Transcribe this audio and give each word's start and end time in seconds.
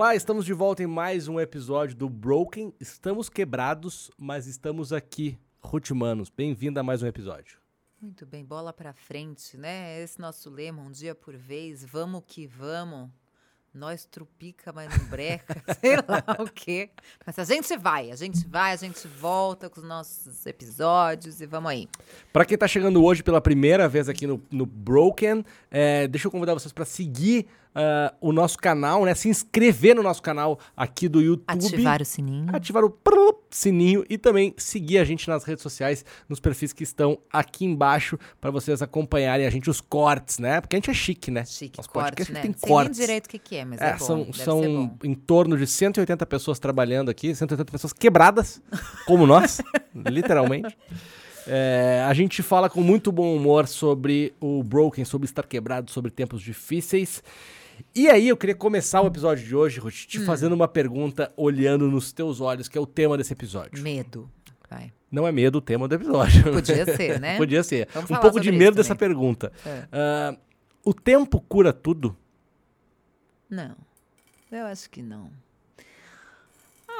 Olá, 0.00 0.14
estamos 0.14 0.46
de 0.46 0.54
volta 0.54 0.82
em 0.82 0.86
mais 0.86 1.28
um 1.28 1.38
episódio 1.38 1.94
do 1.94 2.08
Broken. 2.08 2.72
Estamos 2.80 3.28
quebrados, 3.28 4.10
mas 4.16 4.46
estamos 4.46 4.94
aqui. 4.94 5.38
Ruth 5.60 5.90
Manos, 5.90 6.30
bem-vinda 6.30 6.80
a 6.80 6.82
mais 6.82 7.02
um 7.02 7.06
episódio. 7.06 7.58
Muito 8.00 8.24
bem, 8.24 8.42
bola 8.42 8.72
pra 8.72 8.94
frente, 8.94 9.58
né? 9.58 10.02
Esse 10.02 10.18
nosso 10.18 10.48
lema, 10.48 10.80
um 10.80 10.90
dia 10.90 11.14
por 11.14 11.36
vez, 11.36 11.84
vamos 11.84 12.22
que 12.26 12.46
vamos. 12.46 13.10
Nós 13.74 14.06
trupica, 14.06 14.72
mas 14.72 14.88
não 14.88 15.06
breca, 15.06 15.62
sei 15.78 15.96
lá 15.96 16.42
o 16.42 16.50
quê. 16.50 16.88
Mas 17.26 17.38
a 17.38 17.44
gente 17.44 17.76
vai, 17.76 18.10
a 18.10 18.16
gente 18.16 18.48
vai, 18.48 18.72
a 18.72 18.76
gente 18.76 19.06
volta 19.06 19.68
com 19.68 19.80
os 19.80 19.86
nossos 19.86 20.46
episódios 20.46 21.42
e 21.42 21.46
vamos 21.46 21.70
aí. 21.70 21.86
Para 22.32 22.46
quem 22.46 22.56
tá 22.56 22.66
chegando 22.66 23.04
hoje 23.04 23.22
pela 23.22 23.40
primeira 23.40 23.86
vez 23.86 24.08
aqui 24.08 24.26
no, 24.26 24.42
no 24.50 24.64
Broken, 24.64 25.44
é, 25.70 26.08
deixa 26.08 26.26
eu 26.26 26.30
convidar 26.30 26.54
vocês 26.54 26.72
para 26.72 26.86
seguir 26.86 27.46
uh, 27.74 28.14
o 28.20 28.32
nosso 28.32 28.58
canal, 28.58 29.04
né? 29.04 29.14
Se 29.14 29.28
inscrever 29.28 29.94
no 29.94 30.02
nosso 30.02 30.22
canal 30.22 30.58
aqui 30.76 31.08
do 31.08 31.20
YouTube. 31.20 31.44
Ativar 31.46 32.02
o 32.02 32.04
sininho. 32.04 32.46
Ativar 32.54 32.84
o 32.84 32.90
sininho 33.50 34.04
e 34.08 34.16
também 34.16 34.54
seguir 34.56 34.98
a 34.98 35.04
gente 35.04 35.28
nas 35.28 35.44
redes 35.44 35.62
sociais, 35.62 36.04
nos 36.28 36.40
perfis 36.40 36.72
que 36.72 36.82
estão 36.82 37.18
aqui 37.32 37.64
embaixo, 37.64 38.18
para 38.40 38.50
vocês 38.50 38.80
acompanharem 38.80 39.46
a 39.46 39.50
gente 39.50 39.68
os 39.68 39.80
cortes, 39.80 40.38
né? 40.38 40.60
Porque 40.60 40.76
a 40.76 40.78
gente 40.78 40.90
é 40.90 40.94
chique, 40.94 41.30
né? 41.30 41.44
Chique, 41.44 41.78
Nosso 41.78 41.90
corte, 41.90 42.10
podcast 42.10 42.32
né? 42.32 42.40
tem 42.40 42.52
cortes. 42.52 42.98
nem 42.98 43.06
direito 43.06 43.26
o 43.26 43.28
que, 43.28 43.38
que 43.38 43.56
é, 43.56 43.64
mas 43.64 43.80
é, 43.80 43.90
É, 43.90 43.92
bom. 43.92 43.98
são, 43.98 44.32
são 44.32 44.96
em 45.02 45.14
torno 45.14 45.56
de 45.56 45.66
180 45.66 46.24
pessoas 46.26 46.58
trabalhando 46.58 47.10
aqui, 47.10 47.34
180 47.34 47.70
pessoas 47.70 47.92
quebradas, 47.92 48.62
como 49.06 49.26
nós, 49.26 49.60
literalmente. 49.94 50.76
É, 51.46 52.04
a 52.06 52.14
gente 52.14 52.42
fala 52.42 52.68
com 52.68 52.80
muito 52.80 53.10
bom 53.10 53.34
humor 53.34 53.66
sobre 53.66 54.34
o 54.40 54.62
Broken, 54.62 55.04
sobre 55.04 55.24
estar 55.24 55.44
quebrado, 55.46 55.90
sobre 55.90 56.10
tempos 56.10 56.40
difíceis. 56.42 57.22
E 57.94 58.08
aí, 58.08 58.28
eu 58.28 58.36
queria 58.36 58.54
começar 58.54 59.00
o 59.02 59.06
episódio 59.06 59.44
de 59.46 59.54
hoje, 59.54 59.78
Ruth, 59.80 59.94
Hum. 59.94 60.06
te 60.08 60.20
fazendo 60.24 60.52
uma 60.54 60.68
pergunta 60.68 61.32
olhando 61.36 61.88
nos 61.90 62.12
teus 62.12 62.40
olhos, 62.40 62.68
que 62.68 62.76
é 62.76 62.80
o 62.80 62.86
tema 62.86 63.16
desse 63.16 63.32
episódio. 63.32 63.82
Medo. 63.82 64.30
Vai. 64.68 64.92
Não 65.10 65.26
é 65.26 65.32
medo 65.32 65.58
o 65.58 65.60
tema 65.60 65.88
do 65.88 65.94
episódio. 65.94 66.52
Podia 66.52 66.84
ser, 66.96 67.18
né? 67.20 67.36
Podia 67.36 67.62
ser. 67.62 67.88
Vamos 67.92 68.10
um 68.10 68.16
pouco 68.16 68.38
de 68.40 68.52
medo 68.52 68.76
dessa 68.76 68.94
também. 68.94 69.08
pergunta. 69.08 69.52
É. 69.66 69.88
Ah, 69.90 70.36
o 70.84 70.94
tempo 70.94 71.40
cura 71.40 71.72
tudo? 71.72 72.16
Não, 73.48 73.76
eu 74.52 74.66
acho 74.66 74.88
que 74.88 75.02
não. 75.02 75.30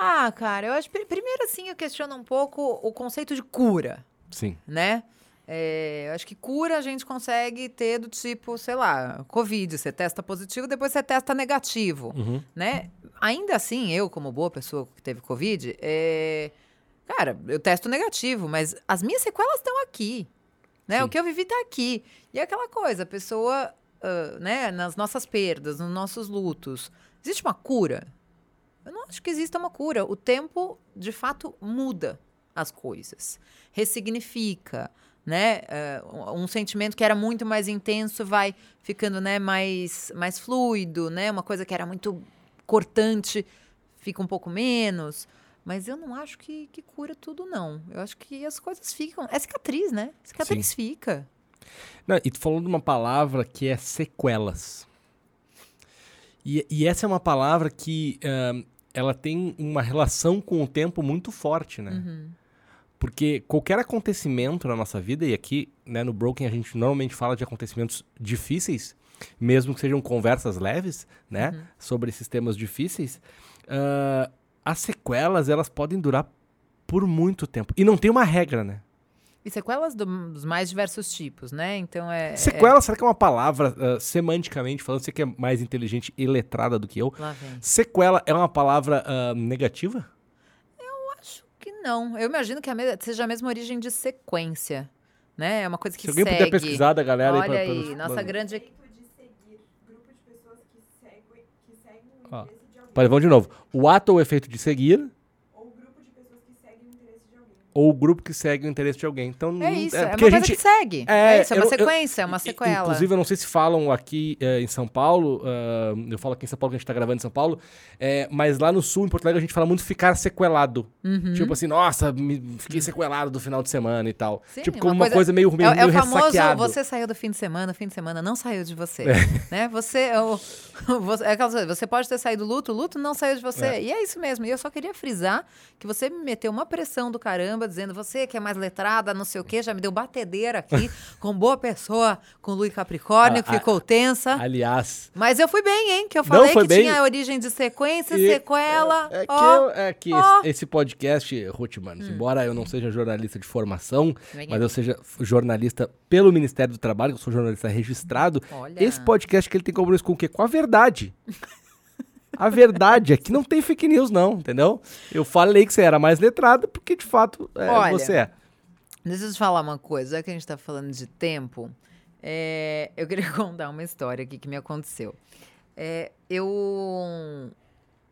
Ah, 0.01 0.33
cara, 0.33 0.67
eu 0.67 0.73
acho. 0.73 0.91
pri- 0.91 1.05
Primeiro, 1.05 1.45
assim, 1.45 1.69
eu 1.69 1.77
questiono 1.77 2.15
um 2.17 2.25
pouco 2.25 2.63
o 2.83 2.93
conceito 2.93 3.35
de 3.35 3.43
cura. 3.43 4.05
Sim. 4.31 4.57
né? 4.67 5.03
É, 5.53 6.07
eu 6.09 6.15
acho 6.15 6.25
que 6.25 6.37
cura 6.37 6.79
a 6.79 6.81
gente 6.81 7.05
consegue 7.05 7.69
ter 7.69 7.99
do 7.99 8.09
tipo, 8.09 8.57
sei 8.57 8.77
lá, 8.77 9.25
Covid, 9.27 9.77
você 9.77 9.91
testa 9.91 10.23
positivo, 10.23 10.69
depois 10.69 10.93
você 10.93 11.03
testa 11.03 11.35
negativo, 11.35 12.13
Uhum. 12.17 12.41
né? 12.55 12.89
Ainda 13.21 13.57
assim, 13.57 13.91
eu, 13.93 14.09
como 14.09 14.31
boa 14.31 14.49
pessoa 14.49 14.87
que 14.95 15.03
teve 15.03 15.21
Covid, 15.21 15.77
é, 15.83 16.53
cara, 17.05 17.37
eu 17.49 17.59
testo 17.59 17.89
negativo, 17.89 18.49
mas 18.49 18.77
as 18.87 19.03
minhas 19.03 19.23
sequelas 19.23 19.57
estão 19.57 19.83
aqui, 19.83 20.29
né? 20.87 20.99
Sim. 20.99 21.03
O 21.03 21.09
que 21.09 21.19
eu 21.19 21.25
vivi 21.25 21.45
tá 21.45 21.61
aqui. 21.63 22.05
E 22.33 22.39
é 22.39 22.43
aquela 22.43 22.69
coisa, 22.69 23.03
a 23.03 23.07
pessoa, 23.07 23.75
ah, 24.01 24.39
né, 24.39 24.71
nas 24.71 24.95
nossas 24.95 25.27
perdas, 25.27 25.81
nos 25.81 25.91
nossos 25.91 26.29
lutos, 26.29 26.93
existe 27.25 27.43
uma 27.43 27.55
cura? 27.55 28.07
Eu 28.85 28.93
não 28.93 29.05
acho 29.09 29.21
que 29.21 29.29
exista 29.31 29.59
uma 29.59 29.69
cura. 29.69 30.05
O 30.05 30.15
tempo, 30.15 30.79
de 30.95 31.11
fato, 31.11 31.53
muda 31.61 32.21
as 32.55 32.71
coisas, 32.71 33.39
ressignifica, 33.73 34.91
né? 35.31 35.63
Eh, 35.69 36.03
um 36.35 36.47
sentimento 36.47 36.97
que 36.97 37.03
era 37.03 37.15
muito 37.15 37.47
mais 37.47 37.69
intenso 37.69 38.25
vai 38.25 38.55
ficando, 38.83 39.21
né, 39.21 39.39
mais, 39.39 40.13
mais 40.15 40.39
fluido, 40.39 41.09
né? 41.09 41.31
Uma 41.31 41.43
coisa 41.43 41.65
que 41.65 41.73
era 41.73 41.87
muito 41.87 42.23
cortante 42.67 43.47
fica 43.99 44.23
um 44.23 44.27
pouco 44.27 44.51
menos. 44.51 45.29
Mas 45.65 45.87
eu 45.89 45.97
não 45.97 46.15
acho 46.15 46.39
que, 46.39 46.69
que 46.73 46.83
cura 46.83 47.15
tudo, 47.15 47.47
não. 47.47 47.81
Eu 47.91 48.01
acho 48.01 48.17
que 48.17 48.45
as 48.45 48.59
coisas 48.59 48.93
ficam. 48.93 49.27
É 49.31 49.39
cicatriz, 49.39 49.93
né? 49.93 50.11
Cicatriz 50.25 50.75
fica. 50.75 51.27
Não, 52.07 52.19
e 52.25 52.31
tu 52.31 52.39
falou 52.39 52.61
de 52.61 52.67
uma 52.67 52.81
palavra 52.81 53.45
que 53.45 53.69
é 53.69 53.77
sequelas. 53.77 54.87
E, 56.45 56.67
e 56.71 56.87
essa 56.87 57.07
é 57.07 57.09
uma 57.09 57.21
palavra 57.21 57.71
que 57.71 58.19
ahn, 58.25 58.65
ela 58.93 59.15
tem 59.15 59.55
uma 59.59 59.83
relação 59.83 60.41
com 60.41 60.63
o 60.63 60.67
tempo 60.67 61.03
muito 61.03 61.31
forte, 61.31 61.83
né? 61.83 61.93
Uhum. 61.93 62.31
Porque 63.01 63.43
qualquer 63.49 63.79
acontecimento 63.79 64.69
na 64.69 64.77
nossa 64.77 65.01
vida, 65.01 65.25
e 65.25 65.33
aqui 65.33 65.73
né, 65.87 66.05
no 66.05 66.13
Broken 66.13 66.47
a 66.47 66.51
gente 66.51 66.77
normalmente 66.77 67.15
fala 67.15 67.35
de 67.35 67.43
acontecimentos 67.43 68.05
difíceis, 68.21 68.95
mesmo 69.41 69.75
que 69.75 69.81
sejam 69.81 70.03
conversas 70.03 70.59
leves, 70.59 71.07
né? 71.29 71.49
Uhum. 71.51 71.63
Sobre 71.79 72.11
esses 72.11 72.29
temas 72.29 72.55
difíceis, 72.55 73.19
ah, 73.67 74.31
as 74.63 74.81
sequelas 74.81 75.49
elas 75.49 75.71
podem 75.71 75.99
durar 75.99 76.31
por 76.87 77.07
muito 77.07 77.47
tempo. 77.47 77.73
E 77.75 77.85
não 77.85 77.97
tem 77.97 78.11
uma 78.11 78.23
regra, 78.23 78.63
né? 78.63 78.83
E 79.43 79.51
sequelas 79.51 79.95
do- 79.95 80.31
dos 80.33 80.45
mais 80.45 80.69
diversos 80.69 81.11
tipos, 81.11 81.51
né? 81.53 81.79
Então 81.79 82.13
é. 82.13 82.37
Sequela, 82.37 82.83
será 82.83 82.99
que 82.99 83.03
é 83.03 83.07
uma 83.07 83.15
palavra, 83.15 83.75
ah, 83.79 83.99
semanticamente 83.99 84.83
falando, 84.83 85.01
você 85.03 85.11
que 85.11 85.23
é 85.23 85.25
mais 85.25 85.63
inteligente 85.63 86.13
e 86.19 86.27
letrada 86.27 86.79
do 86.79 86.87
que 86.87 86.99
eu? 86.99 87.11
é-. 87.19 87.57
Sequela 87.63 88.23
é 88.27 88.35
uma 88.35 88.49
palavra 88.49 89.03
ah, 89.07 89.35
negativa? 89.35 90.07
Não. 91.83 92.19
Eu 92.19 92.29
imagino 92.29 92.61
que 92.61 92.69
a 92.71 92.75
me- 92.75 92.97
seja 93.01 93.25
a 93.25 93.27
mesma 93.27 93.49
origem 93.49 93.79
de 93.79 93.91
sequência. 93.91 94.89
Né? 95.37 95.63
É 95.63 95.69
uma 95.69 95.79
coisa 95.79 95.97
que 95.97 96.03
Se 96.03 96.09
alguém 96.11 96.25
segue. 96.25 96.37
puder 96.37 96.51
pesquisar 96.51 96.93
da 96.93 97.03
galera 97.03 97.35
aí 97.37 97.41
Olha 97.41 97.49
pra- 97.51 97.59
aí, 97.61 97.67
pra 97.67 97.89
nos- 97.97 98.09
nossa 98.11 98.23
grande. 98.23 98.59
Grupo 98.59 98.75
de 98.95 99.05
seguir, 99.17 99.61
grupo 99.89 100.03
de 100.13 100.33
pessoas 100.33 100.59
que 100.71 100.83
seguem, 101.01 101.45
que 101.67 101.77
seguem 101.77 102.03
o 102.25 102.29
Ó. 102.31 102.43
interesse 102.43 102.61
de 102.73 102.79
alguém. 102.79 102.93
Peraí, 102.95 103.09
vamos 103.09 103.23
de 103.23 103.29
novo. 103.29 103.49
O 103.73 103.89
ato 103.89 104.13
ou 104.13 104.21
efeito 104.21 104.49
de 104.51 104.59
seguir, 104.59 104.99
Ou 105.55 105.65
grupo 105.71 106.03
de 106.03 106.11
pessoas 106.11 106.41
que 106.47 106.53
seguem 106.61 106.89
o 106.91 106.93
interesse 106.93 107.25
de 107.31 107.37
alguém. 107.39 107.57
Ou 107.73 107.91
o 107.91 107.95
grupo 107.95 108.23
que 108.23 108.35
segue 108.35 108.67
o 108.67 108.71
interesse 108.71 108.99
de 108.99 109.07
alguém. 109.07 109.29
Então, 109.29 109.57
É 109.63 109.73
isso, 109.73 109.97
é, 109.97 110.01
uma 110.01 110.09
porque 110.11 110.25
a 110.25 110.31
coisa 110.31 110.47
gente- 110.47 110.57
que 110.57 110.63
segue. 110.63 111.05
é, 111.09 111.37
É, 111.39 111.41
isso, 111.43 111.55
é 111.55 111.57
uma 111.57 111.65
eu- 111.65 111.69
sequência, 111.69 112.23
é 112.23 112.27
uma 112.27 112.39
sequela. 112.39 112.81
Inclusive, 112.83 113.13
eu 113.13 113.17
não 113.17 113.25
sei 113.25 113.37
se 113.37 113.47
falam 113.47 113.91
aqui 113.93 114.37
eh, 114.41 114.61
em 114.61 114.67
São 114.67 114.87
Paulo, 114.89 115.43
ah, 115.45 115.95
eu 116.11 116.19
falo 116.19 116.35
aqui 116.35 116.45
em 116.45 116.49
São 116.49 116.59
Paulo 116.59 116.71
que 116.73 116.77
a 116.77 116.79
gente 116.79 116.87
tá 116.87 116.93
gravando 116.93 117.17
em 117.17 117.21
São 117.21 117.31
Paulo, 117.31 117.59
eh, 117.99 118.29
mas 118.31 118.59
lá 118.59 118.73
no 118.73 118.83
sul, 118.83 119.07
em 119.07 119.09
Porto 119.09 119.25
Alegre, 119.27 119.39
a 119.39 119.41
gente 119.41 119.53
fala 119.55 119.67
muito 119.67 119.85
ficar 119.85 120.15
sequelado. 120.17 120.87
Uhum. 121.05 121.33
Tipo 121.35 121.53
assim, 121.53 121.67
nossa, 121.67 122.13
me, 122.13 122.57
fiquei 122.59 122.81
sequelado 122.81 123.31
do 123.31 123.39
final 123.41 123.63
de 123.63 123.71
semana 123.71 124.09
e 124.09 124.13
tal. 124.13 124.43
Sim, 124.49 124.63
tipo, 124.63 124.77
uma 124.79 124.81
como 124.83 124.93
uma 124.95 124.99
coisa- 125.05 125.15
coisa 125.15 125.33
meio, 125.33 125.51
meio, 125.53 125.71
É, 125.71 125.81
é 125.81 125.87
o 125.87 125.93
famoso, 125.93 126.17
ressaqueado. 126.17 126.59
você 126.63 126.83
saiu 126.85 127.07
do 127.07 127.15
fim 127.15 127.31
de 127.31 127.37
semana, 127.37 127.73
o 127.73 127.75
fim 127.75 127.87
de 127.89 127.95
semana 127.95 128.21
não 128.21 128.35
saiu 128.35 128.65
de 128.65 128.75
você. 128.75 129.05
É. 129.05 129.15
Né? 129.51 129.69
Você, 129.69 129.99
é 129.99 130.21
o- 130.21 130.39
você, 131.01 131.25
é 131.25 131.33
aquela 131.33 131.67
você 131.67 131.87
pode 131.87 132.09
ter 132.09 132.19
saído 132.19 132.45
do 132.47 132.49
luto, 132.55 132.73
o 132.73 132.75
luto 132.75 132.99
não 132.99 133.13
saiu 133.15 133.37
de 133.37 133.43
você. 133.43 133.67
É. 133.67 133.83
E 133.83 133.93
é 133.93 134.03
isso 134.03 134.19
mesmo. 134.19 134.45
E 134.47 134.51
eu 134.51 134.57
só 134.59 134.71
queria 134.71 134.95
frisar 134.95 135.45
que 135.79 135.87
você 135.87 136.09
me 136.09 136.25
meteu 136.25 136.51
uma 136.51 136.65
pressão 136.65 137.11
do 137.11 137.19
caramba, 137.19 137.60
dizendo 137.69 137.93
você 137.95 138.27
que 138.27 138.37
é 138.37 138.41
mais 138.41 138.57
letrada, 138.57 139.13
não 139.15 139.25
sei 139.25 139.41
o 139.41 139.45
quê, 139.45 139.63
já 139.63 139.73
me 139.75 139.81
deu 139.81 139.91
batedeira 139.91 140.59
aqui, 140.61 140.91
com 141.21 141.33
boa 141.35 141.57
pessoa, 141.57 142.19
com 142.43 142.53
Lu 142.53 142.67
e 142.67 142.71
Capricórnio, 142.71 143.43
que 143.43 143.51
Ah, 143.51 143.55
ah, 143.57 143.59
ficou 143.59 143.81
tensa. 143.81 144.35
Aliás, 144.35 145.11
Mas 145.15 145.39
eu 145.39 145.49
fui 145.49 145.63
bem, 145.63 145.91
hein? 145.93 146.09
Que 146.09 146.19
eu 146.19 146.25
falei 146.25 146.53
que 146.53 146.67
bem. 146.67 146.83
tinha 146.83 147.03
origem 147.03 147.39
de 147.39 147.51
sequência, 147.51 148.17
E- 148.17 148.27
sequela. 148.33 149.09
É 149.13 149.27
que, 149.27 149.33
ó. 149.33 149.55
eu- 149.57 149.71
é 149.71 149.93
que 149.93 150.13
ó. 150.13 150.41
esse, 150.45 150.65
podcast, 150.67 151.47
Ruth, 151.49 151.79
mano, 151.79 152.05
embora 152.07 152.45
eu 152.45 152.55
não 152.55 152.65
seja 152.67 152.91
jornalista 152.91 153.39
de 153.39 153.47
formação, 153.47 154.15
Vem 154.35 154.49
mas 154.49 154.61
eu 154.61 154.69
seja 154.69 154.97
jornalista 155.21 155.91
pelo 156.09 156.33
Ministério 156.33 156.73
do 156.75 156.79
Trabalho, 156.79 157.13
eu 157.15 157.19
sou 157.19 157.33
jornalista 157.33 157.69
registrado, 157.69 158.41
Olha. 158.53 158.83
esse 158.83 159.01
podcast 159.01 159.49
que 159.49 159.57
ele 159.57 159.65
tem 159.65 159.75
compromisso 159.75 160.05
com 160.05 160.13
o 160.13 160.17
quê? 160.17 160.29
Com 160.29 160.43
a 160.43 160.47
verdade. 160.47 161.15
A 162.41 162.49
verdade 162.49 163.13
é 163.13 163.19
que 163.19 163.31
não 163.31 163.45
tem 163.45 163.61
fake 163.61 163.87
news, 163.87 164.11
não, 164.11 164.33
entendeu? 164.33 164.81
Eu 165.13 165.27
falei 165.27 165.67
que 165.67 165.75
você 165.75 165.83
era 165.83 165.99
mais 165.99 166.19
letrado 166.19 166.67
porque, 166.67 166.97
de 166.97 167.05
fato, 167.05 167.51
é, 167.55 167.69
Olha, 167.69 167.93
você 167.93 168.15
é. 168.15 168.31
Deixa 169.05 169.25
eu 169.25 169.33
te 169.33 169.39
falar 169.39 169.61
uma 169.61 169.79
coisa, 169.79 170.17
já 170.17 170.23
que 170.23 170.31
a 170.31 170.33
gente 170.33 170.47
tá 170.47 170.57
falando 170.57 170.91
de 170.91 171.07
tempo, 171.07 171.71
é, 172.23 172.93
eu 172.97 173.07
queria 173.07 173.29
contar 173.37 173.69
uma 173.69 173.83
história 173.83 174.23
aqui 174.23 174.39
que 174.39 174.49
me 174.49 174.57
aconteceu. 174.57 175.15
É, 175.77 176.13
eu 176.31 176.49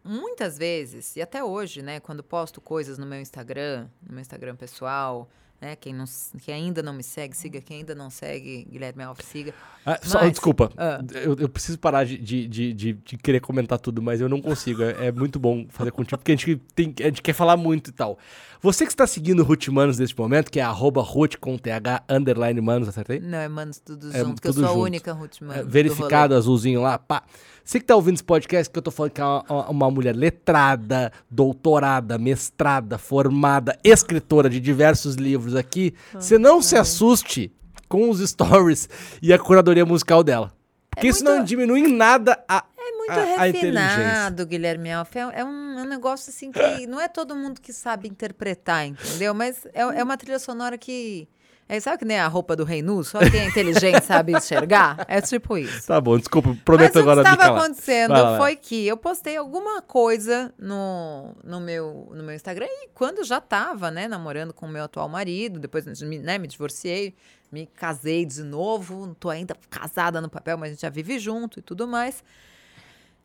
muitas 0.05 0.59
vezes, 0.59 1.17
e 1.17 1.23
até 1.23 1.43
hoje, 1.43 1.81
né, 1.81 1.99
quando 1.99 2.23
posto 2.23 2.61
coisas 2.61 2.99
no 2.99 3.07
meu 3.07 3.23
Instagram, 3.23 3.87
no 4.07 4.13
meu 4.13 4.21
Instagram 4.21 4.57
pessoal, 4.57 5.27
né, 5.61 5.75
quem, 5.77 5.93
não, 5.93 6.05
quem 6.43 6.55
ainda 6.55 6.83
não 6.83 6.93
me 6.93 7.03
segue, 7.03 7.37
siga, 7.37 7.61
quem 7.61 7.79
ainda 7.79 7.95
não 7.95 8.11
segue, 8.11 8.67
Guilherme 8.71 9.03
Alves, 9.03 9.27
siga. 9.27 9.53
Ah, 9.85 9.99
só, 10.03 10.21
Mas- 10.21 10.31
desculpa, 10.33 10.71
Ah. 10.77 11.01
eu, 11.15 11.35
eu 11.37 11.49
preciso 11.49 11.79
parar 11.79 12.05
de, 12.05 12.17
de, 12.19 12.47
de, 12.47 12.73
de- 12.73 12.93
de 12.93 13.17
querer 13.17 13.41
comentar 13.41 13.79
tudo, 13.79 14.01
mas 14.03 14.21
eu 14.21 14.29
não 14.29 14.41
consigo. 14.41 14.83
É, 14.83 15.07
é 15.07 15.13
muito 15.13 15.39
bom 15.39 15.67
fazer 15.71 15.91
contigo, 15.91 16.19
porque 16.19 16.33
a 16.33 16.37
gente, 16.37 16.57
tem, 16.75 16.95
a 17.01 17.05
gente 17.05 17.23
quer 17.23 17.33
falar 17.33 17.57
muito 17.57 17.91
e 17.91 17.93
tal. 17.93 18.19
Você 18.61 18.85
que 18.85 18.91
está 18.91 19.07
seguindo 19.07 19.41
o 19.41 19.45
Ruth 19.45 19.69
Manos 19.69 19.99
neste 19.99 20.19
momento, 20.19 20.51
que 20.51 20.59
é 20.59 20.63
arroba 20.63 21.01
Ruth 21.01 21.37
com 21.41 21.57
TH 21.57 22.03
underline 22.09 22.61
Manos, 22.61 22.89
acertei? 22.89 23.21
Não, 23.21 23.39
é 23.39 23.49
Manos 23.49 23.79
tudo 23.79 24.11
É, 24.13 24.19
junto, 24.19 24.43
que 24.43 24.49
eu 24.49 24.53
sou 24.53 24.65
a 24.65 24.69
junto. 24.69 24.81
única 24.81 25.13
Ruth 25.13 25.41
Manos. 25.41 25.57
É, 25.59 25.63
do 25.63 25.71
verificado, 25.71 26.35
azulzinho 26.35 26.83
lá, 26.83 26.99
pá. 26.99 27.23
Você 27.65 27.79
que 27.79 27.87
tá 27.87 27.95
ouvindo 27.95 28.15
esse 28.15 28.25
podcast, 28.25 28.71
que 28.73 28.79
eu 28.79 28.83
tô 28.83 28.91
falando 28.91 29.13
que 29.13 29.21
é 29.21 29.25
uma, 29.25 29.69
uma- 29.69 29.91
mulher 29.91 30.17
letrada, 30.17 31.13
doutorada, 31.31 32.19
mestrada, 32.19 32.99
formada, 32.99 33.79
escritora 33.85 34.49
de 34.51 34.59
diversos 34.59 35.15
livros 35.17 35.55
aqui, 35.55 35.95
você 36.15 36.37
não 36.39 36.61
se 36.61 36.77
assuste 36.77 37.53
com 37.89 38.11
os 38.11 38.19
stories 38.29 38.89
e 39.23 39.33
a 39.33 39.39
curadoria 39.39 39.87
musical 39.87 40.25
dela. 40.25 40.53
Porque 40.91 41.07
É 41.07 41.11
isso 41.11 41.23
não 41.23 41.37
muito- 41.37 41.49
diminui 41.49 41.81
em 41.81 41.93
nada 41.95 42.43
a 42.49 42.65
É 42.89 42.97
muito 42.97 43.13
muito 43.13 43.19
a- 43.19 43.23
a 43.43 43.45
refinado, 43.47 44.47
Guilherme 44.47 44.93
Alf. 44.93 45.17
É, 45.17 45.21
é 45.41 45.45
um, 45.45 45.79
é 45.79 45.83
um 45.83 45.87
negócio 45.89 46.31
assim 46.31 46.51
que 46.53 46.87
não 46.87 47.01
é 47.01 47.09
todo 47.09 47.35
mundo 47.37 47.61
que 47.61 47.73
sabe 47.73 48.09
interpretar, 48.09 48.87
entendeu? 48.87 49.35
Mas 49.35 49.65
é, 49.67 49.81
é 49.81 50.03
uma 50.05 50.17
trilha 50.17 50.39
sonora 50.39 50.77
que. 50.79 51.29
É, 51.71 51.79
sabe 51.81 51.99
que 51.99 52.05
nem 52.07 52.19
a 52.19 52.27
roupa 52.27 52.57
do 52.57 52.65
Rei 52.65 52.81
Nu? 52.81 53.05
Só 53.05 53.19
quem 53.19 53.41
é 53.41 53.47
inteligente 53.47 54.01
sabe 54.07 54.33
enxergar? 54.33 55.05
É 55.07 55.21
tipo 55.21 55.59
isso. 55.59 55.87
Tá 55.87 56.01
bom, 56.01 56.17
desculpa, 56.17 56.49
Mas 56.49 56.61
prometo 56.63 56.89
o 56.89 56.93
que 56.95 56.99
agora 57.01 57.21
estava 57.21 57.59
acontecendo 57.59 58.09
Vai 58.13 58.23
lá, 58.23 58.31
vai. 58.31 58.39
foi 58.39 58.57
que 58.57 58.87
eu 58.87 58.97
postei 58.97 59.37
alguma 59.37 59.83
coisa 59.83 60.51
no, 60.59 61.37
no, 61.45 61.61
meu, 61.61 62.09
no 62.15 62.23
meu 62.25 62.35
Instagram 62.35 62.65
e 62.67 62.89
quando 62.95 63.23
já 63.23 63.37
estava, 63.37 63.91
né, 63.91 64.09
namorando 64.09 64.55
com 64.55 64.65
o 64.65 64.69
meu 64.71 64.85
atual 64.85 65.11
marido, 65.11 65.61
depois 65.61 65.85
me, 66.01 66.19
né, 66.19 66.39
me 66.39 66.49
divorciei, 66.49 67.15
me 67.53 67.67
casei 67.67 68.25
de 68.25 68.43
novo, 68.43 69.05
não 69.05 69.13
tô 69.13 69.29
ainda 69.29 69.55
casada 69.69 70.23
no 70.23 70.31
papel, 70.31 70.57
mas 70.57 70.71
a 70.71 70.73
gente 70.73 70.81
já 70.81 70.89
vive 70.91 71.19
junto 71.19 71.59
e 71.59 71.63
tudo 71.63 71.87
mais. 71.87 72.25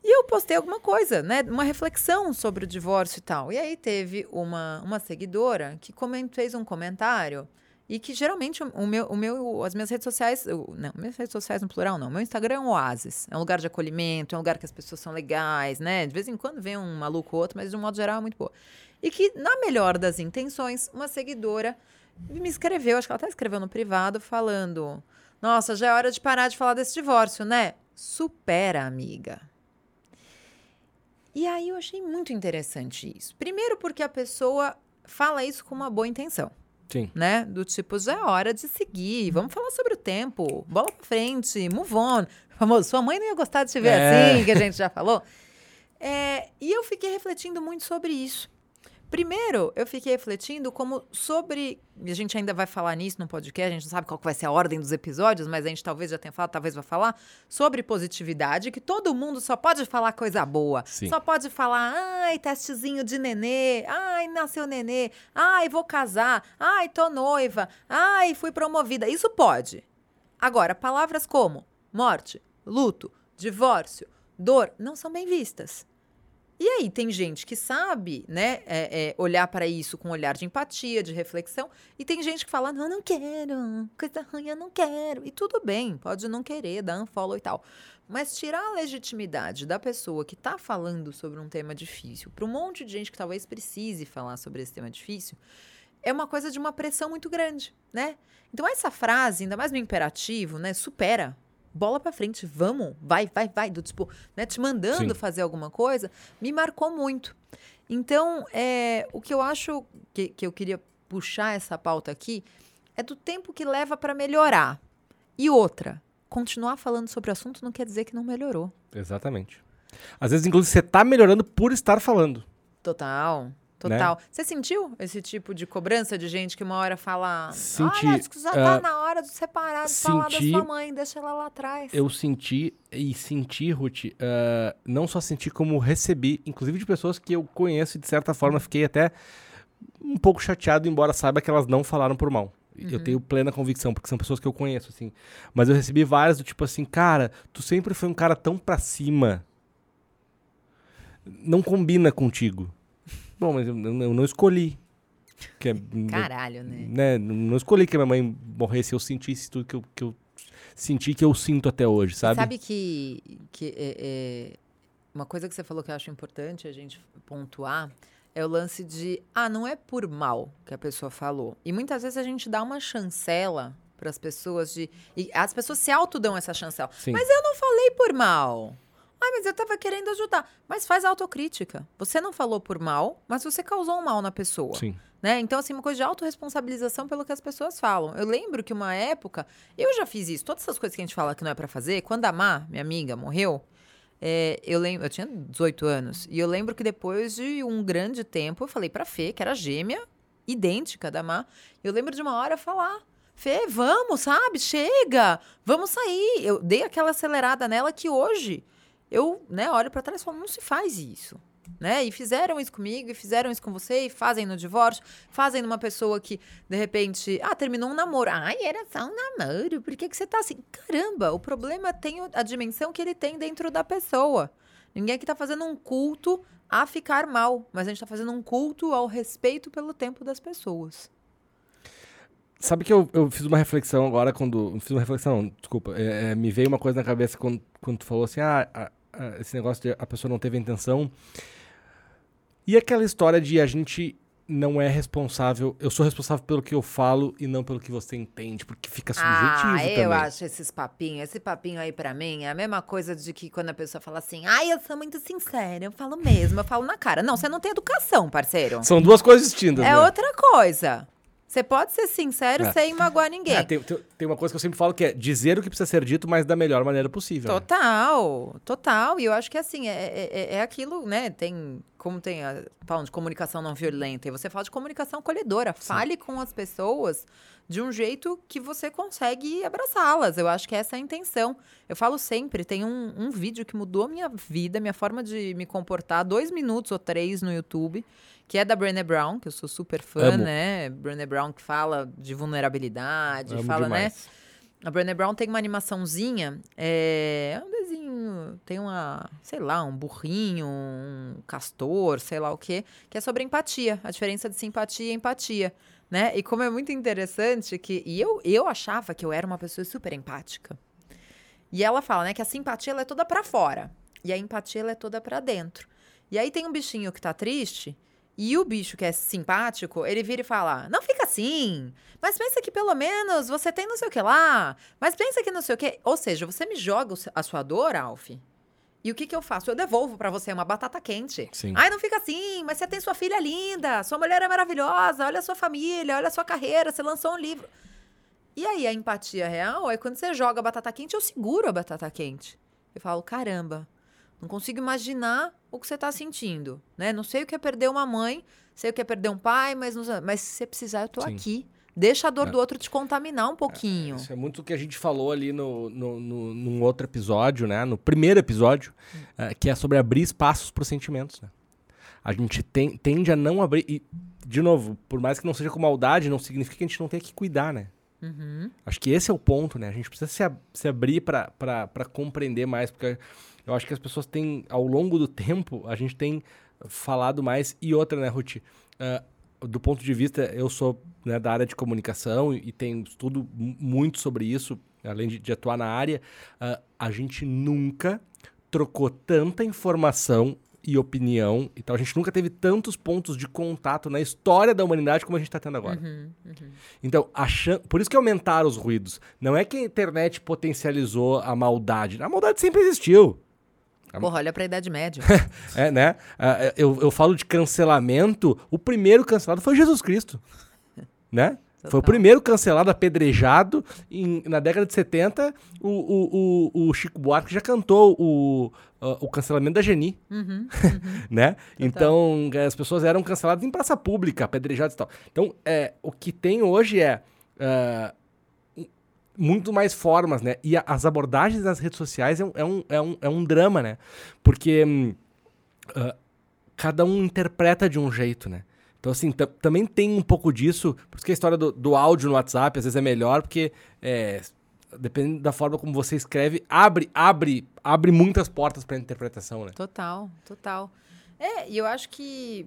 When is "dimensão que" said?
222.42-223.00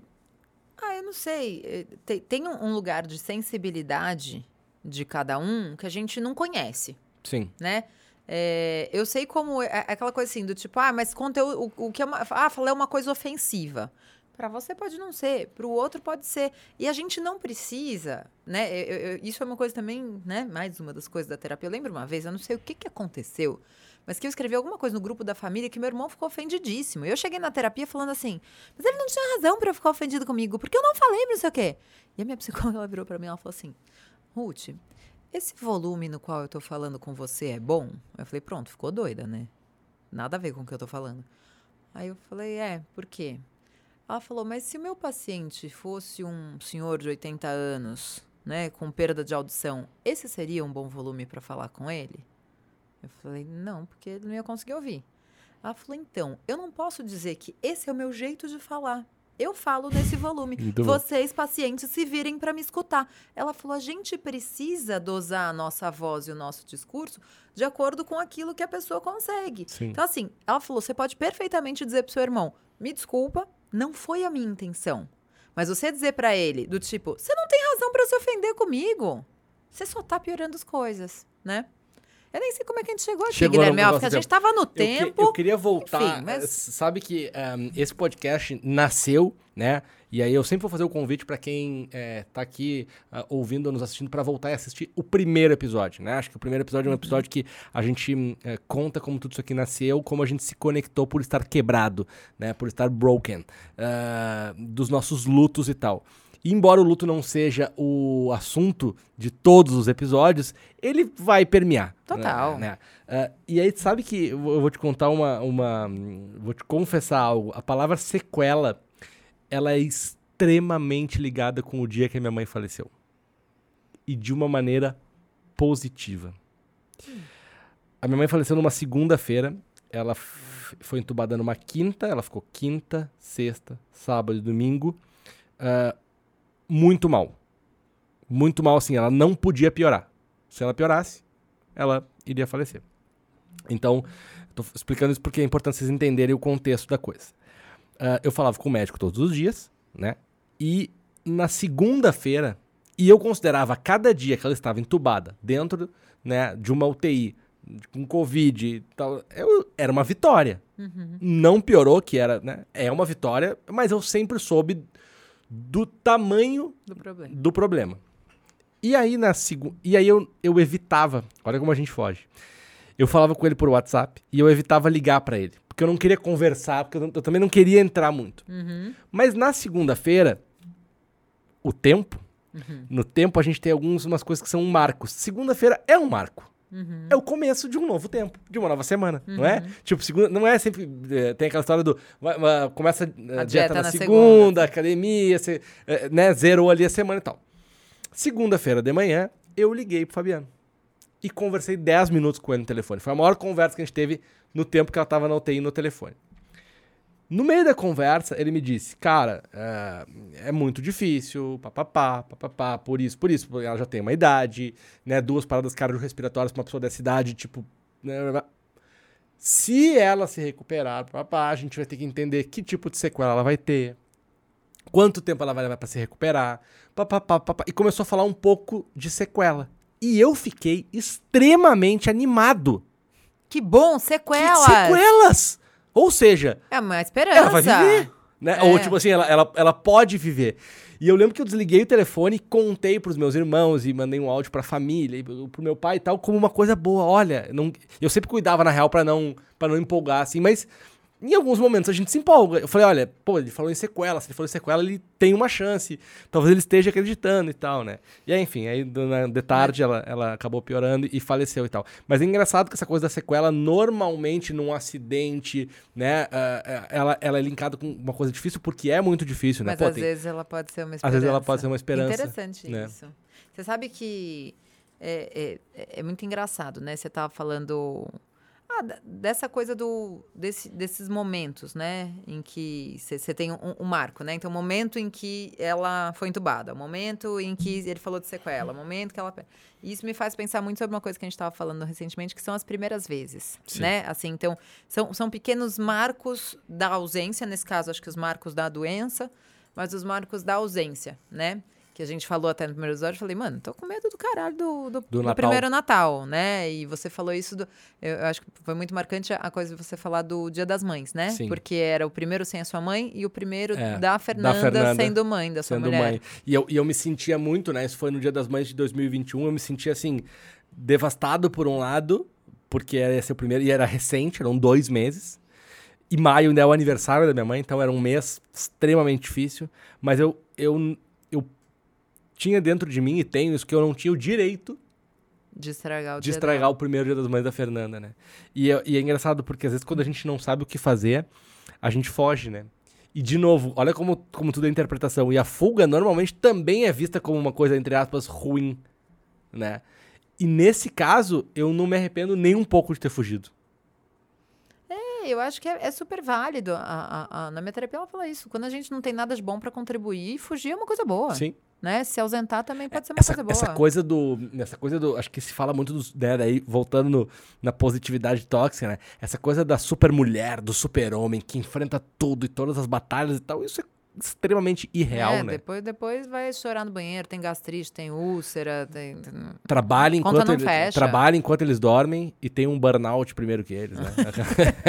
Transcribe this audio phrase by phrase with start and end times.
[0.80, 1.62] Ah, eu não sei.
[1.66, 4.46] eh, Tem, tem um lugar de sensibilidade
[4.88, 7.52] de cada um que a gente não conhece, Sim.
[7.60, 7.84] né?
[8.28, 9.62] É, eu sei como.
[9.62, 11.72] É é aquela coisa assim, do tipo, ah, mas conteúdo.
[11.78, 12.26] O, o que é uma.
[12.30, 13.92] Ah, falei uma coisa ofensiva.
[14.36, 16.52] Pra você pode não ser, pro outro pode ser.
[16.78, 18.70] E a gente não precisa, né?
[18.72, 20.46] eu- eu- isso é uma coisa também, né?
[20.46, 21.66] Mais uma das coisas da terapia.
[21.68, 23.60] Eu lembro uma vez, eu não sei o que, que aconteceu,
[24.06, 27.04] mas que eu escrevi alguma coisa no grupo da família que meu irmão ficou ofendidíssimo.
[27.04, 28.40] E eu cheguei na terapia falando assim,
[28.78, 31.50] mas ele não tinha razão pra ficar ofendido comigo, porque eu não falei não sei
[31.50, 31.76] o quê.
[32.16, 33.74] E a minha psicóloga virou pra mim e falou assim:
[34.38, 34.70] Ruth,
[35.34, 37.90] esse volume no qual eu tô falando com você é bom?
[38.16, 39.48] Eu falei, pronto, ficou doida, né?
[40.12, 41.26] Nada a ver com o que eu tô falando.
[41.92, 43.40] Aí eu falei, é, por quê?
[44.08, 48.92] Ela falou, mas se o meu paciente fosse um senhor de 80 anos, né, com
[48.92, 52.24] perda de audição, esse seria um bom volume para falar com ele?
[53.02, 55.04] Eu falei, não, porque ele não ia conseguir ouvir.
[55.64, 59.04] Ela falou, então, eu não posso dizer que esse é o meu jeito de falar.
[59.40, 60.58] Eu falo nesse volume.
[60.60, 60.92] Muito bom.
[60.92, 63.12] Vocês, pacientes, se virem para me escutar.
[63.36, 67.20] Ela falou: a gente precisa dosar a nossa voz e o nosso discurso
[67.54, 69.66] de acordo com aquilo que a pessoa consegue.
[69.68, 69.90] Sim.
[69.90, 74.24] Então, assim, ela falou: você pode perfeitamente dizer pro seu irmão: me desculpa, não foi
[74.24, 75.08] a minha intenção.
[75.56, 79.26] Mas você dizer para ele, do tipo, você não tem razão para se ofender comigo.
[79.72, 81.66] Você só tá piorando as coisas, né?
[82.38, 84.16] Eu nem sei como é que a gente chegou aqui, Chegou Guilherme Alves, negócio que
[84.16, 85.22] a gente tava no Eu, que- tempo.
[85.24, 86.02] eu queria voltar.
[86.02, 89.82] Enfim, mas- eh, Sabe que ehm, esse podcast nasceu, né?
[90.12, 93.66] E aí eu sempre vou fazer o convite para quem eh, tá aqui ah, ouvindo
[93.66, 96.14] ou nos assistindo para voltar e assistir o primeiro episódio, né?
[96.14, 99.32] Acho que o primeiro episódio é um episódio que a gente eh, conta como tudo
[99.34, 102.08] isso aqui nasceu, como a gente se conectou por estar quebrado,
[102.40, 102.54] né?
[102.54, 103.44] Por estar broken,
[103.78, 106.06] ah, dos nossos lutos e tal.
[106.52, 111.96] Embora o luto não seja o assunto de todos os episódios, ele vai permear.
[112.06, 112.58] Total.
[112.58, 112.78] Né?
[113.08, 115.90] Uh, e aí, sabe que eu vou te contar uma, uma.
[116.38, 117.52] Vou te confessar algo.
[117.54, 118.82] A palavra sequela,
[119.50, 122.90] ela é extremamente ligada com o dia que a minha mãe faleceu.
[124.06, 124.98] E de uma maneira
[125.58, 126.34] positiva.
[128.02, 129.54] A minha mãe faleceu numa segunda-feira.
[129.90, 132.08] Ela foi entubada numa quinta.
[132.08, 134.98] Ela ficou quinta, sexta, sábado e domingo.
[135.60, 136.07] Uh,
[136.68, 137.40] muito mal.
[138.30, 138.96] Muito mal, assim.
[138.96, 140.10] Ela não podia piorar.
[140.50, 141.24] Se ela piorasse,
[141.76, 142.82] ela iria falecer.
[143.70, 144.04] Então,
[144.50, 147.36] estou explicando isso porque é importante vocês entenderem o contexto da coisa.
[147.96, 150.16] Uh, eu falava com o médico todos os dias, né?
[150.60, 150.90] E
[151.26, 152.58] na segunda-feira,
[152.98, 155.90] e eu considerava cada dia que ela estava entubada dentro
[156.24, 157.36] né, de uma UTI,
[157.92, 160.62] com Covid e tal, eu, era uma vitória.
[160.78, 161.18] Uhum.
[161.20, 162.66] Não piorou, que era, né?
[162.74, 164.84] É uma vitória, mas eu sempre soube
[165.50, 167.36] do tamanho do problema.
[167.36, 168.00] Do problema.
[168.82, 169.32] E aí, na.
[169.84, 171.24] E aí eu, eu evitava.
[171.44, 172.28] Olha como a gente foge.
[172.98, 175.54] Eu falava com ele por WhatsApp e eu evitava ligar para ele.
[175.68, 178.44] Porque eu não queria conversar, porque eu, eu também não queria entrar muito.
[178.50, 178.94] Uhum.
[179.12, 180.42] Mas na segunda-feira,
[181.62, 182.20] o tempo.
[182.54, 182.86] Uhum.
[182.90, 185.12] No tempo a gente tem algumas coisas que são marcos.
[185.12, 186.52] Segunda-feira é um marco.
[186.72, 187.08] Uhum.
[187.10, 189.38] É o começo de um novo tempo, de uma nova semana, uhum.
[189.38, 189.60] não é?
[189.60, 189.72] Uhum.
[189.84, 190.90] Tipo, segunda, não é sempre.
[191.10, 191.98] É, tem aquela história do.
[192.20, 196.34] Vai, vai, começa a, a dieta, dieta, na, na segunda, segunda, academia, você, é, né?
[196.34, 197.42] Zerou ali a semana e tal.
[198.12, 200.48] Segunda-feira de manhã, eu liguei pro Fabiano.
[201.24, 203.00] E conversei 10 minutos com ele no telefone.
[203.00, 204.22] Foi a maior conversa que a gente teve
[204.54, 206.16] no tempo que ela tava na UTI no telefone.
[207.30, 210.06] No meio da conversa, ele me disse, cara, é,
[210.48, 214.74] é muito difícil, papapá, papapá, por isso, por isso, ela já tem uma idade,
[215.06, 217.66] né, duas paradas cardiorrespiratórias pra uma pessoa dessa idade, tipo,
[218.02, 218.16] né,
[219.38, 223.34] se ela se recuperar, papapá, a gente vai ter que entender que tipo de sequela
[223.34, 223.98] ela vai ter,
[224.90, 226.62] quanto tempo ela vai levar para se recuperar,
[226.96, 229.70] papapá, papapá, e começou a falar um pouco de sequela.
[230.02, 232.84] E eu fiquei extremamente animado.
[233.50, 234.66] Que bom, sequelas!
[234.66, 235.60] Que sequelas!
[235.98, 237.38] Ou seja, é uma esperança.
[237.40, 238.12] Ela vai viver.
[238.40, 238.58] Né?
[238.60, 238.64] É.
[238.64, 240.58] Ou, tipo assim, ela, ela, ela pode viver.
[241.02, 244.20] E eu lembro que eu desliguei o telefone e contei pros meus irmãos e mandei
[244.20, 247.04] um áudio pra família, e pro meu pai e tal, como uma coisa boa.
[247.04, 250.68] Olha, não, eu sempre cuidava, na real, para não, pra não empolgar, assim, mas
[251.22, 252.60] em alguns momentos a gente se empolga.
[252.60, 255.34] Eu falei, olha, pô, ele falou em sequela, se ele falou em sequela, ele tem
[255.34, 256.00] uma chance.
[256.30, 257.98] Talvez ele esteja acreditando e tal, né?
[258.26, 261.86] E aí, enfim, aí de tarde ela, ela acabou piorando e faleceu e tal.
[262.08, 267.40] Mas é engraçado que essa coisa da sequela, normalmente num acidente, né, uh, ela, ela
[267.40, 269.72] é linkada com uma coisa difícil, porque é muito difícil, né?
[269.72, 270.04] Mas pô, às tem...
[270.04, 271.08] vezes ela pode ser uma esperança.
[271.08, 272.14] Às vezes ela pode ser uma esperança.
[272.14, 272.86] Interessante né?
[272.86, 273.08] isso.
[273.54, 274.54] Você sabe que
[275.00, 276.96] é, é, é muito engraçado, né?
[276.96, 278.08] Você tava falando
[278.70, 282.14] ah, dessa coisa do, desse, desses momentos, né?
[282.28, 284.34] Em que você tem um, um, marco, né?
[284.34, 288.28] Então, o momento em que ela foi entubada, o momento em que ele falou de
[288.28, 289.34] sequela, o momento que ela.
[289.82, 292.42] Isso me faz pensar muito sobre uma coisa que a gente estava falando recentemente, que
[292.42, 293.82] são as primeiras vezes, Sim.
[293.82, 294.04] né?
[294.06, 298.68] Assim, então, são, são pequenos marcos da ausência, nesse caso, acho que os marcos da
[298.68, 299.32] doença,
[299.74, 301.64] mas os marcos da ausência, né?
[301.98, 304.18] Que a gente falou até no primeiro episódio, eu falei, mano, tô com medo do
[304.20, 306.72] caralho do, do, do, do primeiro Natal, né?
[306.72, 307.68] E você falou isso, do,
[308.00, 311.16] eu acho que foi muito marcante a coisa de você falar do Dia das Mães,
[311.16, 311.32] né?
[311.32, 311.48] Sim.
[311.48, 314.62] Porque era o primeiro sem a sua mãe e o primeiro é, da, Fernanda da,
[314.62, 316.00] Fernanda sendo mãe da sua mulher.
[316.00, 316.22] Mãe.
[316.46, 317.84] E eu, e eu me sentia muito, né?
[317.84, 320.20] Isso foi no Dia das Mães de 2021, eu me sentia assim,
[320.72, 322.28] devastado por um lado,
[322.70, 325.40] porque ia ser o primeiro, e era recente, eram dois meses.
[326.12, 329.68] E maio ainda é o aniversário da minha mãe, então era um mês extremamente difícil.
[330.00, 330.96] Mas eu, eu
[332.38, 334.80] tinha dentro de mim e tenho isso que eu não tinha o direito
[335.54, 338.12] de estragar o, de estragar o primeiro dia das mães da Fernanda, né?
[338.54, 340.78] E é, e é engraçado porque às vezes quando a gente não sabe o que
[340.78, 341.26] fazer,
[341.82, 342.66] a gente foge, né?
[343.14, 345.34] E de novo, olha como, como tudo é interpretação.
[345.34, 348.78] E a fuga normalmente também é vista como uma coisa, entre aspas, ruim,
[349.52, 349.82] né?
[350.40, 353.50] E nesse caso, eu não me arrependo nem um pouco de ter fugido.
[355.30, 356.74] Eu acho que é, é super válido.
[356.74, 358.50] A, a, a, na minha terapia ela fala isso.
[358.50, 361.34] Quando a gente não tem nada de bom para contribuir, fugir é uma coisa boa.
[361.36, 362.04] Sim né?
[362.04, 363.52] Se ausentar também pode ser uma essa, coisa boa.
[363.52, 364.38] Essa coisa do.
[364.58, 365.16] Essa coisa do.
[365.18, 366.14] Acho que se fala muito dos.
[366.14, 367.30] Né, daí, voltando no,
[367.62, 368.98] na positividade tóxica, né?
[369.22, 373.38] Essa coisa da super mulher, do super homem que enfrenta tudo e todas as batalhas
[373.38, 373.64] e tal.
[373.64, 373.84] Isso é
[374.20, 375.52] extremamente irreal, é, né?
[375.54, 379.18] Depois, depois vai chorar no banheiro, tem gastrite, tem úlcera, tem.
[379.68, 384.12] Trabalha enquanto, ele, trabalha enquanto eles dormem e tem um burnout primeiro que eles, né?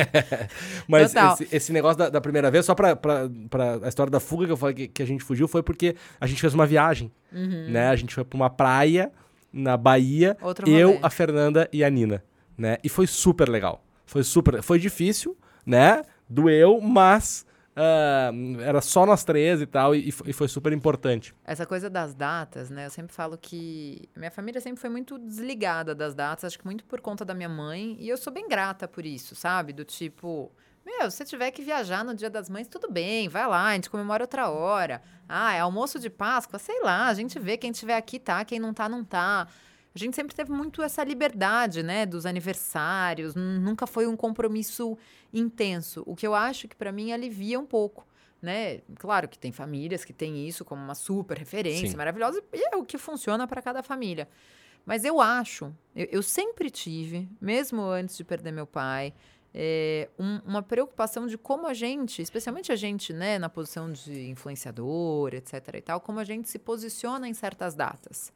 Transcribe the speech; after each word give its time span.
Mas 0.88 1.14
esse, 1.14 1.56
esse, 1.56 1.72
negócio 1.72 1.98
da, 1.98 2.08
da, 2.08 2.20
primeira 2.20 2.50
vez, 2.50 2.64
só 2.64 2.74
pra, 2.74 2.96
pra, 2.96 3.28
pra 3.50 3.80
a 3.82 3.88
história 3.88 4.10
da 4.10 4.20
fuga 4.20 4.46
que 4.46 4.52
eu 4.52 4.56
falei 4.56 4.74
que, 4.74 4.88
que, 4.88 5.02
a 5.02 5.06
gente 5.06 5.22
fugiu, 5.22 5.46
foi 5.46 5.62
porque 5.62 5.96
a 6.20 6.26
gente 6.26 6.40
fez 6.40 6.54
uma 6.54 6.66
viagem, 6.66 7.12
uhum. 7.32 7.70
né? 7.70 7.88
A 7.88 7.96
gente 7.96 8.14
foi 8.14 8.24
pra 8.24 8.36
uma 8.36 8.50
praia 8.50 9.12
na 9.52 9.76
Bahia, 9.76 10.36
Outro 10.40 10.68
eu, 10.68 10.88
rolê. 10.88 11.00
a 11.02 11.10
Fernanda 11.10 11.68
e 11.72 11.82
a 11.82 11.90
Nina, 11.90 12.22
né? 12.56 12.78
E 12.82 12.88
foi 12.88 13.06
super 13.06 13.48
legal. 13.48 13.84
Foi 14.06 14.22
super. 14.22 14.62
Foi 14.62 14.78
difícil, 14.78 15.36
né? 15.66 16.02
Doeu, 16.28 16.80
mas 16.80 17.46
ah, 17.78 18.32
era 18.60 18.80
só 18.80 19.06
nós 19.06 19.22
três 19.22 19.62
e 19.62 19.66
tal, 19.66 19.94
e, 19.94 20.08
e 20.08 20.32
foi 20.32 20.48
super 20.48 20.72
importante. 20.72 21.32
Essa 21.44 21.64
coisa 21.64 21.88
das 21.88 22.12
datas, 22.12 22.70
né? 22.70 22.86
Eu 22.86 22.90
sempre 22.90 23.14
falo 23.14 23.38
que 23.38 24.08
minha 24.16 24.30
família 24.32 24.60
sempre 24.60 24.80
foi 24.80 24.90
muito 24.90 25.16
desligada 25.16 25.94
das 25.94 26.14
datas, 26.14 26.44
acho 26.44 26.58
que 26.58 26.64
muito 26.64 26.84
por 26.84 27.00
conta 27.00 27.24
da 27.24 27.34
minha 27.34 27.48
mãe, 27.48 27.96
e 28.00 28.08
eu 28.08 28.16
sou 28.16 28.32
bem 28.32 28.48
grata 28.48 28.88
por 28.88 29.06
isso, 29.06 29.36
sabe? 29.36 29.72
Do 29.72 29.84
tipo, 29.84 30.50
meu, 30.84 31.08
se 31.10 31.24
tiver 31.24 31.50
que 31.52 31.62
viajar 31.62 32.04
no 32.04 32.14
Dia 32.14 32.28
das 32.28 32.48
Mães, 32.50 32.66
tudo 32.66 32.90
bem, 32.90 33.28
vai 33.28 33.46
lá, 33.46 33.66
a 33.66 33.74
gente 33.74 33.90
comemora 33.90 34.24
outra 34.24 34.48
hora. 34.48 35.00
Ah, 35.28 35.54
é 35.54 35.60
almoço 35.60 36.00
de 36.00 36.10
Páscoa, 36.10 36.58
sei 36.58 36.82
lá, 36.82 37.06
a 37.06 37.14
gente 37.14 37.38
vê 37.38 37.56
quem 37.56 37.70
tiver 37.70 37.96
aqui 37.96 38.18
tá, 38.18 38.44
quem 38.44 38.58
não 38.58 38.74
tá, 38.74 38.88
não 38.88 39.04
tá. 39.04 39.46
A 39.98 40.04
gente 40.04 40.14
sempre 40.14 40.34
teve 40.34 40.52
muito 40.52 40.80
essa 40.80 41.02
liberdade, 41.02 41.82
né, 41.82 42.06
dos 42.06 42.24
aniversários, 42.24 43.34
nunca 43.34 43.84
foi 43.84 44.06
um 44.06 44.16
compromisso 44.16 44.96
intenso. 45.32 46.04
O 46.06 46.14
que 46.14 46.24
eu 46.24 46.36
acho 46.36 46.68
que 46.68 46.76
para 46.76 46.92
mim 46.92 47.10
alivia 47.10 47.58
um 47.58 47.66
pouco, 47.66 48.06
né? 48.40 48.80
Claro 48.94 49.28
que 49.28 49.36
tem 49.36 49.50
famílias 49.50 50.04
que 50.04 50.12
têm 50.12 50.46
isso 50.46 50.64
como 50.64 50.80
uma 50.80 50.94
super 50.94 51.36
referência 51.36 51.88
Sim. 51.88 51.96
maravilhosa 51.96 52.40
e 52.52 52.72
é 52.72 52.76
o 52.76 52.84
que 52.84 52.96
funciona 52.96 53.44
para 53.48 53.60
cada 53.60 53.82
família. 53.82 54.28
Mas 54.86 55.04
eu 55.04 55.20
acho, 55.20 55.74
eu, 55.96 56.06
eu 56.12 56.22
sempre 56.22 56.70
tive, 56.70 57.28
mesmo 57.40 57.82
antes 57.82 58.16
de 58.16 58.22
perder 58.22 58.52
meu 58.52 58.68
pai, 58.68 59.12
é, 59.52 60.08
um- 60.16 60.38
uma 60.46 60.62
preocupação 60.62 61.26
de 61.26 61.36
como 61.36 61.66
a 61.66 61.74
gente, 61.74 62.22
especialmente 62.22 62.70
a 62.70 62.76
gente, 62.76 63.12
né, 63.12 63.36
na 63.36 63.48
posição 63.48 63.90
de 63.90 64.28
influenciador, 64.30 65.34
etc 65.34 65.74
e 65.74 65.80
tal, 65.82 66.00
como 66.00 66.20
a 66.20 66.24
gente 66.24 66.48
se 66.48 66.58
posiciona 66.60 67.28
em 67.28 67.34
certas 67.34 67.74
datas, 67.74 68.32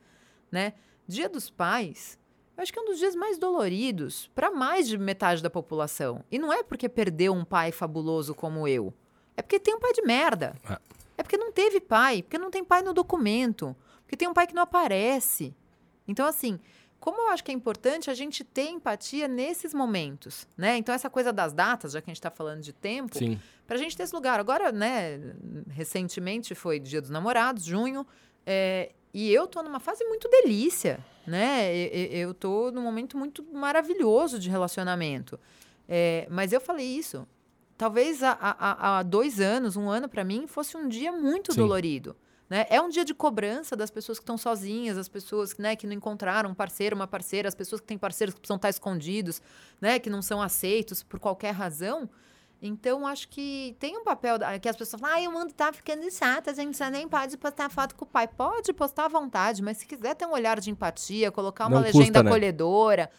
né? 0.51 0.72
Dia 1.12 1.29
dos 1.29 1.51
Pais, 1.51 2.18
eu 2.57 2.62
acho 2.62 2.72
que 2.72 2.79
é 2.79 2.83
um 2.83 2.87
dos 2.87 2.98
dias 2.98 3.14
mais 3.14 3.37
doloridos 3.37 4.31
para 4.35 4.51
mais 4.51 4.88
de 4.88 4.96
metade 4.96 5.42
da 5.42 5.51
população. 5.51 6.25
E 6.31 6.38
não 6.38 6.53
é 6.53 6.62
porque 6.62 6.88
perdeu 6.88 7.35
um 7.35 7.44
pai 7.44 7.70
fabuloso 7.70 8.35
como 8.35 8.66
eu. 8.66 8.94
É 9.37 9.42
porque 9.42 9.61
tem 9.61 9.75
um 9.75 9.79
pai 9.81 9.92
de 9.92 10.03
merda. 10.03 10.55
Ah. 10.64 10.81
É 11.18 11.22
porque 11.22 11.37
não 11.37 11.53
teve 11.53 11.81
pai, 11.81 12.22
porque 12.22 12.38
não 12.38 12.51
tem 12.51 12.64
pai 12.64 12.83
no 12.83 12.94
documento, 12.94 13.77
porque 14.03 14.16
tem 14.16 14.27
um 14.27 14.33
pai 14.33 14.46
que 14.46 14.55
não 14.55 14.62
aparece. 14.62 15.55
Então, 16.09 16.27
assim, 16.27 16.59
como 16.98 17.20
eu 17.20 17.29
acho 17.29 17.44
que 17.44 17.51
é 17.51 17.55
importante 17.55 18.11
a 18.11 18.14
gente 18.14 18.42
ter 18.42 18.70
empatia 18.70 19.29
nesses 19.29 19.75
momentos, 19.75 20.48
né? 20.57 20.79
Então, 20.79 20.94
essa 20.94 21.11
coisa 21.11 21.33
das 21.33 21.53
datas, 21.53 21.92
já 21.92 22.01
que 22.01 22.11
a 22.11 22.12
gente 22.12 22.18
está 22.18 22.31
falando 22.31 22.62
de 22.62 22.72
tempo, 22.72 23.18
Sim. 23.18 23.38
Pra 23.66 23.77
gente 23.77 23.96
ter 23.96 24.03
esse 24.03 24.14
lugar. 24.14 24.38
Agora, 24.40 24.70
né, 24.72 25.18
recentemente 25.68 26.55
foi 26.55 26.79
Dia 26.79 27.01
dos 27.01 27.11
Namorados, 27.11 27.64
junho, 27.64 28.07
é, 28.44 28.92
e 29.12 29.33
eu 29.33 29.46
tô 29.46 29.62
numa 29.62 29.81
fase 29.81 30.05
muito 30.05 30.29
delícia, 30.29 31.05
né? 31.27 31.75
Eu, 31.77 32.33
tô 32.33 32.70
num 32.70 32.83
momento 32.83 33.16
muito 33.16 33.44
maravilhoso 33.53 34.38
de 34.38 34.48
relacionamento. 34.48 35.38
É, 35.88 36.27
mas 36.31 36.53
eu 36.53 36.61
falei 36.61 36.87
isso. 36.87 37.27
Talvez 37.77 38.20
há, 38.22 39.03
dois 39.03 39.40
anos, 39.40 39.77
um 39.77 39.90
ano 39.90 40.09
pra 40.09 40.25
mim, 40.25 40.46
fosse 40.46 40.77
um 40.77 40.88
dia 40.88 41.12
muito 41.12 41.53
Sim. 41.53 41.59
dolorido. 41.59 42.16
Né? 42.48 42.66
É 42.68 42.81
um 42.81 42.88
dia 42.88 43.05
de 43.05 43.14
cobrança 43.14 43.75
das 43.75 43.90
pessoas 43.90 44.18
que 44.18 44.22
estão 44.22 44.37
sozinhas, 44.37 44.98
as 44.98 45.09
pessoas 45.09 45.57
né, 45.57 45.75
que 45.75 45.87
não 45.87 45.94
encontraram 45.94 46.51
um 46.51 46.55
parceiro, 46.55 46.94
uma 46.94 47.07
parceira, 47.07 47.48
as 47.48 47.55
pessoas 47.55 47.81
que 47.81 47.87
têm 47.87 47.96
parceiros 47.96 48.35
que 48.35 48.40
precisam 48.40 48.57
estar 48.57 48.68
escondidos, 48.68 49.40
né, 49.81 49.98
que 49.98 50.11
não 50.11 50.20
são 50.20 50.40
aceitos 50.40 51.03
por 51.03 51.18
qualquer 51.18 51.53
razão. 51.53 52.09
Então, 52.64 53.05
acho 53.05 53.29
que 53.29 53.75
tem 53.81 53.96
um 53.98 54.05
papel 54.05 54.37
que 54.61 54.68
as 54.68 54.77
pessoas 54.77 55.01
falam, 55.01 55.16
ah, 55.25 55.29
o 55.29 55.33
mundo 55.33 55.53
tá 55.53 55.72
ficando 55.72 56.09
chato, 56.12 56.48
a 56.48 56.53
gente 56.53 56.79
já 56.79 56.88
nem 56.88 57.09
pode 57.09 57.37
postar 57.37 57.68
foto 57.68 57.96
com 57.96 58.05
o 58.05 58.09
pai. 58.09 58.29
Pode 58.29 58.72
postar 58.72 59.07
à 59.07 59.09
vontade, 59.09 59.61
mas 59.61 59.79
se 59.79 59.87
quiser 59.87 60.14
ter 60.14 60.27
um 60.27 60.33
olhar 60.33 60.61
de 60.61 60.70
empatia, 60.70 61.33
colocar 61.33 61.66
uma 61.66 61.77
Não 61.77 61.83
legenda 61.83 62.05
custa, 62.05 62.22
né? 62.22 62.31
acolhedora, 62.31 63.11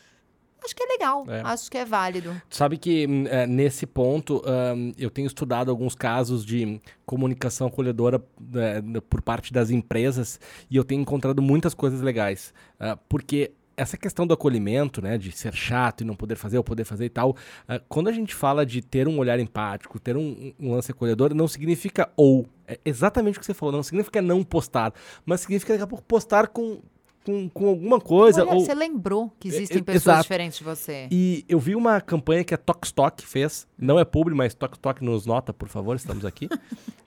acho 0.63 0.73
que 0.73 0.81
é 0.81 0.85
legal, 0.87 1.25
É. 1.27 1.41
acho 1.41 1.69
que 1.69 1.77
é 1.77 1.83
válido. 1.83 2.41
Sabe 2.49 2.77
que 2.77 3.05
hum, 3.05 3.25
é, 3.27 3.45
nesse 3.45 3.85
ponto 3.85 4.41
hum, 4.45 4.93
eu 4.97 5.09
tenho 5.09 5.27
estudado 5.27 5.69
alguns 5.69 5.93
casos 5.93 6.45
de 6.45 6.81
comunicação 7.05 7.67
acolhedora 7.67 8.23
é, 8.55 8.81
por 9.09 9.21
parte 9.21 9.51
das 9.51 9.69
empresas 9.69 10.39
e 10.71 10.77
eu 10.77 10.85
tenho 10.85 11.01
encontrado 11.01 11.41
muitas 11.41 11.73
coisas 11.73 11.99
legais. 11.99 12.53
Ah, 12.79 12.97
porque 13.09 13.51
essa 13.75 13.97
questão 13.97 14.25
do 14.25 14.33
acolhimento, 14.33 15.01
né, 15.01 15.17
de 15.17 15.31
ser 15.31 15.53
chato 15.53 16.01
e 16.01 16.03
não 16.05 16.15
poder 16.15 16.35
fazer 16.35 16.57
ou 16.57 16.63
poder 16.63 16.83
fazer 16.83 17.05
e 17.05 17.09
tal, 17.09 17.35
ah, 17.67 17.81
quando 17.87 18.07
a 18.07 18.11
gente 18.11 18.33
fala 18.33 18.65
de 18.65 18.81
ter 18.81 19.07
um 19.07 19.17
olhar 19.17 19.39
empático, 19.39 19.99
ter 19.99 20.15
um, 20.15 20.53
um 20.59 20.71
lance 20.71 20.91
acolhedor, 20.91 21.33
não 21.33 21.47
significa 21.47 22.09
ou. 22.15 22.47
É 22.67 22.79
exatamente 22.85 23.37
o 23.37 23.39
que 23.39 23.45
você 23.45 23.53
falou, 23.53 23.73
não 23.73 23.83
significa 23.83 24.21
não 24.21 24.43
postar, 24.43 24.93
mas 25.25 25.41
significa 25.41 25.73
daqui 25.73 25.83
a 25.83 25.87
pouco 25.87 26.03
postar 26.05 26.47
com, 26.47 26.79
com, 27.25 27.49
com 27.49 27.67
alguma 27.67 27.99
coisa. 27.99 28.43
Olha, 28.43 28.53
ou... 28.53 28.59
você 28.61 28.73
lembrou 28.73 29.31
que 29.39 29.49
É, 29.49 29.51
existem 29.51 29.79
é, 29.79 29.81
pessoas 29.81 30.03
exato. 30.03 30.21
diferentes 30.23 30.57
de 30.59 30.63
você. 30.63 31.07
E 31.11 31.43
eu 31.49 31.59
vi 31.59 31.75
uma 31.75 31.99
campanha 31.99 32.43
que 32.43 32.53
a 32.53 32.57
Tokstok 32.57 33.25
fez. 33.25 33.67
Não 33.77 33.99
é 33.99 34.05
publi, 34.05 34.33
mas 34.35 34.53
Tokstok 34.53 35.03
nos 35.03 35.25
nota, 35.25 35.53
por 35.53 35.67
favor, 35.67 35.95
estamos 35.95 36.25
aqui. 36.25 36.47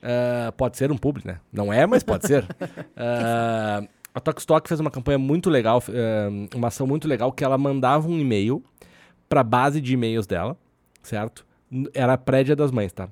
Ah, 0.09 0.53
pode 0.55 0.77
ser 0.77 0.89
um 0.89 0.95
publi, 0.97 1.23
né? 1.25 1.39
Não 1.51 1.73
é, 1.73 1.85
mas 1.85 2.01
pode 2.01 2.27
ser. 2.27 2.45
Ah, 2.95 3.83
a 4.17 4.19
Tokstok 4.19 4.67
fez 4.67 4.79
uma 4.79 4.89
campanha 4.89 5.19
muito 5.19 5.47
legal, 5.47 5.81
ah, 5.89 6.55
uma 6.55 6.69
ação 6.69 6.87
muito 6.87 7.07
legal, 7.07 7.31
que 7.31 7.43
ela 7.43 7.55
mandava 7.55 8.07
um 8.07 8.17
e-mail 8.17 8.63
para 9.29 9.41
a 9.41 9.43
base 9.43 9.79
de 9.79 9.93
e-mails 9.93 10.25
dela, 10.25 10.57
certo? 11.03 11.45
Era 11.93 12.13
a 12.13 12.17
prédia 12.17 12.55
das 12.55 12.71
mães, 12.71 12.91
tá? 12.91 13.09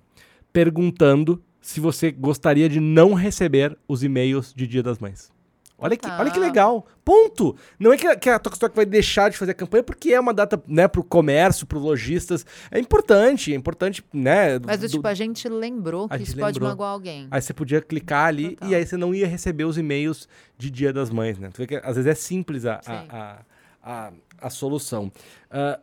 Perguntando 0.51 1.43
se 1.61 1.79
você 1.79 2.11
gostaria 2.11 2.67
de 2.67 2.79
não 2.79 3.13
receber 3.13 3.77
os 3.87 4.03
e-mails 4.03 4.51
de 4.51 4.65
Dia 4.65 4.81
das 4.81 4.97
Mães. 4.97 5.31
Olha 5.77 5.97
que, 5.97 6.07
olha 6.07 6.31
que 6.31 6.39
Tá. 6.39 6.45
legal. 6.45 6.87
Ponto. 7.03 7.55
Não 7.77 7.91
é 7.91 7.97
que, 7.97 8.07
a- 8.07 8.15
que 8.15 8.29
a 8.29 8.39
Tokstok 8.39 8.73
vai 8.75 8.85
deixar 8.85 9.29
de 9.29 9.37
fazer 9.37 9.51
a 9.51 9.53
campanha 9.53 9.83
porque 9.83 10.13
é 10.13 10.19
uma 10.19 10.33
data, 10.33 10.61
né, 10.67 10.87
pro 10.87 11.03
comércio, 11.03 11.65
pro 11.67 11.77
lojistas. 11.79 12.45
É 12.71 12.79
importante, 12.79 13.51
é 13.51 13.55
importante, 13.55 14.03
né? 14.13 14.57
Mas, 14.65 14.79
do, 14.79 14.87
tipo, 14.89 15.05
a 15.07 15.13
gente 15.13 15.49
lembrou 15.49 16.05
A 16.05 16.09
que 16.09 16.19
gente 16.19 16.27
isso 16.29 16.37
pode 16.39 16.55
lembrou. 16.59 16.69
magoar 16.69 16.91
alguém. 16.91 17.27
Aí 17.29 17.41
você 17.41 17.53
podia 17.53 17.81
clicar 17.81 18.27
ali 18.27 18.51
Total. 18.51 18.69
e 18.69 18.75
aí 18.75 18.85
você 18.85 18.95
não 18.95 19.13
ia 19.13 19.27
receber 19.27 19.65
os 19.65 19.77
e-mails 19.77 20.29
de 20.57 20.71
Dia 20.71 20.93
das 20.93 21.09
Mães, 21.09 21.37
né? 21.37 21.49
Tu 21.53 21.57
vê 21.57 21.67
que 21.67 21.75
às 21.75 21.95
vezes 21.97 22.07
é 22.07 22.15
simples 22.15 22.65
a, 22.65 22.79
a, 22.85 23.03
a, 23.09 23.41
a, 24.07 24.11
a 24.43 24.49
solução. 24.49 25.11
Ah, 25.51 25.79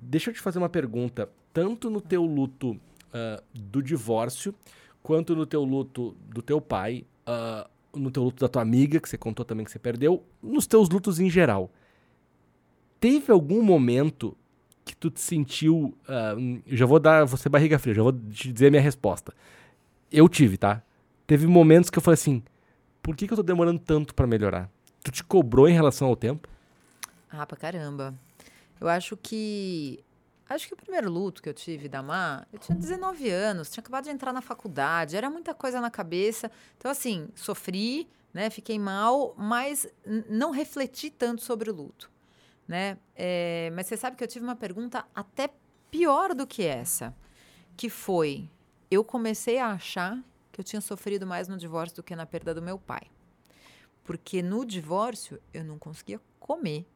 deixa 0.00 0.30
eu 0.30 0.34
te 0.34 0.40
fazer 0.40 0.58
uma 0.58 0.70
pergunta. 0.70 1.28
Tanto 1.52 1.90
no 1.90 2.00
teu 2.00 2.24
luto 2.24 2.80
ah, 3.12 3.42
do 3.54 3.82
divórcio, 3.82 4.54
quanto 5.02 5.36
no 5.36 5.44
teu 5.44 5.62
luto 5.64 6.16
do 6.28 6.40
teu 6.40 6.60
pai, 6.62 7.04
ah, 7.26 7.68
no 7.94 8.10
teu 8.10 8.22
luto 8.22 8.40
da 8.40 8.48
tua 8.48 8.62
amiga, 8.62 9.00
que 9.00 9.08
você 9.08 9.18
contou 9.18 9.44
também 9.44 9.64
que 9.64 9.70
você 9.70 9.78
perdeu, 9.78 10.24
nos 10.42 10.66
teus 10.66 10.88
lutos 10.88 11.18
em 11.20 11.30
geral. 11.30 11.70
Teve 13.00 13.32
algum 13.32 13.62
momento 13.62 14.36
que 14.84 14.96
tu 14.96 15.10
te 15.10 15.20
sentiu. 15.20 15.96
eu 16.66 16.76
já 16.76 16.86
vou 16.86 16.98
dar 16.98 17.24
você 17.24 17.48
barriga 17.48 17.78
fria, 17.78 17.94
já 17.94 18.02
vou 18.02 18.12
te 18.12 18.52
dizer 18.52 18.68
a 18.68 18.70
minha 18.70 18.82
resposta. 18.82 19.32
Eu 20.10 20.28
tive, 20.28 20.56
tá? 20.56 20.82
Teve 21.26 21.46
momentos 21.46 21.90
que 21.90 21.98
eu 21.98 22.02
falei 22.02 22.14
assim: 22.14 22.42
por 23.02 23.14
que, 23.14 23.26
que 23.26 23.32
eu 23.32 23.36
tô 23.36 23.42
demorando 23.42 23.78
tanto 23.78 24.14
pra 24.14 24.26
melhorar? 24.26 24.70
Tu 25.04 25.10
te 25.10 25.24
cobrou 25.24 25.68
em 25.68 25.72
relação 25.72 26.08
ao 26.08 26.16
tempo? 26.16 26.48
Ah, 27.30 27.46
pra 27.46 27.56
caramba. 27.56 28.14
Eu 28.80 28.88
acho 28.88 29.16
que. 29.16 30.02
Acho 30.48 30.66
que 30.66 30.74
o 30.74 30.76
primeiro 30.76 31.10
luto 31.10 31.42
que 31.42 31.48
eu 31.48 31.54
tive 31.54 31.88
da 31.88 32.02
Má, 32.02 32.46
eu 32.52 32.58
tinha 32.58 32.76
19 32.76 33.28
anos, 33.28 33.70
tinha 33.70 33.82
acabado 33.82 34.04
de 34.04 34.10
entrar 34.10 34.32
na 34.32 34.40
faculdade, 34.40 35.16
era 35.16 35.28
muita 35.28 35.52
coisa 35.52 35.80
na 35.80 35.90
cabeça. 35.90 36.50
Então, 36.78 36.90
assim, 36.90 37.28
sofri, 37.34 38.08
né? 38.32 38.48
Fiquei 38.48 38.78
mal, 38.78 39.34
mas 39.36 39.86
não 40.28 40.50
refleti 40.50 41.10
tanto 41.10 41.42
sobre 41.42 41.70
o 41.70 41.74
luto, 41.74 42.10
né? 42.66 42.96
É, 43.14 43.70
mas 43.74 43.86
você 43.86 43.96
sabe 43.96 44.16
que 44.16 44.24
eu 44.24 44.28
tive 44.28 44.44
uma 44.44 44.56
pergunta 44.56 45.04
até 45.14 45.50
pior 45.90 46.34
do 46.34 46.46
que 46.46 46.64
essa, 46.64 47.14
que 47.76 47.90
foi: 47.90 48.48
eu 48.90 49.04
comecei 49.04 49.58
a 49.58 49.72
achar 49.72 50.18
que 50.50 50.60
eu 50.60 50.64
tinha 50.64 50.80
sofrido 50.80 51.26
mais 51.26 51.46
no 51.46 51.58
divórcio 51.58 51.96
do 51.96 52.02
que 52.02 52.16
na 52.16 52.24
perda 52.24 52.54
do 52.54 52.62
meu 52.62 52.78
pai. 52.78 53.02
Porque 54.02 54.42
no 54.42 54.64
divórcio 54.64 55.38
eu 55.52 55.62
não 55.62 55.78
conseguia 55.78 56.20
comer. 56.40 56.86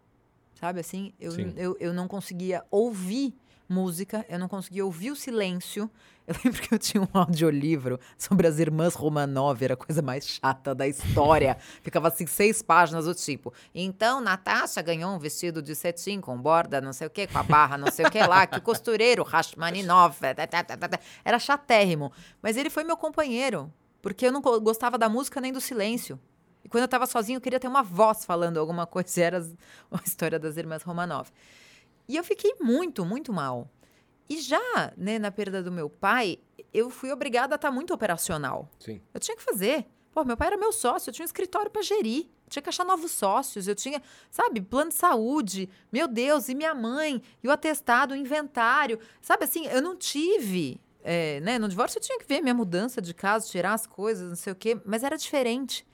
Sabe 0.62 0.78
assim? 0.78 1.12
Eu, 1.18 1.32
eu, 1.56 1.76
eu 1.80 1.92
não 1.92 2.06
conseguia 2.06 2.62
ouvir 2.70 3.34
música, 3.68 4.24
eu 4.28 4.38
não 4.38 4.46
conseguia 4.46 4.84
ouvir 4.86 5.10
o 5.10 5.16
silêncio. 5.16 5.90
Eu 6.24 6.36
lembro 6.44 6.62
que 6.62 6.72
eu 6.72 6.78
tinha 6.78 7.02
um 7.02 7.08
audiolivro 7.18 7.98
sobre 8.16 8.46
as 8.46 8.60
irmãs 8.60 8.94
Romanov, 8.94 9.60
era 9.60 9.74
a 9.74 9.76
coisa 9.76 10.00
mais 10.00 10.24
chata 10.24 10.72
da 10.72 10.86
história. 10.86 11.56
Ficava 11.82 12.06
assim, 12.06 12.28
seis 12.28 12.62
páginas 12.62 13.06
do 13.06 13.12
tipo. 13.14 13.52
Então, 13.74 14.20
Natasha 14.20 14.80
ganhou 14.82 15.10
um 15.10 15.18
vestido 15.18 15.60
de 15.60 15.74
cetim 15.74 16.20
com 16.20 16.40
borda, 16.40 16.80
não 16.80 16.92
sei 16.92 17.08
o 17.08 17.10
quê, 17.10 17.26
com 17.26 17.38
a 17.38 17.42
barra, 17.42 17.76
não 17.76 17.90
sei 17.90 18.06
o 18.06 18.10
que 18.10 18.20
lá, 18.24 18.46
que 18.46 18.56
o 18.56 18.62
costureiro, 18.62 19.24
Rachmaninov, 19.24 20.14
tá. 20.48 21.00
era 21.24 21.40
chatérrimo. 21.40 22.12
Mas 22.40 22.56
ele 22.56 22.70
foi 22.70 22.84
meu 22.84 22.96
companheiro, 22.96 23.68
porque 24.00 24.24
eu 24.24 24.30
não 24.30 24.40
go- 24.40 24.60
gostava 24.60 24.96
da 24.96 25.08
música 25.08 25.40
nem 25.40 25.52
do 25.52 25.60
silêncio. 25.60 26.20
Quando 26.72 26.84
eu 26.84 26.88
tava 26.88 27.04
sozinho, 27.04 27.36
eu 27.36 27.40
queria 27.42 27.60
ter 27.60 27.68
uma 27.68 27.82
voz 27.82 28.24
falando 28.24 28.58
alguma 28.58 28.86
coisa. 28.86 29.20
Era 29.20 29.38
a 29.92 30.00
história 30.06 30.38
das 30.38 30.56
irmãs 30.56 30.82
Romanov. 30.82 31.28
E 32.08 32.16
eu 32.16 32.24
fiquei 32.24 32.54
muito, 32.62 33.04
muito 33.04 33.30
mal. 33.30 33.70
E 34.26 34.40
já, 34.40 34.90
né, 34.96 35.18
na 35.18 35.30
perda 35.30 35.62
do 35.62 35.70
meu 35.70 35.90
pai, 35.90 36.38
eu 36.72 36.88
fui 36.88 37.12
obrigada 37.12 37.54
a 37.54 37.56
estar 37.56 37.70
muito 37.70 37.92
operacional. 37.92 38.70
Sim. 38.78 39.02
Eu 39.12 39.20
tinha 39.20 39.36
que 39.36 39.42
fazer. 39.42 39.84
Pô, 40.14 40.24
meu 40.24 40.34
pai 40.34 40.46
era 40.46 40.56
meu 40.56 40.72
sócio, 40.72 41.10
eu 41.10 41.12
tinha 41.12 41.24
um 41.24 41.26
escritório 41.26 41.70
para 41.70 41.82
gerir. 41.82 42.24
Eu 42.46 42.48
tinha 42.48 42.62
que 42.62 42.70
achar 42.70 42.84
novos 42.84 43.12
sócios, 43.12 43.68
eu 43.68 43.74
tinha, 43.74 44.02
sabe, 44.30 44.62
plano 44.62 44.88
de 44.88 44.96
saúde. 44.96 45.68
Meu 45.92 46.08
Deus, 46.08 46.48
e 46.48 46.54
minha 46.54 46.74
mãe, 46.74 47.22
e 47.42 47.48
o 47.48 47.50
atestado, 47.50 48.14
o 48.14 48.16
inventário. 48.16 48.98
Sabe 49.20 49.44
assim, 49.44 49.66
eu 49.66 49.82
não 49.82 49.94
tive 49.94 50.80
é, 51.04 51.40
né? 51.40 51.58
No 51.58 51.68
divórcio 51.68 51.98
eu 51.98 52.02
tinha 52.02 52.18
que 52.18 52.26
ver 52.26 52.40
minha 52.40 52.54
mudança 52.54 53.02
de 53.02 53.12
casa, 53.12 53.46
tirar 53.46 53.74
as 53.74 53.86
coisas, 53.86 54.26
não 54.28 54.36
sei 54.36 54.52
o 54.52 54.56
quê, 54.56 54.80
mas 54.84 55.02
era 55.02 55.18
diferente. 55.18 55.84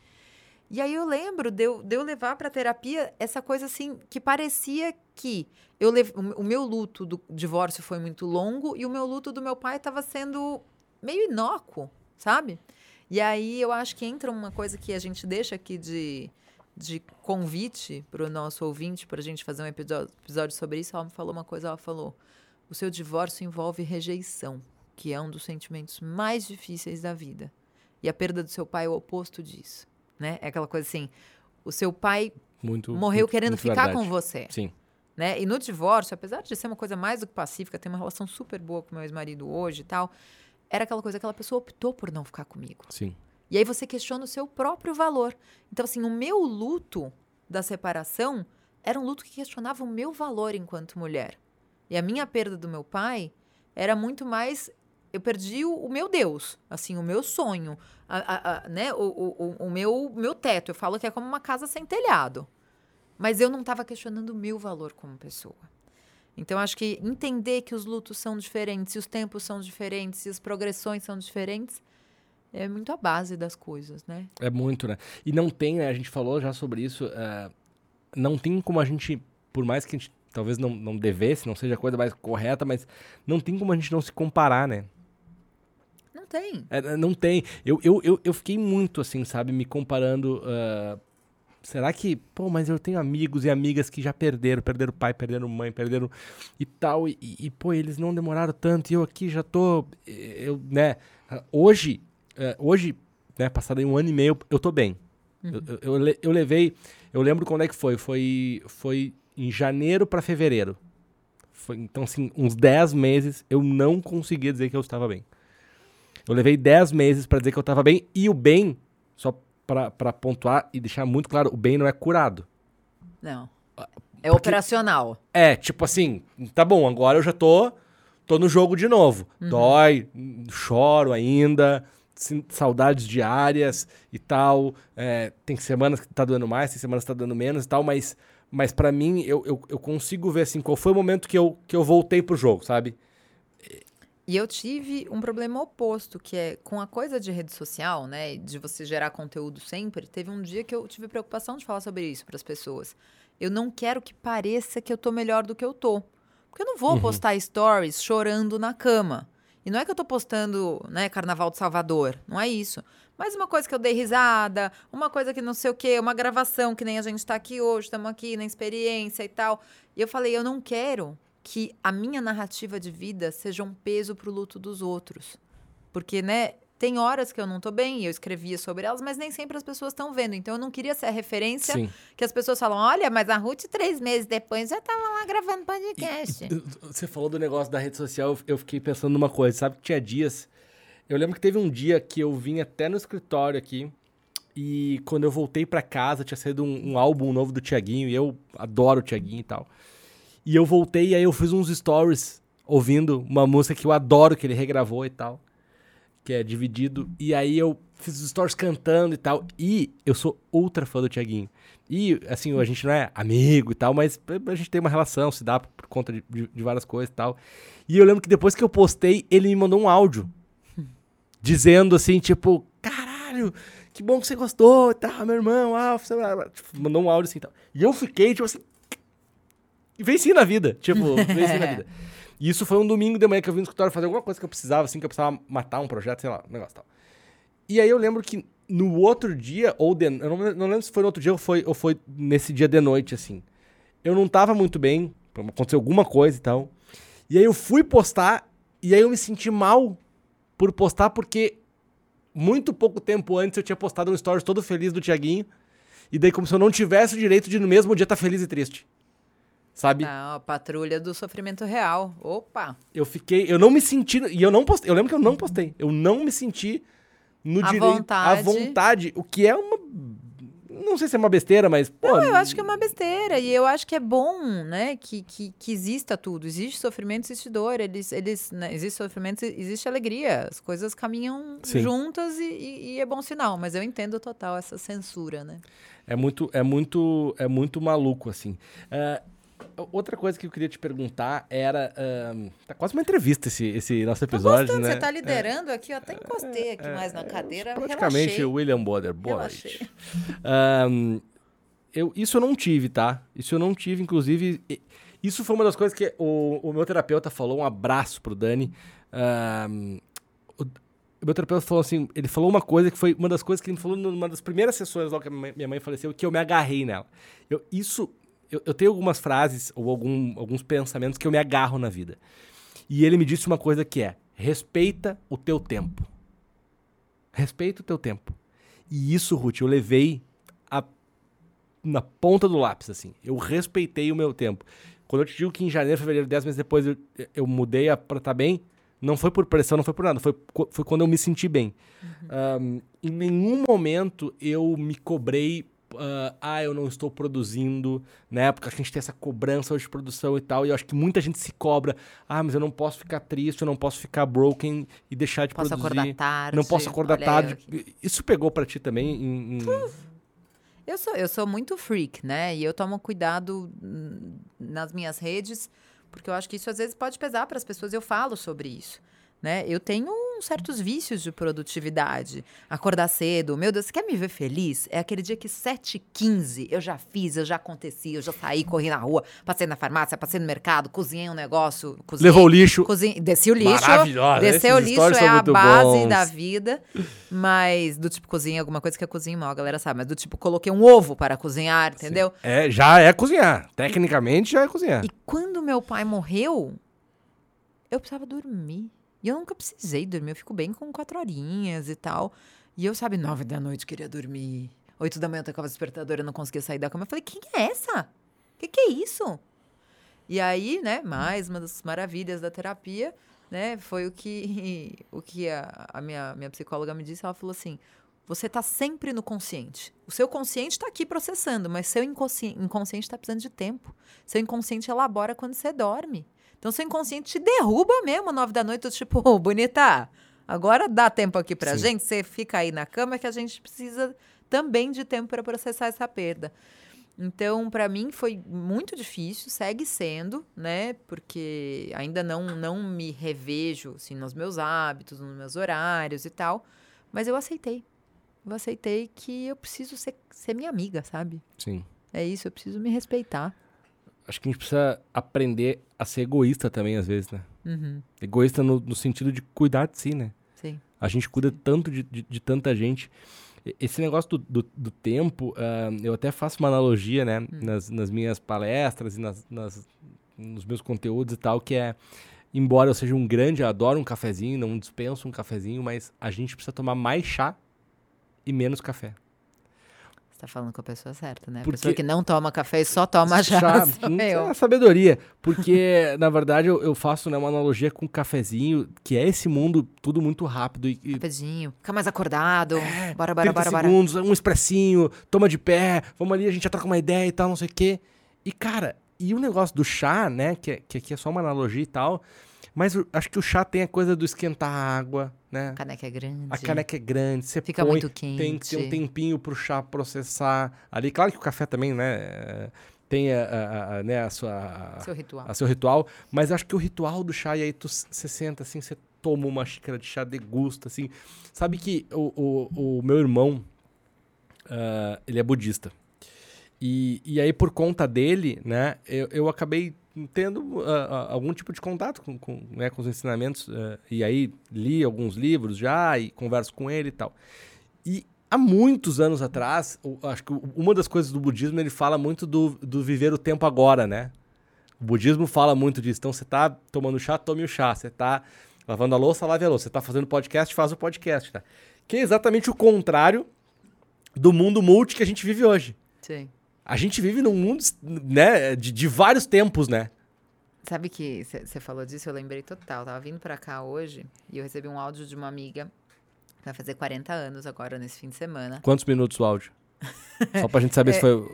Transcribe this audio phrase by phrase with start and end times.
[0.71, 4.21] E aí eu lembro de eu, de eu levar para terapia essa coisa assim que
[4.21, 5.49] parecia que
[5.81, 5.93] eu
[6.37, 9.77] o meu luto do divórcio foi muito longo e o meu luto do meu pai
[9.77, 10.61] estava sendo
[11.01, 12.59] meio inócuo, sabe?
[13.11, 16.31] E aí eu acho que entra uma coisa que a gente deixa aqui de,
[16.77, 20.95] de convite para o nosso ouvinte, para a gente fazer um episódio sobre isso.
[20.95, 22.15] Ela me falou uma coisa, ela falou:
[22.69, 24.61] o seu divórcio envolve rejeição,
[24.95, 27.51] que é um dos sentimentos mais difíceis da vida.
[28.03, 29.87] E a perda do seu pai é o oposto disso,
[30.19, 30.39] né?
[30.41, 31.09] É aquela coisa assim,
[31.65, 33.99] o seu pai Muito, morreu muito- querendo muito ficar verdade.
[33.99, 34.47] com você.
[34.51, 34.73] Sim.
[35.17, 35.41] né?
[35.41, 38.27] E no divórcio, apesar de ser uma coisa mais do que pacífica, ter uma relação
[38.27, 40.11] super boa com meu ex-marido hoje e tal,
[40.71, 42.85] era aquela coisa, aquela pessoa optou por não ficar comigo.
[42.91, 43.17] Sim.
[43.51, 45.35] E aí você questiona o seu próprio valor.
[45.73, 47.13] Então, assim, o meu luto
[47.49, 48.45] da separação
[48.85, 51.39] era um luto que questionava o meu valor enquanto mulher.
[51.91, 53.33] E a minha perda do meu pai
[53.75, 54.71] era muito mais.
[55.13, 58.93] Eu perdi o, o meu Deus, assim, o meu sonho, a- a- a- né?
[58.93, 60.71] o, o, o- meu, meu teto.
[60.71, 62.47] Eu falo que é como uma casa sem telhado.
[63.17, 65.57] Mas eu não estava questionando o meu valor como pessoa.
[66.37, 70.29] Então, acho que entender que os lutos são diferentes, e os tempos são diferentes, e
[70.29, 71.83] as progressões são diferentes,
[72.53, 74.29] é muito a base das coisas, né?
[74.41, 74.97] É muito, né?
[75.27, 75.89] E não tem, né?
[75.89, 77.07] A gente falou já sobre isso.
[77.13, 77.51] eh,
[78.15, 79.21] não tem como a gente,
[79.53, 82.65] por mais que a gente talvez não, não devesse, não seja a coisa mais correta,
[82.65, 82.87] mas
[83.27, 84.85] não tem como a gente não se comparar, né?
[86.33, 86.67] Não tem.
[86.71, 87.43] É, não tem.
[87.65, 90.43] Eu, eu, eu, eu fiquei muito assim, sabe, me comparando.
[90.45, 90.99] ah,
[91.63, 95.49] será que, pô, mas eu tenho amigos e amigas que já perderam, perderam pai, perderam
[95.49, 96.11] mãe, perderam
[96.59, 100.61] e tal, e, e, pô, eles não demoraram tanto, e eu aqui já tô, eu,
[100.71, 100.97] né,
[101.53, 102.01] hoje,
[102.37, 102.95] eh, hoje,
[103.39, 104.97] né, passado aí um ano e meio, eu tô bem.
[105.43, 106.75] Eu, eu, eu eu levei,
[107.13, 110.77] eu lembro quando é que foi, foi, foi em janeiro pra fevereiro.
[111.53, 115.25] Foi, então, assim, uns 10 meses eu não conseguia dizer que eu estava bem.
[116.29, 118.07] Eu levei 10 meses pra dizer que eu tava bem.
[118.15, 118.77] E o bem,
[119.17, 119.35] só
[119.67, 122.47] pra, pra pontuar e deixar muito claro, o bem não é curado.
[123.21, 123.49] Não.
[123.77, 123.87] É
[124.23, 125.17] porque- operacional.
[125.33, 126.23] É, tipo assim,
[126.55, 127.73] tá bom, agora eu já tô,
[128.27, 129.27] tô no jogo de novo.
[129.41, 134.75] Dói, hum, choro ainda, sinto saudades diárias e tal.
[134.97, 137.83] É, tem semanas que tá doendo mais, tem semanas que tá doendo menos e tal,
[137.85, 138.17] mas,
[138.51, 141.57] mas para mim, eu, eu, eu consigo ver assim, qual foi o momento que eu,
[141.67, 142.97] que eu voltei pro jogo, sabe?
[144.29, 148.37] E eu tive um problema oposto, que é com a coisa de rede social, né?
[148.37, 150.07] De você gerar conteúdo sempre.
[150.07, 152.95] Teve um dia que eu tive preocupação de falar sobre isso para as pessoas.
[153.41, 156.03] Eu não quero que pareça que eu tô melhor do que eu tô.
[156.51, 159.27] Porque eu não vou postar stories chorando na cama.
[159.65, 162.21] E não é que eu tô postando, né, Carnaval de Salvador.
[162.29, 162.85] Não é isso.
[163.17, 166.13] Mas uma coisa que eu dei risada, uma coisa que não sei o quê, uma
[166.13, 169.63] gravação que nem a gente tá aqui hoje, estamos aqui na experiência e tal.
[169.97, 171.19] E eu falei, eu não quero
[171.51, 175.39] que a minha narrativa de vida seja um peso pro luto dos outros.
[175.91, 179.17] Porque, né, tem horas que eu não tô bem e eu escrevia sobre elas, mas
[179.17, 180.35] nem sempre as pessoas estão vendo.
[180.35, 181.89] Então eu não queria ser a referência Sim.
[182.15, 185.65] que as pessoas falam: olha, mas a Ruth, três meses depois, já tava lá gravando
[185.65, 186.47] podcast.
[186.83, 190.01] Você falou do negócio da rede social, eu- fiquei pensando numa coisa, sabe que tinha
[190.01, 190.47] dias.
[191.09, 193.91] Eu lembro que teve um dia que eu vim até no escritório aqui
[194.55, 198.15] e quando eu voltei pra casa tinha saído um, um álbum novo do Tiaguinho e
[198.15, 199.67] eu adoro o Tiaguinho e tal.
[200.49, 204.35] E eu voltei e aí eu fiz uns stories ouvindo uma música que eu adoro
[204.35, 205.39] que ele regravou e tal,
[206.25, 207.07] que é dividido.
[207.21, 209.45] E aí eu fiz os stories cantando e tal.
[209.59, 211.51] E eu sou ultra fã do Tiaguinho.
[211.91, 215.31] E, assim, a gente não é amigo e tal, mas a gente tem uma relação,
[215.31, 217.37] se dá por conta de, de- de várias coisas e tal.
[217.87, 220.27] E eu lembro que depois que eu postei, ele me mandou um áudio.
[221.43, 223.53] Dizendo assim, tipo, caralho,
[223.93, 226.15] que bom que você gostou e tal, meu irmão, ah, você...
[226.55, 227.53] tipo, mandou um áudio assim e tal.
[227.75, 228.61] E eu fiquei, tipo assim,
[230.03, 231.87] venci na vida, tipo, venci na vida.
[232.41, 234.39] E isso foi um domingo de manhã que eu vim no escritório fazer alguma coisa
[234.39, 236.77] que eu precisava, assim, que eu precisava matar um projeto, sei lá, um negócio e
[236.77, 236.87] tal.
[237.69, 240.93] E aí eu lembro que no outro dia, ou de, eu não, não lembro se
[240.93, 243.43] foi no outro dia ou foi, ou foi nesse dia de noite, assim.
[244.05, 246.71] Eu não tava muito bem, aconteceu alguma coisa e tal.
[247.29, 248.49] E aí eu fui postar,
[248.83, 249.99] e aí eu me senti mal
[250.57, 251.59] por postar, porque
[252.35, 255.45] muito pouco tempo antes eu tinha postado um stories todo feliz do Tiaguinho.
[256.11, 258.41] E daí, como se eu não tivesse o direito de no mesmo dia estar feliz
[258.41, 258.87] e triste.
[259.79, 260.05] Sabe?
[260.05, 262.13] Não, a patrulha do sofrimento real.
[262.21, 262.77] Opa!
[262.93, 263.47] Eu fiquei.
[263.49, 264.19] Eu não me senti.
[264.27, 264.91] E eu não postei.
[264.91, 265.73] Eu lembro que eu não postei.
[265.79, 266.83] Eu não me senti
[267.45, 267.85] no direito.
[267.87, 268.41] vontade.
[268.41, 269.13] À vontade.
[269.15, 269.79] O que é uma.
[270.85, 271.89] Não sei se é uma besteira, mas.
[271.89, 273.39] Pô, Não, eu acho que é uma besteira.
[273.39, 276.45] E eu acho que é bom, né, que, que, que exista tudo.
[276.47, 277.79] Existe sofrimento, existe dor.
[277.79, 280.49] Eles, eles, né, existe sofrimento, existe alegria.
[280.51, 281.81] As coisas caminham Sim.
[281.83, 283.57] juntas e, e- e é bom sinal.
[283.57, 285.59] Mas eu entendo total essa censura, né?
[286.05, 288.57] É muito, é muito, é muito maluco, assim.
[288.91, 289.23] É,
[289.93, 291.93] outra coisa que eu queria te perguntar era.
[291.97, 294.93] ahn, tá quase uma entrevista esse, esse nosso episódio, gostando, né?
[294.95, 297.75] você tá liderando aqui, eu até encostei aqui É, mais na é, cadeira.
[297.75, 298.45] Praticamente relaxei.
[298.45, 299.13] o William Bonner.
[299.15, 299.71] Boa Relaxei.
[299.73, 299.91] noite.
[300.45, 301.21] Ahn,
[301.95, 303.23] eu, isso eu não tive, tá?
[303.35, 304.61] Isso eu não tive, inclusive.
[305.23, 307.59] Isso foi uma das coisas que o, o meu terapeuta falou.
[307.59, 308.73] Um abraço pro Dani.
[309.13, 309.99] Ahn,
[310.57, 313.61] o, o meu terapeuta falou assim: ele falou uma coisa que foi uma das coisas
[313.65, 316.13] que ele falou numa das primeiras sessões logo que a minha mãe- minha mãe faleceu,
[316.15, 317.07] que eu me agarrei nela.
[317.51, 318.09] Eu, isso.
[318.51, 322.17] Eu, eu tenho algumas frases ou algum- alguns pensamentos que eu me agarro na vida.
[322.89, 326.07] E ele me disse uma coisa que é: respeita o teu tempo.
[327.33, 328.33] Respeita o teu tempo.
[328.91, 330.23] E isso, Ruth, eu levei
[330.71, 330.83] a-
[331.85, 333.15] na ponta do lápis, assim.
[333.23, 334.65] Eu respeitei o meu tempo.
[335.07, 336.97] Quando eu te digo que em janeiro, fevereiro, dez meses depois, eu,
[337.35, 338.61] eu mudei a- pra estar bem,
[339.01, 340.19] não foi por pressão, não foi por nada.
[340.21, 340.35] Foi,
[340.71, 341.75] foi quando eu me senti bem.
[342.29, 345.65] Ahm, em nenhum momento eu me cobrei.
[345.97, 348.51] Ah, ah, eu não estou produzindo, né?
[348.53, 350.67] Porque a gente tem essa cobrança hoje de produção e tal.
[350.67, 351.97] E eu acho que muita gente se cobra.
[352.29, 355.55] Ah, mas eu não posso ficar triste, eu não posso ficar broken e deixar de
[355.55, 355.99] Posso produzir.
[355.99, 356.57] acordar tarde.
[356.57, 357.53] Não posso acordar tarde.
[357.55, 357.97] aqui.
[358.03, 359.09] Isso pegou pra ti também?
[359.23, 359.67] em- em-
[360.87, 362.57] Eu sou, eu sou muito freak, né?
[362.57, 363.71] E eu tomo cuidado
[364.59, 365.69] nas minhas redes,
[366.11, 367.93] porque eu acho que isso às vezes pode pesar para as pessoas.
[367.93, 368.99] Eu falo sobre isso,
[369.43, 369.65] né?
[369.69, 372.45] Eu tenho uns certos vícios de produtividade.
[372.71, 373.57] Acordar cedo.
[373.57, 374.89] Meu Deus, você quer me ver feliz?
[374.91, 378.89] É aquele dia que 7h15 eu já fiz, eu já aconteci, eu já saí, corri
[378.89, 381.99] na rua, passei na farmácia, passei no mercado, cozinhei um negócio.
[382.07, 382.85] Cozinhei, Levou o lixo.
[382.85, 383.83] Cozinhei, desci o lixo.
[383.83, 386.09] Maravilhosa, Descer o lixo é a base bons.
[386.09, 386.83] da vida.
[387.31, 389.99] Mas do tipo cozinha alguma coisa que eu cozinho mal, a galera sabe.
[389.99, 392.33] Mas do tipo, coloquei um ovo para cozinhar, entendeu?
[392.43, 393.69] É, já é cozinhar.
[393.75, 395.05] Tecnicamente já é cozinhar.
[395.05, 396.75] E quando meu pai morreu,
[397.91, 398.91] eu precisava dormir.
[399.23, 400.33] E eu nunca precisei dormir.
[400.33, 402.33] Eu fico bem com quatro horinhas e tal.
[402.77, 404.71] E eu, sabe, nove da noite queria dormir.
[405.01, 407.05] Oito da manhã eu tocava despertador, eu não conseguia sair da cama.
[407.05, 408.03] Eu falei, quem é essa?
[408.03, 409.39] O que, que é isso?
[410.29, 413.15] E aí, né, mais uma das maravilhas da terapia,
[413.51, 417.25] né, foi o que, o que a, a minha, minha psicóloga me disse.
[417.25, 417.79] Ela falou assim,
[418.27, 419.95] você está sempre no consciente.
[420.07, 423.95] O seu consciente está aqui processando, mas seu inconsci- inconsciente está precisando de tempo.
[424.27, 426.27] Seu inconsciente elabora quando você dorme.
[426.59, 430.09] Então, seu inconsciente te derruba mesmo nove da noite, tipo, "Ô, bonita,
[430.47, 431.79] agora dá tempo aqui pra Sim.
[431.79, 434.15] gente, você fica aí na cama que a gente precisa
[434.51, 436.53] também de tempo para processar essa perda.
[437.19, 440.93] Então, para mim foi muito difícil, segue sendo, né?
[441.09, 446.65] Porque ainda não não me revejo assim nos meus hábitos, nos meus horários e tal,
[447.11, 447.85] mas eu aceitei.
[448.47, 451.43] Eu aceitei que eu preciso ser, ser minha amiga, sabe?
[451.59, 451.85] Sim.
[452.13, 453.55] É isso, eu preciso me respeitar.
[454.29, 457.41] Acho que a gente precisa aprender a ser egoísta também, às vezes, né?
[457.65, 460.31] Uhum, Egoísta no, no sentido de cuidar de si, né?
[460.55, 460.79] sim.
[461.01, 463.11] A gente cuida tanto de, de, de tanta gente.
[463.81, 467.47] Esse negócio do, do, do tempo, ah, eu até faço uma analogia, né?
[467.53, 469.89] Nas, nas minhas palestras e nas, nas-
[470.37, 471.95] nos meus conteúdos e tal, que é...
[472.53, 476.31] Embora eu seja um grande, eu adoro um cafezinho, não dispenso um cafezinho, mas a
[476.31, 477.55] gente precisa tomar mais chá
[478.47, 479.15] e menos café.
[480.39, 481.63] Você tá falando com a pessoa certa, né?
[481.63, 483.83] A Porque- pessoa que não toma café e só toma chá,
[484.31, 484.51] eu.
[484.51, 485.19] é sabedoria.
[485.43, 489.49] Porque, na verdade, eu, eu faço né, uma analogia com o cafezinho, que é esse
[489.49, 491.73] mundo tudo muito rápido e, e Rapidinho.
[491.79, 492.77] Fica mais acordado.
[493.17, 493.89] bora, bora, 30 bora, bora.
[493.89, 497.33] segundos, um expressinho, toma de pé, vamos ali, a gente já troca uma ideia e
[497.33, 497.99] tal, não sei o quê.
[498.45, 501.41] E, cara, e o negócio do chá, né, que, é- que aqui é só uma
[501.41, 502.23] analogia e tal,
[502.73, 505.71] mas eu acho que o chá tem a coisa do esquentar a água, né?
[505.71, 506.47] A caneca é grande.
[506.51, 508.91] A caneca é grande, você Fica põe, muito tem que ter um quente.
[508.91, 511.11] tempinho pro chá processar ali.
[511.11, 512.71] Claro que o café também, né,
[513.09, 514.99] tem a, a- a- né, a sua...
[515.05, 515.47] Seu ritual.
[515.49, 518.63] a seu ritual, mas acho que o ritual do chá, e aí tu você senta
[518.63, 521.09] assim, você toma uma xícara de chá, degusta, assim.
[521.53, 523.65] Sabe que o, o, o meu irmão,
[524.71, 525.91] ah, ele é budista.
[526.81, 529.93] E, e aí, por conta dele, né, eu, eu acabei
[530.33, 533.69] tendo ah, algum tipo de contato com, com, né, com os ensinamentos.
[533.71, 537.35] ah, e aí, li alguns livros já e converso com ele e tal.
[538.05, 542.47] E há muitos anos atrás, acho que uma das coisas do budismo, ele fala muito
[542.47, 544.31] do, do viver o tempo agora, né?
[545.01, 546.19] O budismo fala muito disso.
[546.19, 547.95] Então, você tá tomando chá, tome o chá.
[547.95, 548.43] Você tá
[548.87, 549.85] lavando a louça, lave a louça.
[549.85, 551.63] Você tá fazendo podcast, faz o podcast, tá?
[552.07, 553.47] Que é exatamente o contrário
[554.35, 555.97] do mundo multi que a gente vive hoje.
[556.21, 556.49] Sim.
[556.89, 560.11] A gente vive num mundo, né, de, de vários tempos, né?
[560.89, 563.05] Sabe que você falou disso, eu lembrei total.
[563.05, 565.93] Tava vindo pra cá hoje e eu recebi um áudio de uma amiga
[566.59, 568.81] que vai fazer 40 anos agora, nesse fim de semana.
[568.83, 569.71] Quantos minutos o áudio?
[570.59, 571.47] Só pra gente saber se foi...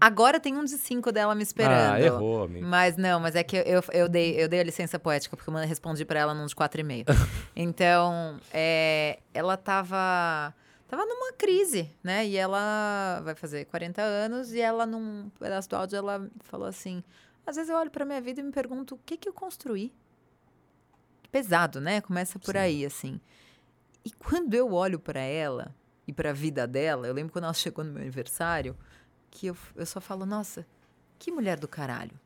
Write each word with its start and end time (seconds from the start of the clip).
Agora 0.00 0.40
tem 0.40 0.56
um 0.56 0.64
de 0.64 0.78
cinco 0.78 1.12
dela 1.12 1.34
me 1.34 1.42
esperando. 1.42 1.94
Ah, 1.94 2.00
errou, 2.00 2.44
amigo. 2.44 2.66
Mas 2.66 2.96
não, 2.96 3.20
mas 3.20 3.34
é 3.34 3.42
que 3.42 3.56
eu, 3.56 3.62
eu, 3.62 3.82
eu 3.92 4.08
dei, 4.08 4.42
eu 4.42 4.48
dei 4.48 4.60
a 4.60 4.62
licença 4.62 4.98
poética, 4.98 5.36
porque 5.36 5.50
eu 5.50 5.54
respondi 5.56 6.04
pra 6.04 6.20
ela 6.20 6.34
num 6.34 6.46
de 6.46 6.54
quatro 6.54 6.80
e 6.80 6.84
meio. 6.84 7.04
então, 7.56 8.38
é, 8.52 9.18
ela 9.34 9.56
tava, 9.56 10.54
tava 10.92 11.06
numa 11.06 11.32
crise, 11.32 11.90
né? 12.04 12.26
E 12.26 12.36
ela 12.36 13.22
vai 13.24 13.34
fazer 13.34 13.64
40 13.64 14.02
anos 14.02 14.52
e 14.52 14.60
ela, 14.60 14.84
num 14.84 15.30
pedaço 15.38 15.66
do 15.70 15.76
áudio, 15.76 15.96
ela 15.96 16.30
falou 16.40 16.66
assim... 16.66 17.02
Às 17.46 17.56
vezes 17.56 17.70
eu 17.70 17.76
olho 17.78 17.90
pra 17.90 18.04
minha 18.04 18.20
vida 18.20 18.40
e 18.40 18.44
me 18.44 18.52
pergunto 18.52 18.94
o 18.94 18.98
que 18.98 19.16
que 19.16 19.26
eu 19.26 19.32
construí. 19.32 19.90
Pesado, 21.30 21.80
né? 21.80 22.02
Começa 22.02 22.38
por 22.38 22.52
Sim. 22.52 22.60
aí, 22.60 22.84
assim. 22.84 23.18
E 24.04 24.10
quando 24.10 24.52
eu 24.52 24.74
olho 24.74 24.98
pra 25.00 25.20
ela 25.20 25.74
e 26.06 26.12
pra 26.12 26.30
vida 26.34 26.66
dela, 26.66 27.06
eu 27.06 27.14
lembro 27.14 27.32
quando 27.32 27.44
ela 27.44 27.54
chegou 27.54 27.82
no 27.82 27.90
meu 27.92 28.02
aniversário, 28.02 28.76
que 29.30 29.46
eu, 29.46 29.56
eu 29.74 29.86
só 29.86 29.98
falo, 29.98 30.26
nossa, 30.26 30.66
que 31.18 31.32
mulher 31.32 31.58
do 31.58 31.66
caralho. 31.66 32.20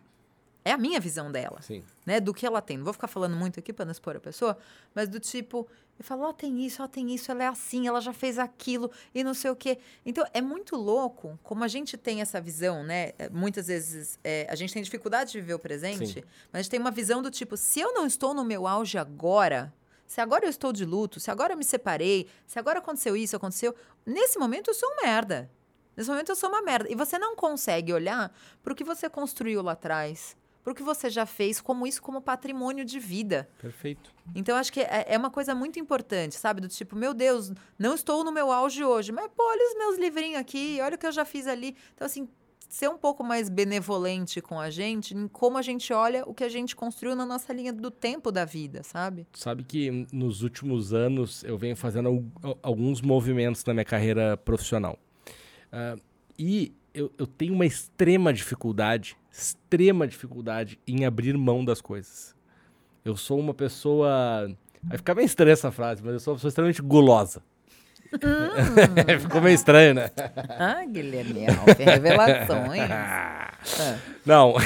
É 0.64 0.72
a 0.72 0.76
minha 0.76 0.98
visão 0.98 1.30
dela 1.30 1.62
Sim. 1.62 1.84
né, 2.04 2.18
do 2.18 2.34
que 2.34 2.44
ela 2.44 2.60
tem. 2.60 2.76
Não 2.76 2.84
vou 2.84 2.92
ficar 2.92 3.06
falando 3.06 3.36
muito 3.36 3.60
aqui 3.60 3.72
para 3.72 3.84
não 3.84 3.92
expor 3.92 4.16
a 4.16 4.20
pessoa, 4.20 4.58
mas 4.92 5.08
do 5.08 5.20
tipo, 5.20 5.68
eu 5.98 6.04
falo, 6.04 6.24
ó, 6.24 6.32
tem 6.32 6.64
isso, 6.64 6.82
ó, 6.82 6.86
tem 6.86 7.14
isso, 7.14 7.30
ela 7.30 7.44
é 7.44 7.46
assim, 7.46 7.88
ela 7.88 8.00
já 8.00 8.12
fez 8.12 8.38
aquilo 8.38 8.90
e 9.14 9.24
não 9.24 9.32
sei 9.32 9.50
o 9.50 9.56
quê. 9.56 9.78
Então, 10.04 10.26
é 10.34 10.42
muito 10.42 10.76
louco 10.76 11.38
como 11.42 11.64
a 11.64 11.68
gente 11.68 11.96
tem 11.96 12.20
essa 12.20 12.40
visão, 12.40 12.84
né? 12.84 13.12
É, 13.18 13.30
Muitas 13.30 13.66
vezes 13.68 14.18
é, 14.22 14.46
a 14.50 14.54
gente 14.54 14.72
tem 14.74 14.82
dificuldade 14.82 15.32
de 15.32 15.40
viver 15.40 15.54
o 15.54 15.58
presente, 15.58 16.06
Sim. 16.06 16.22
mas 16.52 16.60
a 16.60 16.62
gente 16.62 16.70
tem 16.70 16.80
uma 16.80 16.90
visão 16.90 17.22
do 17.22 17.30
tipo, 17.30 17.56
se 17.56 17.80
eu 17.80 17.94
não 17.94 18.06
estou 18.06 18.34
no 18.34 18.44
meu 18.44 18.66
auge 18.66 18.98
agora, 18.98 19.72
se 20.06 20.20
agora 20.20 20.44
eu 20.44 20.50
estou 20.50 20.72
de 20.72 20.84
luto, 20.84 21.18
se 21.18 21.30
agora 21.30 21.54
eu 21.54 21.56
me 21.56 21.64
separei, 21.64 22.28
se 22.46 22.58
agora 22.58 22.78
aconteceu 22.78 23.16
isso, 23.16 23.34
aconteceu, 23.34 23.74
nesse 24.04 24.38
momento 24.38 24.68
eu 24.68 24.74
sou 24.74 24.88
um 24.90 24.96
merda. 25.02 25.50
Nesse 25.96 26.10
momento 26.10 26.28
eu 26.28 26.36
sou 26.36 26.50
uma 26.50 26.60
merda. 26.60 26.92
E 26.92 26.94
você 26.94 27.18
não 27.18 27.34
consegue 27.34 27.92
olhar 27.92 28.30
para 28.62 28.72
o 28.72 28.76
que 28.76 28.84
você 28.84 29.08
construiu 29.08 29.62
lá 29.62 29.72
atrás, 29.72 30.36
para 30.66 30.72
o 30.72 30.74
que 30.74 30.82
você 30.82 31.08
já 31.08 31.24
fez, 31.24 31.60
como 31.60 31.86
isso 31.86 32.02
como 32.02 32.20
patrimônio 32.20 32.84
de 32.84 32.98
vida. 32.98 33.48
Perfeito. 33.62 34.12
Então, 34.34 34.56
acho 34.56 34.72
que 34.72 34.80
é, 34.80 35.04
é 35.10 35.16
uma 35.16 35.30
coisa 35.30 35.54
muito 35.54 35.78
importante, 35.78 36.34
sabe? 36.34 36.60
Do 36.60 36.66
tipo, 36.66 36.96
meu 36.96 37.14
Deus, 37.14 37.52
não 37.78 37.94
estou 37.94 38.24
no 38.24 38.32
meu 38.32 38.50
auge 38.50 38.82
hoje, 38.82 39.12
mas 39.12 39.28
pô, 39.28 39.44
olha 39.48 39.64
os 39.70 39.78
meus 39.78 39.96
livrinhos 39.96 40.40
aqui, 40.40 40.80
olha 40.82 40.96
o 40.96 40.98
que 40.98 41.06
eu 41.06 41.12
já 41.12 41.24
fiz 41.24 41.46
ali. 41.46 41.76
Então, 41.94 42.04
assim, 42.04 42.28
ser 42.68 42.90
um 42.90 42.98
pouco 42.98 43.22
mais 43.22 43.48
benevolente 43.48 44.40
com 44.40 44.58
a 44.58 44.68
gente, 44.68 45.14
em 45.16 45.28
como 45.28 45.56
a 45.56 45.62
gente 45.62 45.92
olha 45.92 46.24
o 46.28 46.34
que 46.34 46.42
a 46.42 46.48
gente 46.48 46.74
construiu 46.74 47.14
na 47.14 47.24
nossa 47.24 47.52
linha 47.52 47.72
do 47.72 47.88
tempo 47.88 48.32
da 48.32 48.44
vida, 48.44 48.82
sabe? 48.82 49.24
Tu 49.30 49.38
sabe 49.38 49.62
que 49.62 50.08
nos 50.12 50.42
últimos 50.42 50.92
anos 50.92 51.44
eu 51.44 51.56
venho 51.56 51.76
fazendo 51.76 52.08
al- 52.42 52.58
alguns 52.60 53.00
movimentos 53.00 53.64
na 53.64 53.72
minha 53.72 53.84
carreira 53.84 54.36
profissional. 54.36 54.98
Ah, 55.70 55.94
e 56.36 56.74
eu, 56.96 57.12
eu 57.18 57.26
tenho 57.26 57.52
uma 57.52 57.66
extrema 57.66 58.32
dificuldade, 58.32 59.16
extrema 59.30 60.08
dificuldade 60.08 60.80
em 60.86 61.04
abrir 61.04 61.36
mão 61.36 61.62
das 61.62 61.82
coisas. 61.82 62.34
Eu 63.04 63.14
sou 63.16 63.38
uma 63.38 63.52
pessoa. 63.52 64.50
Vai 64.82 64.96
ficar 64.96 65.14
meio 65.14 65.26
estranha 65.26 65.52
essa 65.52 65.70
frase, 65.70 66.02
mas 66.02 66.14
eu 66.14 66.20
sou 66.20 66.32
uma 66.32 66.36
pessoa 66.38 66.48
extremamente 66.48 66.80
gulosa. 66.80 67.42
Ficou 69.20 69.42
meio 69.42 69.54
estranho, 69.54 69.94
né? 69.94 70.10
Ah, 70.58 70.84
Guilherme 70.86 71.46
Alves, 71.48 71.76
revelações. 71.76 72.88
Não. 74.24 74.54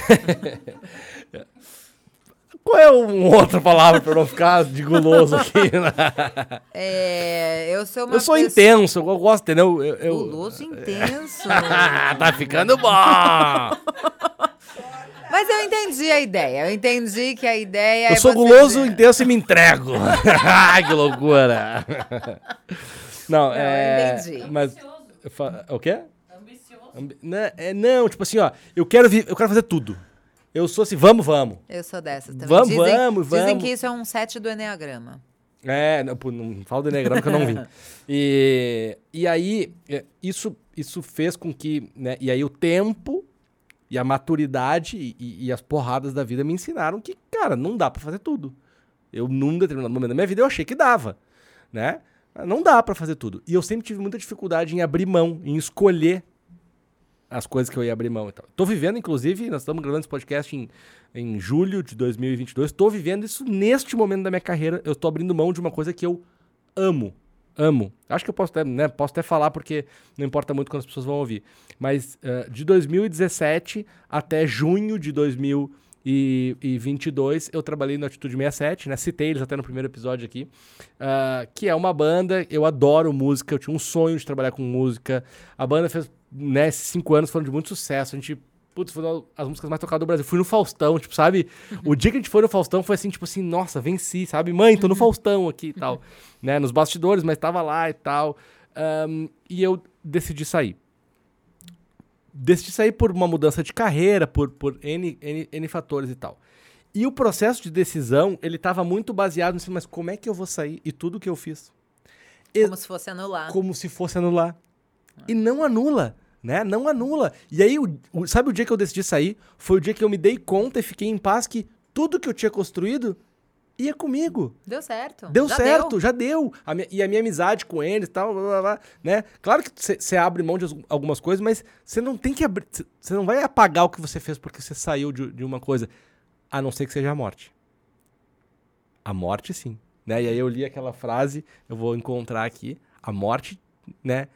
Qual 2.62 2.78
é 2.78 2.90
uma 2.90 3.36
outra 3.36 3.60
palavra 3.60 4.00
para 4.00 4.10
eu 4.12 4.16
não 4.16 4.26
ficar 4.26 4.64
de 4.64 4.82
guloso 4.82 5.34
aqui? 5.36 5.70
né? 5.72 6.60
É, 6.74 7.70
eu 7.74 7.86
sou 7.86 8.04
uma 8.04 8.16
Eu 8.16 8.20
sou 8.20 8.34
pessoa- 8.34 8.40
intenso, 8.40 8.98
eu 9.00 9.18
gosto, 9.18 9.42
entendeu? 9.44 9.82
Eu, 9.82 9.94
eu- 9.96 10.14
Guloso 10.16 10.62
intenso. 10.62 11.48
tá 12.18 12.32
ficando 12.36 12.76
bom! 12.76 12.90
Mas 15.30 15.48
eu 15.48 15.60
entendi 15.62 16.10
a 16.10 16.20
ideia. 16.20 16.66
Eu 16.66 16.74
entendi 16.74 17.34
que 17.34 17.46
a 17.46 17.56
ideia 17.56 18.08
Eu 18.10 18.12
é 18.14 18.16
sou 18.16 18.32
você 18.32 18.36
guloso, 18.38 18.80
dizer- 18.80 18.92
intenso 18.92 19.22
e 19.22 19.26
me 19.26 19.34
entrego. 19.34 19.92
Ai, 20.44 20.84
que 20.84 20.92
loucura! 20.92 21.84
Não, 23.28 23.52
é. 23.54 24.16
entendi. 24.20 24.44
Mas. 24.50 24.74
eu 25.24 25.30
fa- 25.30 25.64
O 25.70 25.78
quê? 25.78 26.00
Ambicioso. 26.36 26.82
Não, 27.22 27.38
é, 27.56 27.72
não, 27.72 28.08
tipo 28.08 28.22
assim, 28.22 28.38
ó, 28.38 28.50
eu 28.74 28.84
quero, 28.84 29.08
vi- 29.08 29.24
eu 29.26 29.36
quero 29.36 29.48
fazer 29.48 29.62
tudo. 29.62 29.96
Eu 30.52 30.66
sou 30.66 30.82
assim, 30.82 30.96
vamos, 30.96 31.24
vamos. 31.24 31.58
Eu 31.68 31.82
sou 31.84 32.00
dessas 32.00 32.34
também. 32.34 32.48
Vamos, 32.48 32.68
dizem, 32.68 32.84
vamos, 32.96 33.26
Dizem 33.28 33.46
vamos. 33.46 33.62
que 33.62 33.70
isso 33.70 33.86
é 33.86 33.90
um 33.90 34.04
set 34.04 34.38
do 34.40 34.48
Enneagrama. 34.50 35.22
É, 35.62 36.02
não, 36.02 36.16
não 36.32 36.64
fala 36.64 36.82
do 36.84 36.88
Enneagrama 36.88 37.22
que 37.22 37.28
eu 37.28 37.32
não 37.32 37.46
vi. 37.46 37.54
E, 38.12 38.98
e 39.12 39.26
aí, 39.28 39.72
é, 39.88 40.04
isso, 40.20 40.56
isso 40.76 41.00
fez 41.00 41.36
com 41.36 41.52
que, 41.54 41.92
né, 41.94 42.16
e 42.20 42.28
aí 42.28 42.42
o 42.42 42.48
tempo 42.48 43.24
e 43.88 43.96
a 43.96 44.02
maturidade 44.02 44.96
e, 44.96 45.46
e- 45.46 45.52
as 45.52 45.60
porradas 45.60 46.12
da 46.12 46.24
vida 46.24 46.42
me 46.42 46.52
ensinaram 46.52 47.00
que, 47.00 47.16
cara, 47.30 47.54
não 47.54 47.76
dá 47.76 47.88
pra 47.88 48.02
fazer 48.02 48.18
tudo. 48.18 48.52
Eu, 49.12 49.28
num 49.28 49.58
determinado 49.58 49.92
momento 49.94 50.08
da 50.08 50.14
minha 50.14 50.26
vida, 50.26 50.40
eu 50.40 50.46
achei 50.46 50.64
que 50.64 50.74
dava, 50.74 51.16
né? 51.72 52.00
Não 52.46 52.62
dá 52.62 52.82
pra 52.82 52.94
fazer 52.96 53.14
tudo. 53.14 53.42
E 53.46 53.54
eu 53.54 53.62
sempre 53.62 53.86
tive 53.86 54.00
muita 54.00 54.18
dificuldade 54.18 54.74
em 54.74 54.82
abrir 54.82 55.06
mão, 55.06 55.40
em 55.44 55.56
escolher 55.56 56.22
as 57.30 57.46
coisas 57.46 57.70
que 57.70 57.78
eu 57.78 57.84
ia 57.84 57.92
abrir 57.92 58.10
mão 58.10 58.28
e 58.28 58.32
tal. 58.32 58.44
Tô 58.56 58.66
vivendo, 58.66 58.98
inclusive, 58.98 59.48
nós 59.48 59.62
estamos 59.62 59.80
gravando 59.80 60.00
esse 60.00 60.08
podcast 60.08 60.56
em, 60.56 60.68
em 61.14 61.38
julho 61.38 61.80
de 61.82 61.94
2022. 61.94 62.72
Tô 62.72 62.90
vivendo 62.90 63.24
isso 63.24 63.44
neste 63.44 63.94
momento 63.94 64.24
da 64.24 64.30
minha 64.30 64.40
carreira. 64.40 64.82
Eu 64.84 64.96
tô 64.96 65.06
abrindo 65.06 65.32
mão 65.34 65.52
de 65.52 65.60
uma 65.60 65.70
coisa 65.70 65.92
que 65.92 66.04
eu 66.04 66.22
amo. 66.74 67.14
Amo. 67.56 67.92
Acho 68.08 68.24
que 68.24 68.30
eu 68.30 68.34
posso 68.34 68.52
até, 68.52 68.64
né, 68.64 68.88
posso 68.88 69.12
até 69.12 69.22
falar 69.22 69.50
porque 69.50 69.84
não 70.16 70.24
importa 70.26 70.54
muito 70.54 70.70
quando 70.70 70.80
as 70.80 70.86
pessoas 70.86 71.04
vão 71.06 71.16
ouvir. 71.16 71.42
Mas 71.78 72.18
eh, 72.22 72.48
de 72.50 72.64
2017 72.64 73.86
até 74.08 74.46
junho 74.46 74.98
de 74.98 75.12
2022 75.12 77.50
eu 77.52 77.62
trabalhei 77.62 77.98
no 77.98 78.06
Atitude 78.06 78.34
67, 78.36 78.88
né? 78.88 78.96
Citei 78.96 79.28
eles 79.30 79.42
até 79.42 79.56
no 79.56 79.62
primeiro 79.62 79.88
episódio 79.88 80.24
aqui. 80.24 80.48
ah, 80.98 81.46
que 81.54 81.68
é 81.68 81.74
uma 81.74 81.92
banda, 81.92 82.46
eu 82.48 82.64
adoro 82.64 83.12
música, 83.12 83.54
eu 83.54 83.58
tinha 83.58 83.76
um 83.76 83.78
sonho 83.78 84.18
de 84.18 84.24
trabalhar 84.24 84.52
com 84.52 84.62
música. 84.62 85.22
A 85.58 85.66
banda 85.66 85.90
fez, 85.90 86.10
né, 86.30 86.68
esses 86.68 86.86
cinco 86.88 87.14
anos 87.14 87.30
foram 87.30 87.44
de 87.44 87.50
muito 87.50 87.68
sucesso. 87.68 88.14
A 88.14 88.18
gente, 88.18 88.36
putz, 88.74 88.92
foi 88.92 89.02
uma 89.04 89.24
das 89.36 89.48
músicas 89.48 89.68
mais 89.70 89.80
tocadas 89.80 90.00
do 90.00 90.06
Brasil. 90.06 90.24
Fui 90.24 90.38
no 90.38 90.44
Faustão, 90.44 90.98
tipo, 90.98 91.14
sabe? 91.14 91.48
O 91.84 91.94
dia 91.94 92.10
que 92.10 92.16
a 92.16 92.20
gente 92.20 92.30
foi 92.30 92.42
no 92.42 92.48
Faustão 92.48 92.82
foi 92.82 92.94
assim, 92.94 93.10
tipo 93.10 93.24
assim, 93.24 93.42
nossa, 93.42 93.80
venci, 93.80 94.26
sabe? 94.26 94.52
Mãe, 94.52 94.76
tô 94.76 94.88
no 94.88 94.94
Faustão 94.96 95.48
aqui 95.48 95.68
e 95.68 95.72
tal. 95.72 96.00
né, 96.40 96.58
nos 96.58 96.70
bastidores, 96.70 97.22
mas 97.24 97.36
tava 97.38 97.60
lá 97.62 97.88
e 97.90 97.94
tal. 97.94 98.36
Ahn, 98.76 99.28
e 99.48 99.62
eu 99.62 99.82
decidi 100.04 100.44
sair. 100.44 100.76
Decidi 102.32 102.70
sair 102.70 102.92
por 102.92 103.10
uma 103.10 103.26
mudança 103.26 103.62
de 103.62 103.72
carreira, 103.72 104.26
por, 104.26 104.50
por 104.50 104.78
N, 104.82 105.18
N, 105.20 105.48
N 105.50 105.68
fatores 105.68 106.08
e 106.10 106.14
tal. 106.14 106.38
E 106.94 107.06
o 107.06 107.12
processo 107.12 107.62
de 107.62 107.70
decisão, 107.70 108.38
ele 108.40 108.56
tava 108.58 108.82
muito 108.84 109.12
baseado 109.12 109.54
nisso, 109.54 109.70
mas 109.70 109.84
como 109.84 110.10
é 110.10 110.16
que 110.16 110.28
eu 110.28 110.34
vou 110.34 110.46
sair 110.46 110.80
e 110.84 110.92
tudo 110.92 111.18
que 111.20 111.28
eu 111.28 111.34
fiz? 111.36 111.72
E- 112.54 112.64
Como 112.64 112.76
se 112.76 112.86
fosse 112.86 113.10
anular. 113.10 113.52
como 113.52 113.74
se 113.74 113.88
fosse 113.88 114.18
anular. 114.18 114.56
E 115.28 115.34
não 115.34 115.62
anula, 115.62 116.16
né? 116.42 116.64
Não 116.64 116.88
anula. 116.88 117.32
E 117.50 117.62
aí, 117.62 117.78
o- 117.78 117.98
o- 118.12 118.26
sabe 118.26 118.48
o 118.50 118.52
dia 118.52 118.64
que 118.64 118.72
eu 118.72 118.76
decidi 118.76 119.02
sair? 119.02 119.36
Foi 119.58 119.76
o 119.78 119.80
dia 119.80 119.94
que 119.94 120.02
eu 120.02 120.08
me 120.08 120.16
dei 120.18 120.36
conta 120.36 120.80
e 120.80 120.82
fiquei 120.82 121.08
em 121.08 121.18
paz 121.18 121.46
que 121.46 121.66
tudo 121.92 122.18
que 122.20 122.28
eu 122.28 122.34
tinha 122.34 122.50
construído 122.50 123.16
ia 123.78 123.94
comigo. 123.94 124.54
Deu 124.66 124.82
certo. 124.82 125.26
Deu 125.28 125.48
Já 125.48 125.56
certo, 125.56 125.88
deu. 125.90 126.00
já 126.00 126.12
deu. 126.12 126.52
A 126.66 126.74
minha- 126.74 126.88
e 126.90 127.02
a 127.02 127.08
minha 127.08 127.20
amizade 127.20 127.64
com 127.64 127.82
eles 127.82 128.08
e 128.08 128.12
tal, 128.12 128.32
blá, 128.34 128.42
blá, 128.42 128.60
blá, 128.62 128.80
né? 129.02 129.24
Claro 129.40 129.62
que 129.62 129.70
você 129.98 130.16
abre 130.16 130.42
mão 130.42 130.58
de 130.58 130.66
as- 130.66 130.74
algumas 130.88 131.18
coisas, 131.20 131.40
mas 131.42 131.64
você 131.84 132.00
não 132.00 132.16
tem 132.16 132.34
que 132.34 132.44
abrir. 132.44 132.66
Você 133.00 133.14
não 133.14 133.24
vai 133.24 133.42
apagar 133.42 133.84
o 133.84 133.88
que 133.88 134.00
você 134.00 134.20
fez 134.20 134.36
porque 134.38 134.60
você 134.60 134.74
saiu 134.74 135.10
de, 135.12 135.32
de 135.32 135.44
uma 135.44 135.58
coisa. 135.60 135.88
A 136.50 136.60
não 136.60 136.70
ser 136.70 136.84
que 136.86 136.92
seja 136.92 137.10
a 137.10 137.14
morte. 137.14 137.52
A 139.04 139.14
morte, 139.14 139.52
sim. 139.54 139.78
Né? 140.04 140.22
E 140.24 140.28
aí 140.28 140.38
eu 140.38 140.48
li 140.48 140.64
aquela 140.64 140.92
frase, 140.92 141.44
eu 141.68 141.76
vou 141.76 141.94
encontrar 141.96 142.44
aqui. 142.44 142.78
A 143.02 143.10
morte, 143.12 143.58
né? 144.04 144.28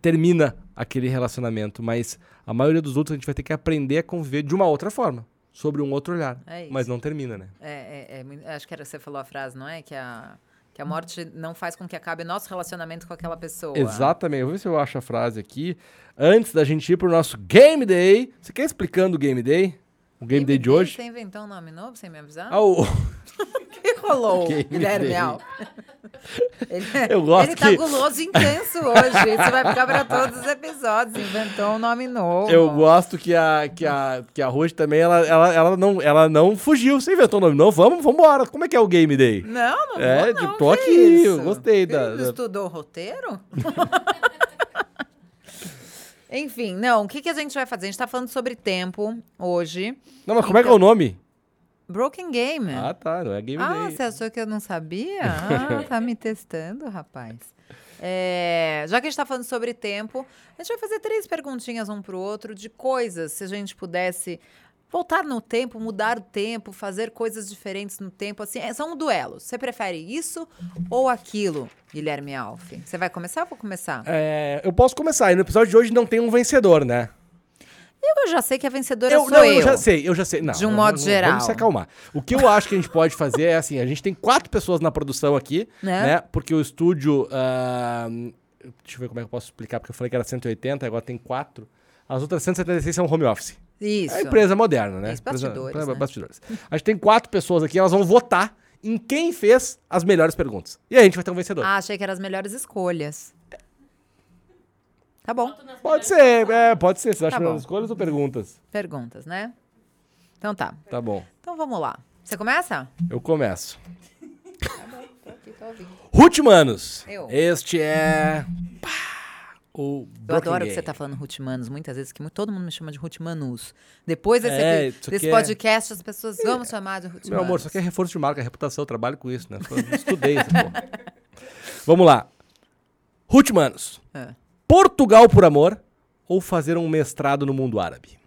Termina 0.00 0.56
aquele 0.74 1.08
relacionamento, 1.08 1.82
mas 1.82 2.18
a 2.46 2.52
maioria 2.54 2.80
dos 2.82 2.96
outros 2.96 3.12
a 3.12 3.16
gente 3.16 3.26
vai 3.26 3.34
ter 3.34 3.42
que 3.42 3.52
aprender 3.52 3.98
a 3.98 4.02
conviver 4.02 4.42
de 4.42 4.54
uma 4.54 4.66
outra 4.66 4.90
forma, 4.90 5.26
sobre 5.52 5.82
um 5.82 5.90
outro 5.92 6.14
olhar. 6.14 6.40
É 6.46 6.66
mas 6.70 6.86
não 6.88 6.98
termina, 6.98 7.36
né? 7.38 7.48
É, 7.60 8.20
é, 8.20 8.26
é 8.44 8.54
acho 8.54 8.66
que 8.66 8.74
era 8.74 8.84
você 8.84 8.98
falou 8.98 9.20
a 9.20 9.24
frase, 9.24 9.56
não 9.56 9.68
é? 9.68 9.82
Que 9.82 9.94
a, 9.94 10.36
que 10.74 10.82
a 10.82 10.84
morte 10.84 11.24
não 11.34 11.54
faz 11.54 11.76
com 11.76 11.86
que 11.88 11.94
acabe 11.96 12.24
nosso 12.24 12.48
relacionamento 12.48 13.06
com 13.06 13.12
aquela 13.14 13.36
pessoa. 13.36 13.78
Exatamente. 13.78 14.42
Vou 14.42 14.52
ver 14.52 14.58
se 14.58 14.68
eu 14.68 14.78
acho 14.78 14.98
a 14.98 15.00
frase 15.00 15.40
aqui. 15.40 15.76
Antes 16.18 16.52
da 16.52 16.64
gente 16.64 16.90
ir 16.92 16.96
pro 16.96 17.10
nosso 17.10 17.38
Game 17.38 17.84
Day. 17.86 18.32
Você 18.40 18.52
quer 18.52 18.64
explicando 18.64 19.16
o 19.16 19.18
Game 19.18 19.42
Day? 19.42 19.78
O 20.20 20.24
Game, 20.26 20.44
Day 20.46 20.58
de 20.58 20.70
hoje? 20.70 20.94
Você 20.94 21.02
inventou 21.02 21.42
um 21.42 21.46
nome 21.46 21.70
novo 21.70 21.94
sem 21.96 22.08
me 22.08 22.18
avisar? 22.18 22.48
Ah, 22.50 22.60
o- 22.60 22.84
O 24.06 24.12
que 24.12 24.22
rolou, 24.22 24.48
Game 24.48 24.64
Guilherme. 24.64 25.14
Al? 25.16 25.40
Ele, 26.70 26.84
Eu 27.10 27.22
gosto 27.22 27.48
ele 27.50 27.56
tá 27.56 27.68
que- 27.68 27.76
guloso 27.76 28.20
intenso 28.22 28.78
hoje. 28.78 29.08
Isso 29.30 29.50
vai 29.50 29.64
ficar 29.68 29.86
pra 29.86 30.04
todos 30.04 30.40
os 30.40 30.46
episódios. 30.46 31.16
Inventou 31.16 31.72
um 31.72 31.78
nome 31.78 32.08
novo. 32.08 32.50
Eu 32.50 32.70
gosto 32.70 33.18
que 33.18 33.34
a, 33.34 33.68
que 33.72 33.84
a, 33.86 34.24
que 34.32 34.40
a 34.42 34.48
Ruth 34.48 34.72
também, 34.72 35.00
ela, 35.00 35.24
ela, 35.26 35.52
ela, 35.54 35.76
não, 35.76 36.00
ela 36.00 36.28
não 36.28 36.56
fugiu. 36.56 37.00
Você 37.00 37.12
inventou 37.12 37.38
o 37.38 37.40
nome 37.40 37.54
não? 37.56 37.70
Vamos, 37.70 38.02
vamos 38.02 38.18
embora. 38.18 38.46
Como 38.46 38.64
é 38.64 38.68
que 38.68 38.74
é 38.76 38.80
o 38.80 38.88
Game 38.88 39.16
Day? 39.16 39.42
Não, 39.46 39.94
não 39.94 40.00
É, 40.00 40.32
vou, 40.32 40.42
não. 40.42 40.56
tô 40.56 40.72
que 40.72 40.80
aqui, 40.80 40.90
isso? 40.90 41.26
eu 41.26 41.42
gostei 41.42 41.86
da- 41.86 42.14
da- 42.16 42.22
Estudou 42.24 42.64
o 42.64 42.68
roteiro? 42.68 43.38
Enfim, 46.30 46.74
não, 46.74 47.04
o 47.04 47.08
que, 47.08 47.22
que 47.22 47.28
a 47.28 47.34
gente 47.34 47.54
vai 47.54 47.66
fazer? 47.66 47.86
A 47.86 47.90
gente 47.90 47.98
tá 47.98 48.06
falando 48.06 48.28
sobre 48.28 48.56
tempo 48.56 49.16
hoje. 49.38 49.96
Não, 50.26 50.34
mas 50.34 50.44
como 50.44 50.58
é 50.58 50.62
que 50.62 50.68
é 50.68 50.72
o 50.72 50.78
nome? 50.78 51.16
Broken 51.88 52.30
Game. 52.30 52.72
Ah, 52.72 52.92
tá. 52.94 53.22
Não 53.24 53.32
é 53.34 53.40
Game 53.42 53.62
Ah, 53.62 53.72
Day. 53.86 53.96
você 53.96 54.02
achou 54.02 54.30
que 54.30 54.40
eu 54.40 54.46
não 54.46 54.60
sabia? 54.60 55.22
Ah, 55.80 55.82
tá 55.88 56.00
me 56.00 56.14
testando, 56.14 56.88
rapaz. 56.88 57.36
É, 58.00 58.84
já 58.88 59.00
que 59.00 59.06
a 59.06 59.10
gente 59.10 59.16
tá 59.16 59.24
falando 59.24 59.44
sobre 59.44 59.72
tempo, 59.72 60.26
a 60.58 60.62
gente 60.62 60.68
vai 60.68 60.78
fazer 60.78 61.00
três 61.00 61.26
perguntinhas 61.26 61.88
um 61.88 62.02
pro 62.02 62.18
outro 62.18 62.54
de 62.54 62.68
coisas, 62.68 63.32
se 63.32 63.44
a 63.44 63.46
gente 63.46 63.74
pudesse 63.74 64.38
Voltar 64.88 65.24
no 65.24 65.40
tempo, 65.40 65.80
mudar 65.80 66.16
o 66.16 66.20
tempo, 66.20 66.70
fazer 66.70 67.10
coisas 67.10 67.50
diferentes 67.50 67.98
no 67.98 68.08
tempo, 68.08 68.44
assim, 68.44 68.60
é- 68.60 68.72
são 68.72 68.96
duelos. 68.96 69.42
Você 69.42 69.58
prefere 69.58 69.96
isso 69.98 70.46
ou 70.88 71.08
aquilo, 71.08 71.68
Guilherme 71.92 72.36
Alf? 72.36 72.72
Você 72.84 72.96
vai 72.96 73.10
começar 73.10 73.42
ou 73.42 73.48
vou 73.48 73.58
começar? 73.58 74.04
É, 74.06 74.60
eu 74.62 74.72
posso 74.72 74.94
começar. 74.94 75.32
E 75.32 75.34
no 75.34 75.40
episódio 75.40 75.70
de 75.70 75.76
hoje 75.76 75.92
não 75.92 76.06
tem 76.06 76.20
um 76.20 76.30
vencedor, 76.30 76.84
né? 76.84 77.08
Eu 78.16 78.28
já 78.32 78.42
sei 78.42 78.58
que 78.58 78.66
a 78.66 78.70
vencedora 78.70 79.12
Eu, 79.14 79.20
sou 79.22 79.30
não, 79.30 79.44
eu. 79.44 79.54
eu 79.54 79.62
já 79.62 79.76
sei, 79.76 80.08
eu 80.08 80.14
já 80.14 80.24
sei. 80.24 80.40
Não, 80.42 80.52
De 80.52 80.66
um 80.66 80.70
não, 80.70 80.76
modo 80.76 80.96
não, 80.98 81.04
geral. 81.04 81.30
Vamos 81.30 81.44
se 81.44 81.50
acalmar. 81.52 81.88
O 82.12 82.20
que 82.22 82.34
eu 82.34 82.48
acho 82.48 82.68
que 82.68 82.74
a 82.74 82.78
gente 82.78 82.90
pode 82.90 83.14
fazer 83.14 83.44
é 83.44 83.56
assim: 83.56 83.78
a 83.78 83.86
gente 83.86 84.02
tem 84.02 84.12
quatro 84.14 84.50
pessoas 84.50 84.80
na 84.80 84.90
produção 84.90 85.36
aqui, 85.36 85.68
Né? 85.82 86.02
né? 86.02 86.22
Porque 86.32 86.54
o 86.54 86.60
estúdio. 86.60 87.28
ah, 87.30 88.08
deixa 88.84 88.96
eu 88.96 88.98
ver 89.00 89.08
como 89.08 89.20
é 89.20 89.22
que 89.22 89.26
eu 89.26 89.30
posso 89.30 89.46
explicar, 89.46 89.78
porque 89.80 89.90
eu 89.90 89.94
falei 89.94 90.10
que 90.10 90.16
era 90.16 90.24
180, 90.24 90.84
agora 90.86 91.02
tem 91.02 91.16
quatro. 91.18 91.68
As 92.08 92.22
outras 92.22 92.42
176 92.42 92.94
são 92.94 93.06
home 93.06 93.24
office. 93.24 93.56
Isso. 93.80 94.14
É 94.14 94.22
empresa 94.22 94.54
moderna, 94.56 95.00
né? 95.00 95.12
Isso, 95.12 95.22
bastidores, 95.22 95.68
empresa- 95.70 95.92
né? 95.92 95.98
bastidores. 95.98 96.42
A 96.70 96.76
gente 96.76 96.84
tem 96.84 96.96
quatro 96.96 97.28
pessoas 97.30 97.62
aqui, 97.62 97.78
elas 97.78 97.92
vão 97.92 98.04
votar 98.04 98.56
em 98.82 98.96
quem 98.96 99.32
fez 99.32 99.78
as 99.90 100.04
melhores 100.04 100.34
perguntas. 100.34 100.78
E 100.90 100.94
aí 100.94 101.00
a 101.02 101.04
gente 101.04 101.14
vai 101.16 101.24
ter 101.24 101.30
um 101.30 101.34
vencedor. 101.34 101.64
Ah, 101.64 101.76
achei 101.76 101.98
que 101.98 102.02
eram 102.04 102.12
as 102.14 102.20
melhores 102.20 102.52
escolhas. 102.52 103.34
Tá 105.26 105.34
bom. 105.34 105.52
pode 105.82 106.06
ser, 106.06 106.48
é, 106.48 106.74
pode 106.76 107.00
ser. 107.00 107.14
Você 107.14 107.26
acha 107.26 107.32
Tá 107.36 107.40
melhor 107.40 107.52
bom. 107.54 107.58
escolhas 107.58 107.90
ou 107.90 107.96
perguntas? 107.96 108.60
Perguntas, 108.70 109.26
né? 109.26 109.52
Então 110.38 110.54
tá. 110.54 110.72
Tá 110.88 111.00
bom. 111.00 111.24
Então 111.40 111.56
vamos 111.56 111.80
lá. 111.80 111.98
Você 112.22 112.36
começa? 112.36 112.88
Eu 113.10 113.20
começo. 113.20 113.78
Ouvindo. 115.60 115.88
Ruth 116.14 116.38
Manos. 116.38 117.04
Eu. 117.08 117.26
Este 117.30 117.80
é. 117.80 118.44
pá, 118.80 118.88
o 119.74 120.06
Eu 120.28 120.36
adoro 120.36 120.64
que 120.64 120.72
você 120.72 120.80
tá 120.82 120.94
falando 120.94 121.14
Ruth 121.16 121.38
Manos, 121.40 121.68
muitas 121.68 121.96
vezes, 121.96 122.12
que 122.12 122.22
todo 122.30 122.52
mundo 122.52 122.64
me 122.64 122.70
chama 122.70 122.92
de 122.92 122.98
Ruth 122.98 123.18
Manus. 123.20 123.74
Depois 124.06 124.42
desse, 124.42 124.54
É, 124.62 124.90
desse 125.10 125.28
é- 125.28 125.30
podcast, 125.30 125.92
as 125.92 126.02
pessoas 126.02 126.36
vão 126.42 126.60
me 126.60 126.66
chamar 126.66 127.00
de 127.00 127.08
Ruth 127.08 127.26
Meu 127.26 127.40
amor, 127.40 127.58
isso 127.58 127.68
aqui 127.68 127.78
é 127.78 127.80
reforço 127.80 128.12
de 128.12 128.18
marca, 128.18 128.40
reputação, 128.42 128.82
eu 128.82 128.86
trabalho 128.86 129.16
com 129.16 129.30
isso, 129.30 129.48
né? 129.50 129.58
Eu 129.70 129.76
estudei 129.96 130.38
essa 130.38 130.50
porra. 130.50 130.84
Vamos 131.84 132.06
lá. 132.06 132.28
Ruth 133.28 133.50
Manos. 133.50 134.00
É. 134.14 134.34
Portugal 134.68 135.28
por 135.28 135.44
amor 135.44 135.80
ou 136.28 136.40
fazer 136.40 136.76
um 136.76 136.88
mestrado 136.88 137.46
no 137.46 137.54
mundo 137.54 137.78
árabe? 137.78 138.18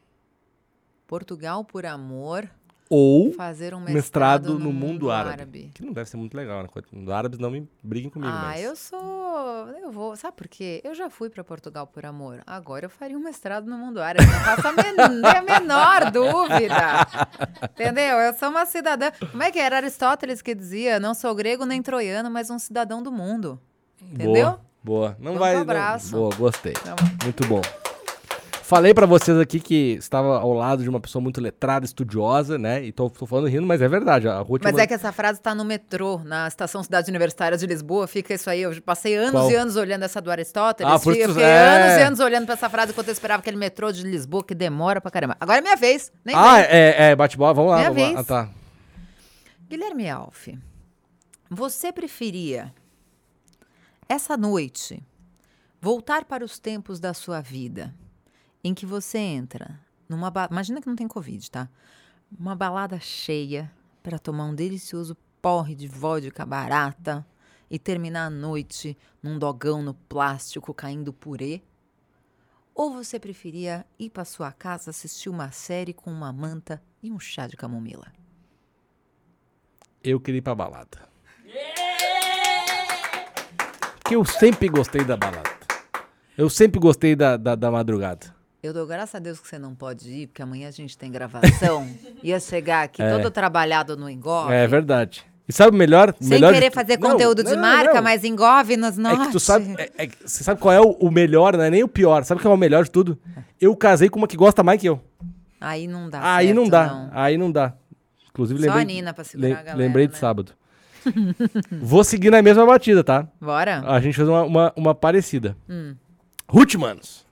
Portugal 1.06 1.66
por 1.66 1.86
amor, 1.86 2.50
Ou 2.90 3.34
fazer 3.34 3.74
um 3.74 3.80
mestrado, 3.80 3.94
mestrado, 3.94 4.60
no, 4.60 4.72
mundo, 4.72 5.12
árabe. 5.12 5.72
Que 5.74 5.84
não 5.84 5.92
deve 5.92 6.10
ser 6.10 6.18
muito 6.18 6.36
legal, 6.38 6.64
né? 6.64 6.70
Os 6.94 7.10
árabes 7.10 7.38
não 7.40 7.52
me 7.52 7.68
briguem 7.84 8.10
comigo, 8.10 8.32
Ah, 8.32 8.50
mas... 8.50 8.64
eu 8.64 8.76
sou. 8.76 9.68
Eu 9.82 9.92
vou. 9.92 10.16
Sabe 10.16 10.38
por 10.38 10.48
quê? 10.48 10.82
Eu 10.84 10.96
já 10.96 11.10
fui 11.10 11.30
para 11.30 11.44
Portugal 11.44 11.86
por 11.88 12.06
amor. 12.06 12.42
Agora 12.48 12.86
eu 12.86 12.90
faria 12.90 13.18
um 13.18 13.22
mestrado 13.22 13.66
no 13.66 13.78
mundo 13.78 14.00
árabe. 14.02 14.26
Não 14.26 14.40
faço 14.40 14.68
a, 14.68 14.72
men 14.72 14.86
a 15.26 15.42
menor 15.42 16.12
dúvida. 16.12 17.08
Entendeu? 17.72 18.18
Eu 18.18 18.34
sou 18.36 18.50
uma 18.50 18.66
cidadã. 18.66 19.12
Como 19.32 19.44
é 19.44 19.52
que 19.52 19.60
era 19.60 19.78
Aristóteles 19.78 20.42
que 20.42 20.56
dizia? 20.56 21.00
Não 21.00 21.14
sou 21.14 21.34
grego 21.36 21.66
nem 21.66 21.82
troiano, 21.82 22.30
mas 22.30 22.50
um 22.50 22.58
cidadão 22.60 23.04
do 23.04 23.12
mundo. 23.12 23.60
Entendeu? 24.02 24.46
Boa, 24.52 24.62
boa. 24.84 25.16
Não 25.20 25.34
Vamos 25.34 25.40
vai... 25.40 25.54
não- 25.56 25.62
abraço. 25.62 26.12
Boa, 26.12 26.36
gostei. 26.36 26.74
Então, 26.82 26.96
Muito 27.24 27.46
bom. 27.48 27.62
Falei 28.64 28.94
pra 28.94 29.08
vocês 29.08 29.36
aqui 29.40 29.60
que 29.60 29.94
estava 29.98 30.38
ao 30.40 30.54
lado 30.54 30.84
de 30.84 30.90
uma 30.90 31.00
pessoa 31.00 31.20
muito 31.20 31.42
letrada, 31.42 31.84
estudiosa, 31.88 32.56
né? 32.56 32.84
E 32.84 32.92
tô, 32.92 33.10
tô 33.10 33.26
falando 33.26 33.48
rindo, 33.48 33.66
mas 33.66 33.82
é 33.82 33.88
verdade. 33.88 34.28
A 34.28 34.42
Ruth 34.42 34.62
Mas 34.64 34.76
Man- 34.76 34.82
é 34.84 34.86
que 34.86 34.94
essa 34.94 35.12
frase 35.12 35.40
está 35.40 35.56
no 35.56 35.66
metrô, 35.66 36.20
na 36.24 36.48
estação 36.48 36.84
Cidade 36.84 37.10
Universitária 37.10 37.58
de 37.58 37.66
Lisboa. 37.66 38.06
Fica 38.08 38.32
isso 38.36 38.48
aí. 38.48 38.62
Eu 38.62 38.80
passei 38.84 39.16
anos 39.16 39.32
Qual? 39.32 39.50
e 39.52 39.56
anos 39.56 39.76
olhando 39.76 40.04
essa 40.04 40.22
do 40.22 40.30
Aristóteles. 40.30 40.94
Ah, 40.94 41.00
por 41.00 41.16
isso- 41.18 41.30
fiquei 41.30 41.44
é. 41.44 41.68
anos 41.68 41.98
e 41.98 42.04
anos 42.04 42.20
olhando 42.20 42.46
para 42.46 42.54
essa 42.54 42.70
frase 42.70 42.92
enquanto 42.92 43.08
eu 43.08 43.12
esperava 43.14 43.40
aquele 43.40 43.58
metrô 43.58 43.92
de 43.92 44.04
Lisboa 44.04 44.44
que 44.44 44.54
demora 44.54 45.02
pra 45.02 45.10
caramba. 45.10 45.36
Agora 45.40 45.58
é 45.58 45.62
minha 45.62 45.76
vez. 45.76 46.12
Nem 46.24 46.36
Ah, 46.36 46.58
vem. 46.58 46.66
é, 46.66 46.96
é 47.10 47.16
bate-bola, 47.16 47.56
vamos 47.56 47.72
lá. 47.72 47.78
Minha 47.78 47.90
vamos 47.90 48.04
lá. 48.04 48.10
vez. 48.10 48.20
Ah, 48.20 48.24
tá. 48.46 48.50
Guilherme 49.68 50.08
Alf, 50.12 50.48
você 51.50 51.92
preferia 51.92 52.72
essa 54.10 54.36
noite 54.36 55.06
voltar 55.80 56.26
para 56.26 56.44
os 56.44 56.58
tempos 56.58 57.00
da 57.00 57.14
sua 57.14 57.42
vida 57.42 57.94
em 58.64 58.74
que 58.74 58.84
você 58.84 59.20
entra 59.20 59.80
numa 60.10 60.32
ba... 60.32 60.48
imagina 60.50 60.82
que 60.82 60.88
não 60.88 60.96
tem 60.96 61.08
covid, 61.08 61.52
tá? 61.52 61.70
Uma 62.38 62.56
balada 62.56 63.00
cheia 63.00 63.72
para 64.02 64.18
tomar 64.18 64.46
um 64.46 64.56
delicioso 64.56 65.16
porre 65.40 65.76
de 65.76 65.88
vodka 65.88 66.44
barata 66.44 67.24
e 67.70 67.78
terminar 67.78 68.26
a 68.26 68.30
noite 68.32 68.98
num 69.22 69.38
dogão 69.38 69.84
no 69.84 69.94
plástico 69.94 70.74
caindo 70.74 71.14
purê? 71.14 71.62
Ou 72.74 72.92
você 72.92 73.20
preferia 73.20 73.86
ir 74.00 74.10
para 74.10 74.26
sua 74.26 74.52
casa 74.52 74.90
assistir 74.90 75.30
uma 75.30 75.52
série 75.52 75.94
com 75.94 76.12
uma 76.12 76.34
manta 76.34 76.82
e 77.04 77.12
um 77.12 77.20
chá 77.20 77.46
de 77.46 77.56
camomila? 77.56 78.12
Eu 80.04 80.20
queria 80.20 80.40
ir 80.40 80.42
pra 80.42 80.56
balada. 80.56 81.08
Porque 84.10 84.16
eu 84.16 84.26
sempre 84.26 84.68
gostei 84.70 85.04
da 85.04 85.16
balada. 85.16 85.44
Eu 86.36 86.50
sempre 86.50 86.80
gostei 86.80 87.16
da, 87.16 87.38
da, 87.38 87.54
da 87.54 87.70
madrugada. 87.70 88.26
Eu 88.64 88.74
dou 88.74 88.88
graças 88.88 89.14
a 89.14 89.20
Deus 89.20 89.40
que 89.40 89.48
você 89.48 89.60
não 89.60 89.76
pode 89.76 90.10
ir, 90.10 90.26
porque 90.28 90.42
amanhã 90.42 90.68
a 90.68 90.72
gente 90.72 90.98
tem 90.98 91.12
gravação. 91.12 91.88
Ia 92.24 92.40
chegar 92.40 92.86
aqui 92.86 93.04
É. 93.04 93.12
todo 93.20 93.30
trabalhado 93.30 93.96
no 93.96 94.10
engove. 94.10 94.52
É 94.52 94.66
verdade. 94.66 95.24
E 95.48 95.54
sabe 95.54 95.76
o 95.76 95.80
melhor? 95.80 96.12
Sem 96.20 96.28
melhor 96.28 96.52
querer 96.52 96.72
fazer 96.72 96.98
Não, 96.98 97.12
conteúdo 97.12 97.44
de 97.44 97.52
não, 97.54 97.62
marca, 97.62 97.94
não. 97.94 98.02
mas 98.02 98.24
engove 98.24 98.76
nos 98.78 98.98
É 98.98 99.02
nossos. 99.02 99.26
que 99.28 99.32
tu 99.34 99.40
sabe, 99.40 99.76
é- 99.78 99.92
é 99.96 100.08
que 100.08 100.28
você 100.28 100.44
sabe 100.44 100.60
qual 100.60 100.74
é 100.74 100.82
o, 100.82 100.90
o 100.94 101.12
melhor, 101.12 101.56
não 101.56 101.64
é 101.64 101.70
nem 101.70 101.84
o 101.84 101.88
pior. 101.88 102.24
Sabe 102.24 102.42
qual 102.42 102.52
é 102.52 102.56
o 102.56 102.60
melhor 102.60 102.86
de 102.86 102.90
tudo? 102.90 103.16
Eu 103.62 103.76
casei 103.76 104.10
com 104.10 104.18
uma 104.18 104.28
que 104.28 104.36
gosta 104.36 104.64
mais 104.64 104.82
que 104.82 104.90
eu. 104.90 105.00
Aí 105.62 105.88
não 105.88 106.10
dá 106.10 106.34
Aí 106.36 106.52
não 106.52 106.64
certo, 106.66 106.72
dá. 106.72 107.10
Aí 107.14 107.38
não 107.38 107.52
dá. 107.52 107.74
Inclusive, 108.32 108.60
Só 108.60 108.66
lembrei. 108.66 108.82
a 108.82 108.86
Nina 108.88 109.14
pra 109.14 109.24
segurar 109.24 109.48
lem- 109.50 109.54
a 109.56 109.62
galera, 109.62 109.78
lembrei 109.78 110.08
de 110.08 110.14
né? 110.14 110.20
sábado. 110.20 110.54
Vou 111.82 112.04
seguir 112.04 112.30
na 112.30 112.42
mesma 112.42 112.66
batida, 112.66 113.04
tá? 113.04 113.28
Bora? 113.40 113.82
A 113.86 114.00
gente 114.00 114.16
fez 114.16 114.28
uma, 114.28 114.44
uma, 114.44 114.74
uma 114.76 114.96
parecida. 114.96 115.56
Hum. 115.70 115.96
Ruth, 116.48 116.76
manos. 116.76 117.26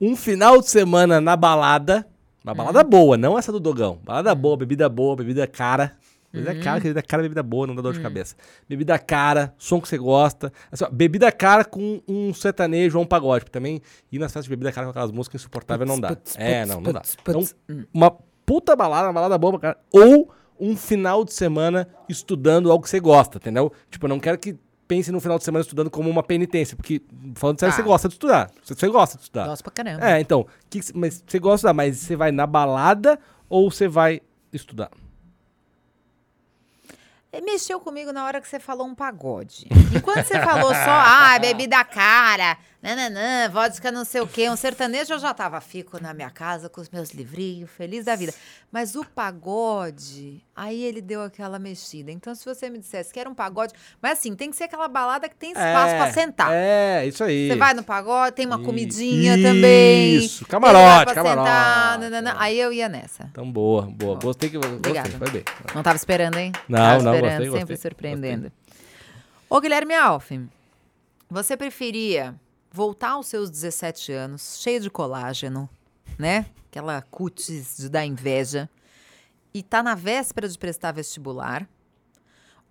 Um 0.00 0.14
final 0.16 0.60
de 0.60 0.68
semana 0.68 1.20
na 1.20 1.36
balada. 1.36 2.06
Uma 2.44 2.54
balada 2.54 2.80
Hum. 2.80 2.84
boa, 2.90 3.16
não 3.16 3.38
essa 3.38 3.50
do 3.52 3.60
Dogão. 3.60 3.98
Balada 4.04 4.34
boa, 4.34 4.56
bebida 4.56 4.88
boa, 4.88 5.16
bebida 5.16 5.46
cara. 5.46 5.92
Bebida 6.32 6.52
Uhum. 6.52 6.60
cara, 6.60 6.78
bebida 6.80 7.02
cara, 7.02 7.22
bebida 7.22 7.42
boa, 7.42 7.66
não 7.66 7.74
dá 7.74 7.80
dor 7.82 7.90
Hum. 7.92 7.96
de 7.96 8.00
cabeça. 8.02 8.36
Bebida 8.68 8.98
cara, 8.98 9.54
som 9.58 9.80
que 9.80 9.88
você 9.88 9.96
gosta. 9.98 10.52
Assim, 10.70 10.84
ó, 10.84 10.90
bebida 10.90 11.32
cara 11.32 11.64
com 11.64 12.00
um 12.06 12.32
sertanejo 12.34 12.98
ou 12.98 13.04
um 13.04 13.06
pagode. 13.06 13.44
Porque 13.44 13.52
também 13.52 13.80
ir 14.12 14.18
nas 14.18 14.26
festas 14.30 14.44
de 14.44 14.50
bebida 14.50 14.70
cara 14.70 14.86
com 14.86 14.90
aquelas 14.90 15.10
músicas 15.10 15.40
insuportáveis 15.40 15.88
não 15.88 15.98
dá. 15.98 16.16
É, 16.36 16.64
não, 16.66 16.80
não 16.80 16.92
dá. 16.92 17.02
Então. 17.22 17.42
Hum. 17.68 17.84
uma 17.92 18.10
puta 18.44 18.76
balada, 18.76 19.08
uma 19.08 19.14
balada 19.14 19.36
boa 19.38 19.58
pra 19.58 19.60
cara. 19.74 19.78
Ou 19.90 20.30
um 20.60 20.76
final 20.76 21.24
de 21.24 21.32
semana 21.32 21.88
estudando 22.08 22.70
algo 22.70 22.82
que 22.84 22.90
você 22.90 23.00
gosta, 23.00 23.38
entendeu? 23.38 23.72
Tipo, 23.90 24.06
eu 24.06 24.08
não 24.08 24.18
quero 24.20 24.38
que 24.38 24.56
pense 24.86 25.12
no 25.12 25.20
final 25.20 25.38
de 25.38 25.44
semana 25.44 25.62
estudando 25.62 25.90
como 25.90 26.08
uma 26.08 26.22
penitência, 26.22 26.74
porque 26.76 27.02
falando 27.34 27.60
sério, 27.60 27.74
Tá. 27.74 27.76
você 27.76 27.86
gosta 27.86 28.08
de 28.08 28.14
estudar. 28.14 28.50
Você, 28.64 28.74
você 28.74 28.88
gosta 28.88 29.16
de 29.18 29.22
estudar. 29.24 29.46
Gosto 29.46 29.62
pra 29.62 29.72
caramba. 29.72 30.10
É, 30.10 30.20
então, 30.20 30.46
que, 30.70 30.80
mas 30.94 31.22
você 31.26 31.38
gosta 31.38 31.54
de 31.54 31.58
estudar, 31.58 31.74
mas 31.74 31.96
você 31.98 32.16
vai 32.16 32.32
na 32.32 32.46
balada 32.46 33.18
ou 33.48 33.70
você 33.70 33.86
vai 33.86 34.20
estudar? 34.52 34.90
E 37.30 37.42
Mexeu 37.42 37.78
comigo 37.78 38.10
na 38.10 38.24
hora 38.24 38.40
que 38.40 38.48
você 38.48 38.58
falou 38.58 38.86
um 38.86 38.94
pagode. 38.94 39.68
Enquanto 39.94 40.24
você 40.24 40.40
falou 40.40 40.74
só, 40.74 40.90
ah, 40.90 41.36
bebida 41.40 41.84
cara, 41.84 42.56
nananã, 42.82 43.48
vodka 43.48 43.90
não 43.90 44.04
sei 44.04 44.20
o 44.20 44.26
quê, 44.26 44.48
um 44.48 44.56
sertanejo, 44.56 45.12
eu 45.12 45.18
já 45.18 45.34
tava, 45.34 45.60
fico 45.60 46.00
na 46.00 46.14
minha 46.14 46.30
casa 46.30 46.68
com 46.68 46.80
os 46.80 46.88
meus 46.88 47.10
livrinhos, 47.10 47.70
feliz 47.70 48.04
da 48.04 48.14
vida. 48.14 48.32
Mas 48.70 48.94
o 48.94 49.04
pagode, 49.04 50.44
aí 50.54 50.82
ele 50.84 51.00
deu 51.00 51.22
aquela 51.22 51.58
mexida. 51.58 52.12
Então, 52.12 52.34
se 52.34 52.44
você 52.44 52.70
me 52.70 52.78
dissesse 52.78 53.12
que 53.12 53.18
era 53.18 53.28
um 53.28 53.34
pagode, 53.34 53.72
mas 54.00 54.18
assim, 54.18 54.34
tem 54.34 54.50
que 54.50 54.56
ser 54.56 54.64
aquela 54.64 54.86
balada 54.86 55.28
que 55.28 55.34
tem 55.34 55.50
espaço 55.50 55.96
pra 55.96 56.12
sentar. 56.12 56.50
É, 56.52 57.06
isso 57.06 57.24
aí. 57.24 57.48
Você 57.48 57.56
vai 57.56 57.74
no 57.74 57.82
pagode, 57.82 58.36
tem 58.36 58.46
uma 58.46 58.56
Isso. 58.56 58.64
comidinha 58.64 59.42
também. 59.42 60.16
Isso, 60.16 60.46
camarote, 60.46 61.14
camarote. 61.14 61.48
sentar, 61.48 61.98
nananã. 61.98 62.34
Aí 62.38 62.58
eu 62.58 62.72
ia 62.72 62.88
nessa. 62.88 63.28
Então, 63.30 63.50
boa, 63.50 63.82
boa. 63.82 64.18
Gostei 64.18 64.50
que 64.50 64.56
gostei, 64.56 64.76
Obrigada. 64.76 65.10
foi 65.10 65.30
bem. 65.30 65.44
Não 65.74 65.82
tava 65.82 65.96
esperando, 65.96 66.36
hein? 66.36 66.52
Não, 66.68 66.78
tava 66.78 67.02
não, 67.02 67.14
esperando, 67.14 67.38
gostei, 67.38 67.58
sempre 67.58 67.74
gostei, 67.74 67.90
surpreendendo. 67.90 68.52
Ô, 69.50 69.60
Guilherme 69.60 69.94
Alf, 69.94 70.30
você 71.30 71.56
preferia 71.56 72.34
voltar 72.78 73.10
aos 73.10 73.26
seus 73.26 73.50
17 73.50 74.12
anos, 74.12 74.60
cheio 74.62 74.80
de 74.80 74.88
colágeno, 74.88 75.68
né? 76.16 76.46
Aquela 76.70 77.02
cutis 77.02 77.76
de 77.76 77.88
dar 77.88 78.06
inveja, 78.06 78.70
e 79.52 79.64
tá 79.64 79.82
na 79.82 79.96
véspera 79.96 80.48
de 80.48 80.56
prestar 80.56 80.92
vestibular? 80.92 81.68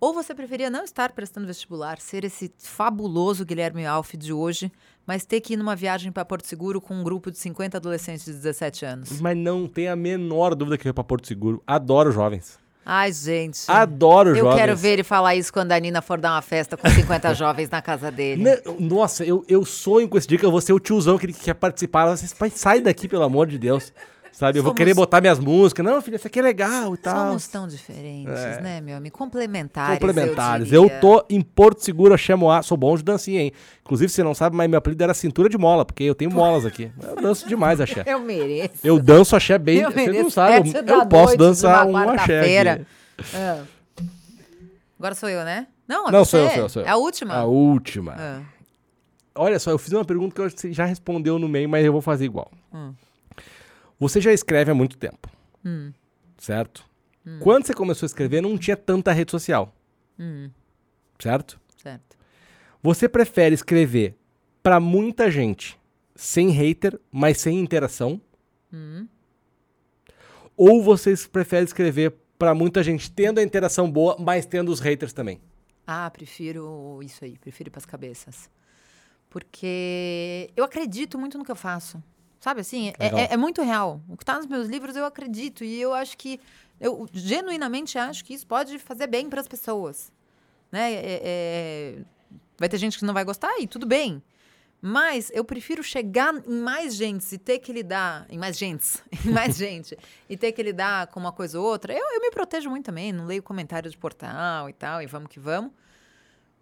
Ou 0.00 0.14
você 0.14 0.34
preferia 0.34 0.70
não 0.70 0.82
estar 0.82 1.12
prestando 1.12 1.46
vestibular, 1.46 2.00
ser 2.00 2.24
esse 2.24 2.50
fabuloso 2.56 3.44
Guilherme 3.44 3.84
Alf 3.84 4.14
de 4.14 4.32
hoje, 4.32 4.72
mas 5.06 5.26
ter 5.26 5.42
que 5.42 5.52
ir 5.52 5.56
numa 5.58 5.76
viagem 5.76 6.10
para 6.10 6.24
Porto 6.24 6.46
Seguro 6.46 6.80
com 6.80 6.94
um 6.94 7.04
grupo 7.04 7.30
de 7.30 7.36
50 7.36 7.76
adolescentes 7.76 8.24
de 8.24 8.32
17 8.32 8.86
anos? 8.86 9.20
Mas 9.20 9.36
não 9.36 9.68
tem 9.68 9.88
a 9.88 9.96
menor 9.96 10.54
dúvida 10.54 10.78
que 10.78 10.86
eu 10.86 10.90
ia 10.90 10.94
pra 10.94 11.04
Porto 11.04 11.26
Seguro. 11.26 11.62
Adoro 11.66 12.10
jovens. 12.12 12.58
Ai, 12.90 13.12
gente. 13.12 13.60
Adoro 13.68 14.30
Eu 14.30 14.36
jovens. 14.36 14.56
quero 14.56 14.74
ver 14.76 14.88
ele 14.94 15.02
falar 15.04 15.34
isso 15.36 15.52
quando 15.52 15.72
a 15.72 15.78
Nina 15.78 16.00
for 16.00 16.18
dar 16.18 16.32
uma 16.32 16.40
festa 16.42 16.74
com 16.74 16.88
50 16.88 17.34
jovens 17.36 17.68
na 17.68 17.82
casa 17.82 18.10
dele. 18.10 18.42
Ne- 18.42 18.62
Nossa, 18.80 19.24
eu, 19.26 19.44
eu 19.46 19.62
sonho 19.66 20.08
com 20.08 20.16
esse 20.16 20.26
dia 20.26 20.38
que 20.38 20.46
eu 20.46 20.50
vou 20.50 20.60
ser 20.62 20.72
o 20.72 20.80
tiozão 20.80 21.18
que 21.18 21.26
ele 21.26 21.34
quer 21.34 21.52
participar. 21.52 22.06
Vocês, 22.16 22.32
pai, 22.32 22.50
sai 22.54 22.80
daqui, 22.80 23.06
pelo 23.06 23.24
amor 23.24 23.46
de 23.46 23.58
Deus. 23.58 23.92
Sabe? 24.38 24.56
Eu 24.56 24.62
vou 24.62 24.72
querer 24.72 24.94
botar 24.94 25.20
minhas 25.20 25.40
músicas. 25.40 25.84
Não, 25.84 26.00
filha, 26.00 26.14
isso 26.14 26.28
aqui 26.28 26.38
é 26.38 26.42
legal 26.42 26.94
e 26.94 26.96
tal. 26.96 27.26
Somos 27.26 27.48
tão 27.48 27.66
diferentes, 27.66 28.32
É. 28.32 28.60
né, 28.60 28.80
meu 28.80 28.96
amigo? 28.96 29.18
Complementares. 29.18 29.98
Complementares. 29.98 30.72
Eu, 30.72 30.84
Eu, 30.84 31.00
tô 31.00 31.24
em 31.28 31.40
Porto 31.42 31.80
Seguro, 31.82 32.16
Chamoá. 32.16 32.62
Sou 32.62 32.76
bom 32.76 32.96
de 32.96 33.02
dancinha, 33.02 33.42
hein? 33.42 33.52
Inclusive, 33.84 34.08
você 34.12 34.22
não 34.22 34.34
sabe, 34.34 34.54
mas 34.54 34.70
meu 34.70 34.78
apelido 34.78 35.02
era 35.02 35.12
cintura 35.12 35.48
de 35.48 35.58
mola, 35.58 35.84
porque 35.84 36.04
eu 36.04 36.14
tenho 36.14 36.30
molas 36.30 36.64
aqui. 36.64 36.88
Eu 37.02 37.16
danço 37.16 37.48
demais, 37.48 37.80
axé. 37.80 38.04
Eu 38.06 38.20
mereço. 38.20 38.74
Eu 38.84 39.00
danço 39.00 39.34
axé 39.34 39.58
bem. 39.58 39.80
Eu 39.80 39.90
Você 39.90 40.22
não 40.22 40.30
sabe, 40.30 40.72
eu, 40.72 40.86
eu 40.86 41.06
posso 41.06 41.36
dançar 41.36 41.84
uma 41.84 42.06
um 42.06 42.10
axé. 42.10 42.84
Ah. 43.34 43.64
Agora 45.00 45.16
sou 45.16 45.28
eu, 45.28 45.44
né? 45.44 45.66
Não, 45.88 46.10
é 46.10 46.12
Não, 46.12 46.24
sou 46.24 46.38
eu, 46.38 46.48
sou 46.50 46.58
eu, 46.58 46.68
sou 46.68 46.82
eu. 46.82 46.86
É 46.86 46.90
a 46.90 46.96
última? 46.96 47.34
A 47.34 47.44
última. 47.44 48.14
Ah. 48.16 48.40
Olha 49.34 49.58
só, 49.58 49.72
eu 49.72 49.78
fiz 49.78 49.92
uma 49.92 50.04
pergunta 50.04 50.40
eu 50.40 50.48
que 50.48 50.60
você 50.60 50.72
já 50.72 50.84
respondeu 50.84 51.40
no 51.40 51.48
meio, 51.48 51.68
mas 51.68 51.84
eu 51.84 51.90
vou 51.90 52.00
fazer 52.00 52.24
igual. 52.24 52.52
Hum. 52.72 52.92
Você 53.98 54.20
já 54.20 54.32
escreve 54.32 54.70
há 54.70 54.74
muito 54.74 54.96
tempo, 54.96 55.28
Hum. 55.64 55.92
certo? 56.36 56.86
Quando 57.40 57.66
você 57.66 57.74
começou 57.74 58.06
a 58.06 58.08
escrever, 58.08 58.40
não 58.40 58.56
tinha 58.56 58.76
tanta 58.76 59.12
rede 59.12 59.30
social, 59.30 59.74
Hum. 60.18 60.50
certo? 61.18 61.60
Certo. 61.76 62.16
Você 62.82 63.06
prefere 63.08 63.54
escrever 63.54 64.16
pra 64.62 64.80
muita 64.80 65.30
gente 65.30 65.78
sem 66.14 66.48
hater, 66.50 66.98
mas 67.12 67.38
sem 67.38 67.58
interação? 67.58 68.18
Hum. 68.72 69.06
Ou 70.56 70.82
você 70.82 71.14
prefere 71.30 71.64
escrever 71.66 72.14
pra 72.38 72.54
muita 72.54 72.82
gente 72.82 73.10
tendo 73.10 73.40
a 73.40 73.42
interação 73.42 73.90
boa, 73.90 74.16
mas 74.18 74.46
tendo 74.46 74.70
os 74.72 74.80
haters 74.80 75.12
também? 75.12 75.38
Ah, 75.86 76.10
prefiro 76.10 77.00
isso 77.02 77.24
aí, 77.24 77.36
prefiro 77.36 77.68
ir 77.68 77.70
pras 77.70 77.84
cabeças. 77.84 78.48
Porque 79.28 80.50
eu 80.56 80.64
acredito 80.64 81.18
muito 81.18 81.36
no 81.36 81.44
que 81.44 81.50
eu 81.50 81.56
faço. 81.56 82.02
Sabe 82.40 82.60
assim? 82.60 82.92
É, 82.98 83.06
é- 83.22 83.32
é 83.32 83.36
muito 83.36 83.62
real. 83.62 84.00
O 84.08 84.16
que 84.16 84.24
tá 84.24 84.36
nos 84.36 84.46
meus 84.46 84.68
livros 84.68 84.94
eu 84.96 85.04
acredito. 85.04 85.64
E 85.64 85.80
eu 85.80 85.92
acho 85.92 86.16
que. 86.16 86.40
Eu 86.80 87.08
genuinamente 87.12 87.98
acho 87.98 88.24
que 88.24 88.32
isso 88.34 88.46
pode 88.46 88.78
fazer 88.78 89.06
bem 89.08 89.28
para 89.28 89.40
as 89.40 89.48
pessoas. 89.48 90.12
Né? 90.70 90.92
É- 90.92 91.20
é- 91.24 91.98
vai 92.56 92.68
ter 92.68 92.78
gente 92.78 92.98
que 92.98 93.04
não 93.04 93.12
vai 93.14 93.24
gostar 93.24 93.58
e 93.58 93.66
tudo 93.66 93.86
bem. 93.86 94.22
Mas 94.80 95.28
eu 95.34 95.44
prefiro 95.44 95.82
chegar 95.82 96.32
em 96.46 96.60
mais 96.60 96.94
gente 96.94 97.34
e 97.34 97.38
ter 97.38 97.58
que 97.58 97.72
lidar. 97.72 98.26
Em 98.30 98.38
mais 98.38 98.56
gentes, 98.56 99.02
em 99.26 99.30
mais 99.30 99.56
gente. 99.58 99.98
E 100.28 100.36
ter 100.36 100.52
que 100.52 100.62
lidar 100.62 101.08
com 101.08 101.18
uma 101.18 101.32
coisa 101.32 101.58
ou 101.58 101.66
outra. 101.66 101.92
Eu, 101.92 102.04
eu 102.14 102.20
me 102.20 102.30
protejo 102.30 102.70
muito 102.70 102.84
também, 102.86 103.12
não 103.12 103.26
leio 103.26 103.42
comentário 103.42 103.90
de 103.90 103.98
portal 103.98 104.68
e 104.70 104.72
tal, 104.72 105.02
e 105.02 105.06
vamos 105.06 105.28
que 105.30 105.40
vamos. 105.40 105.72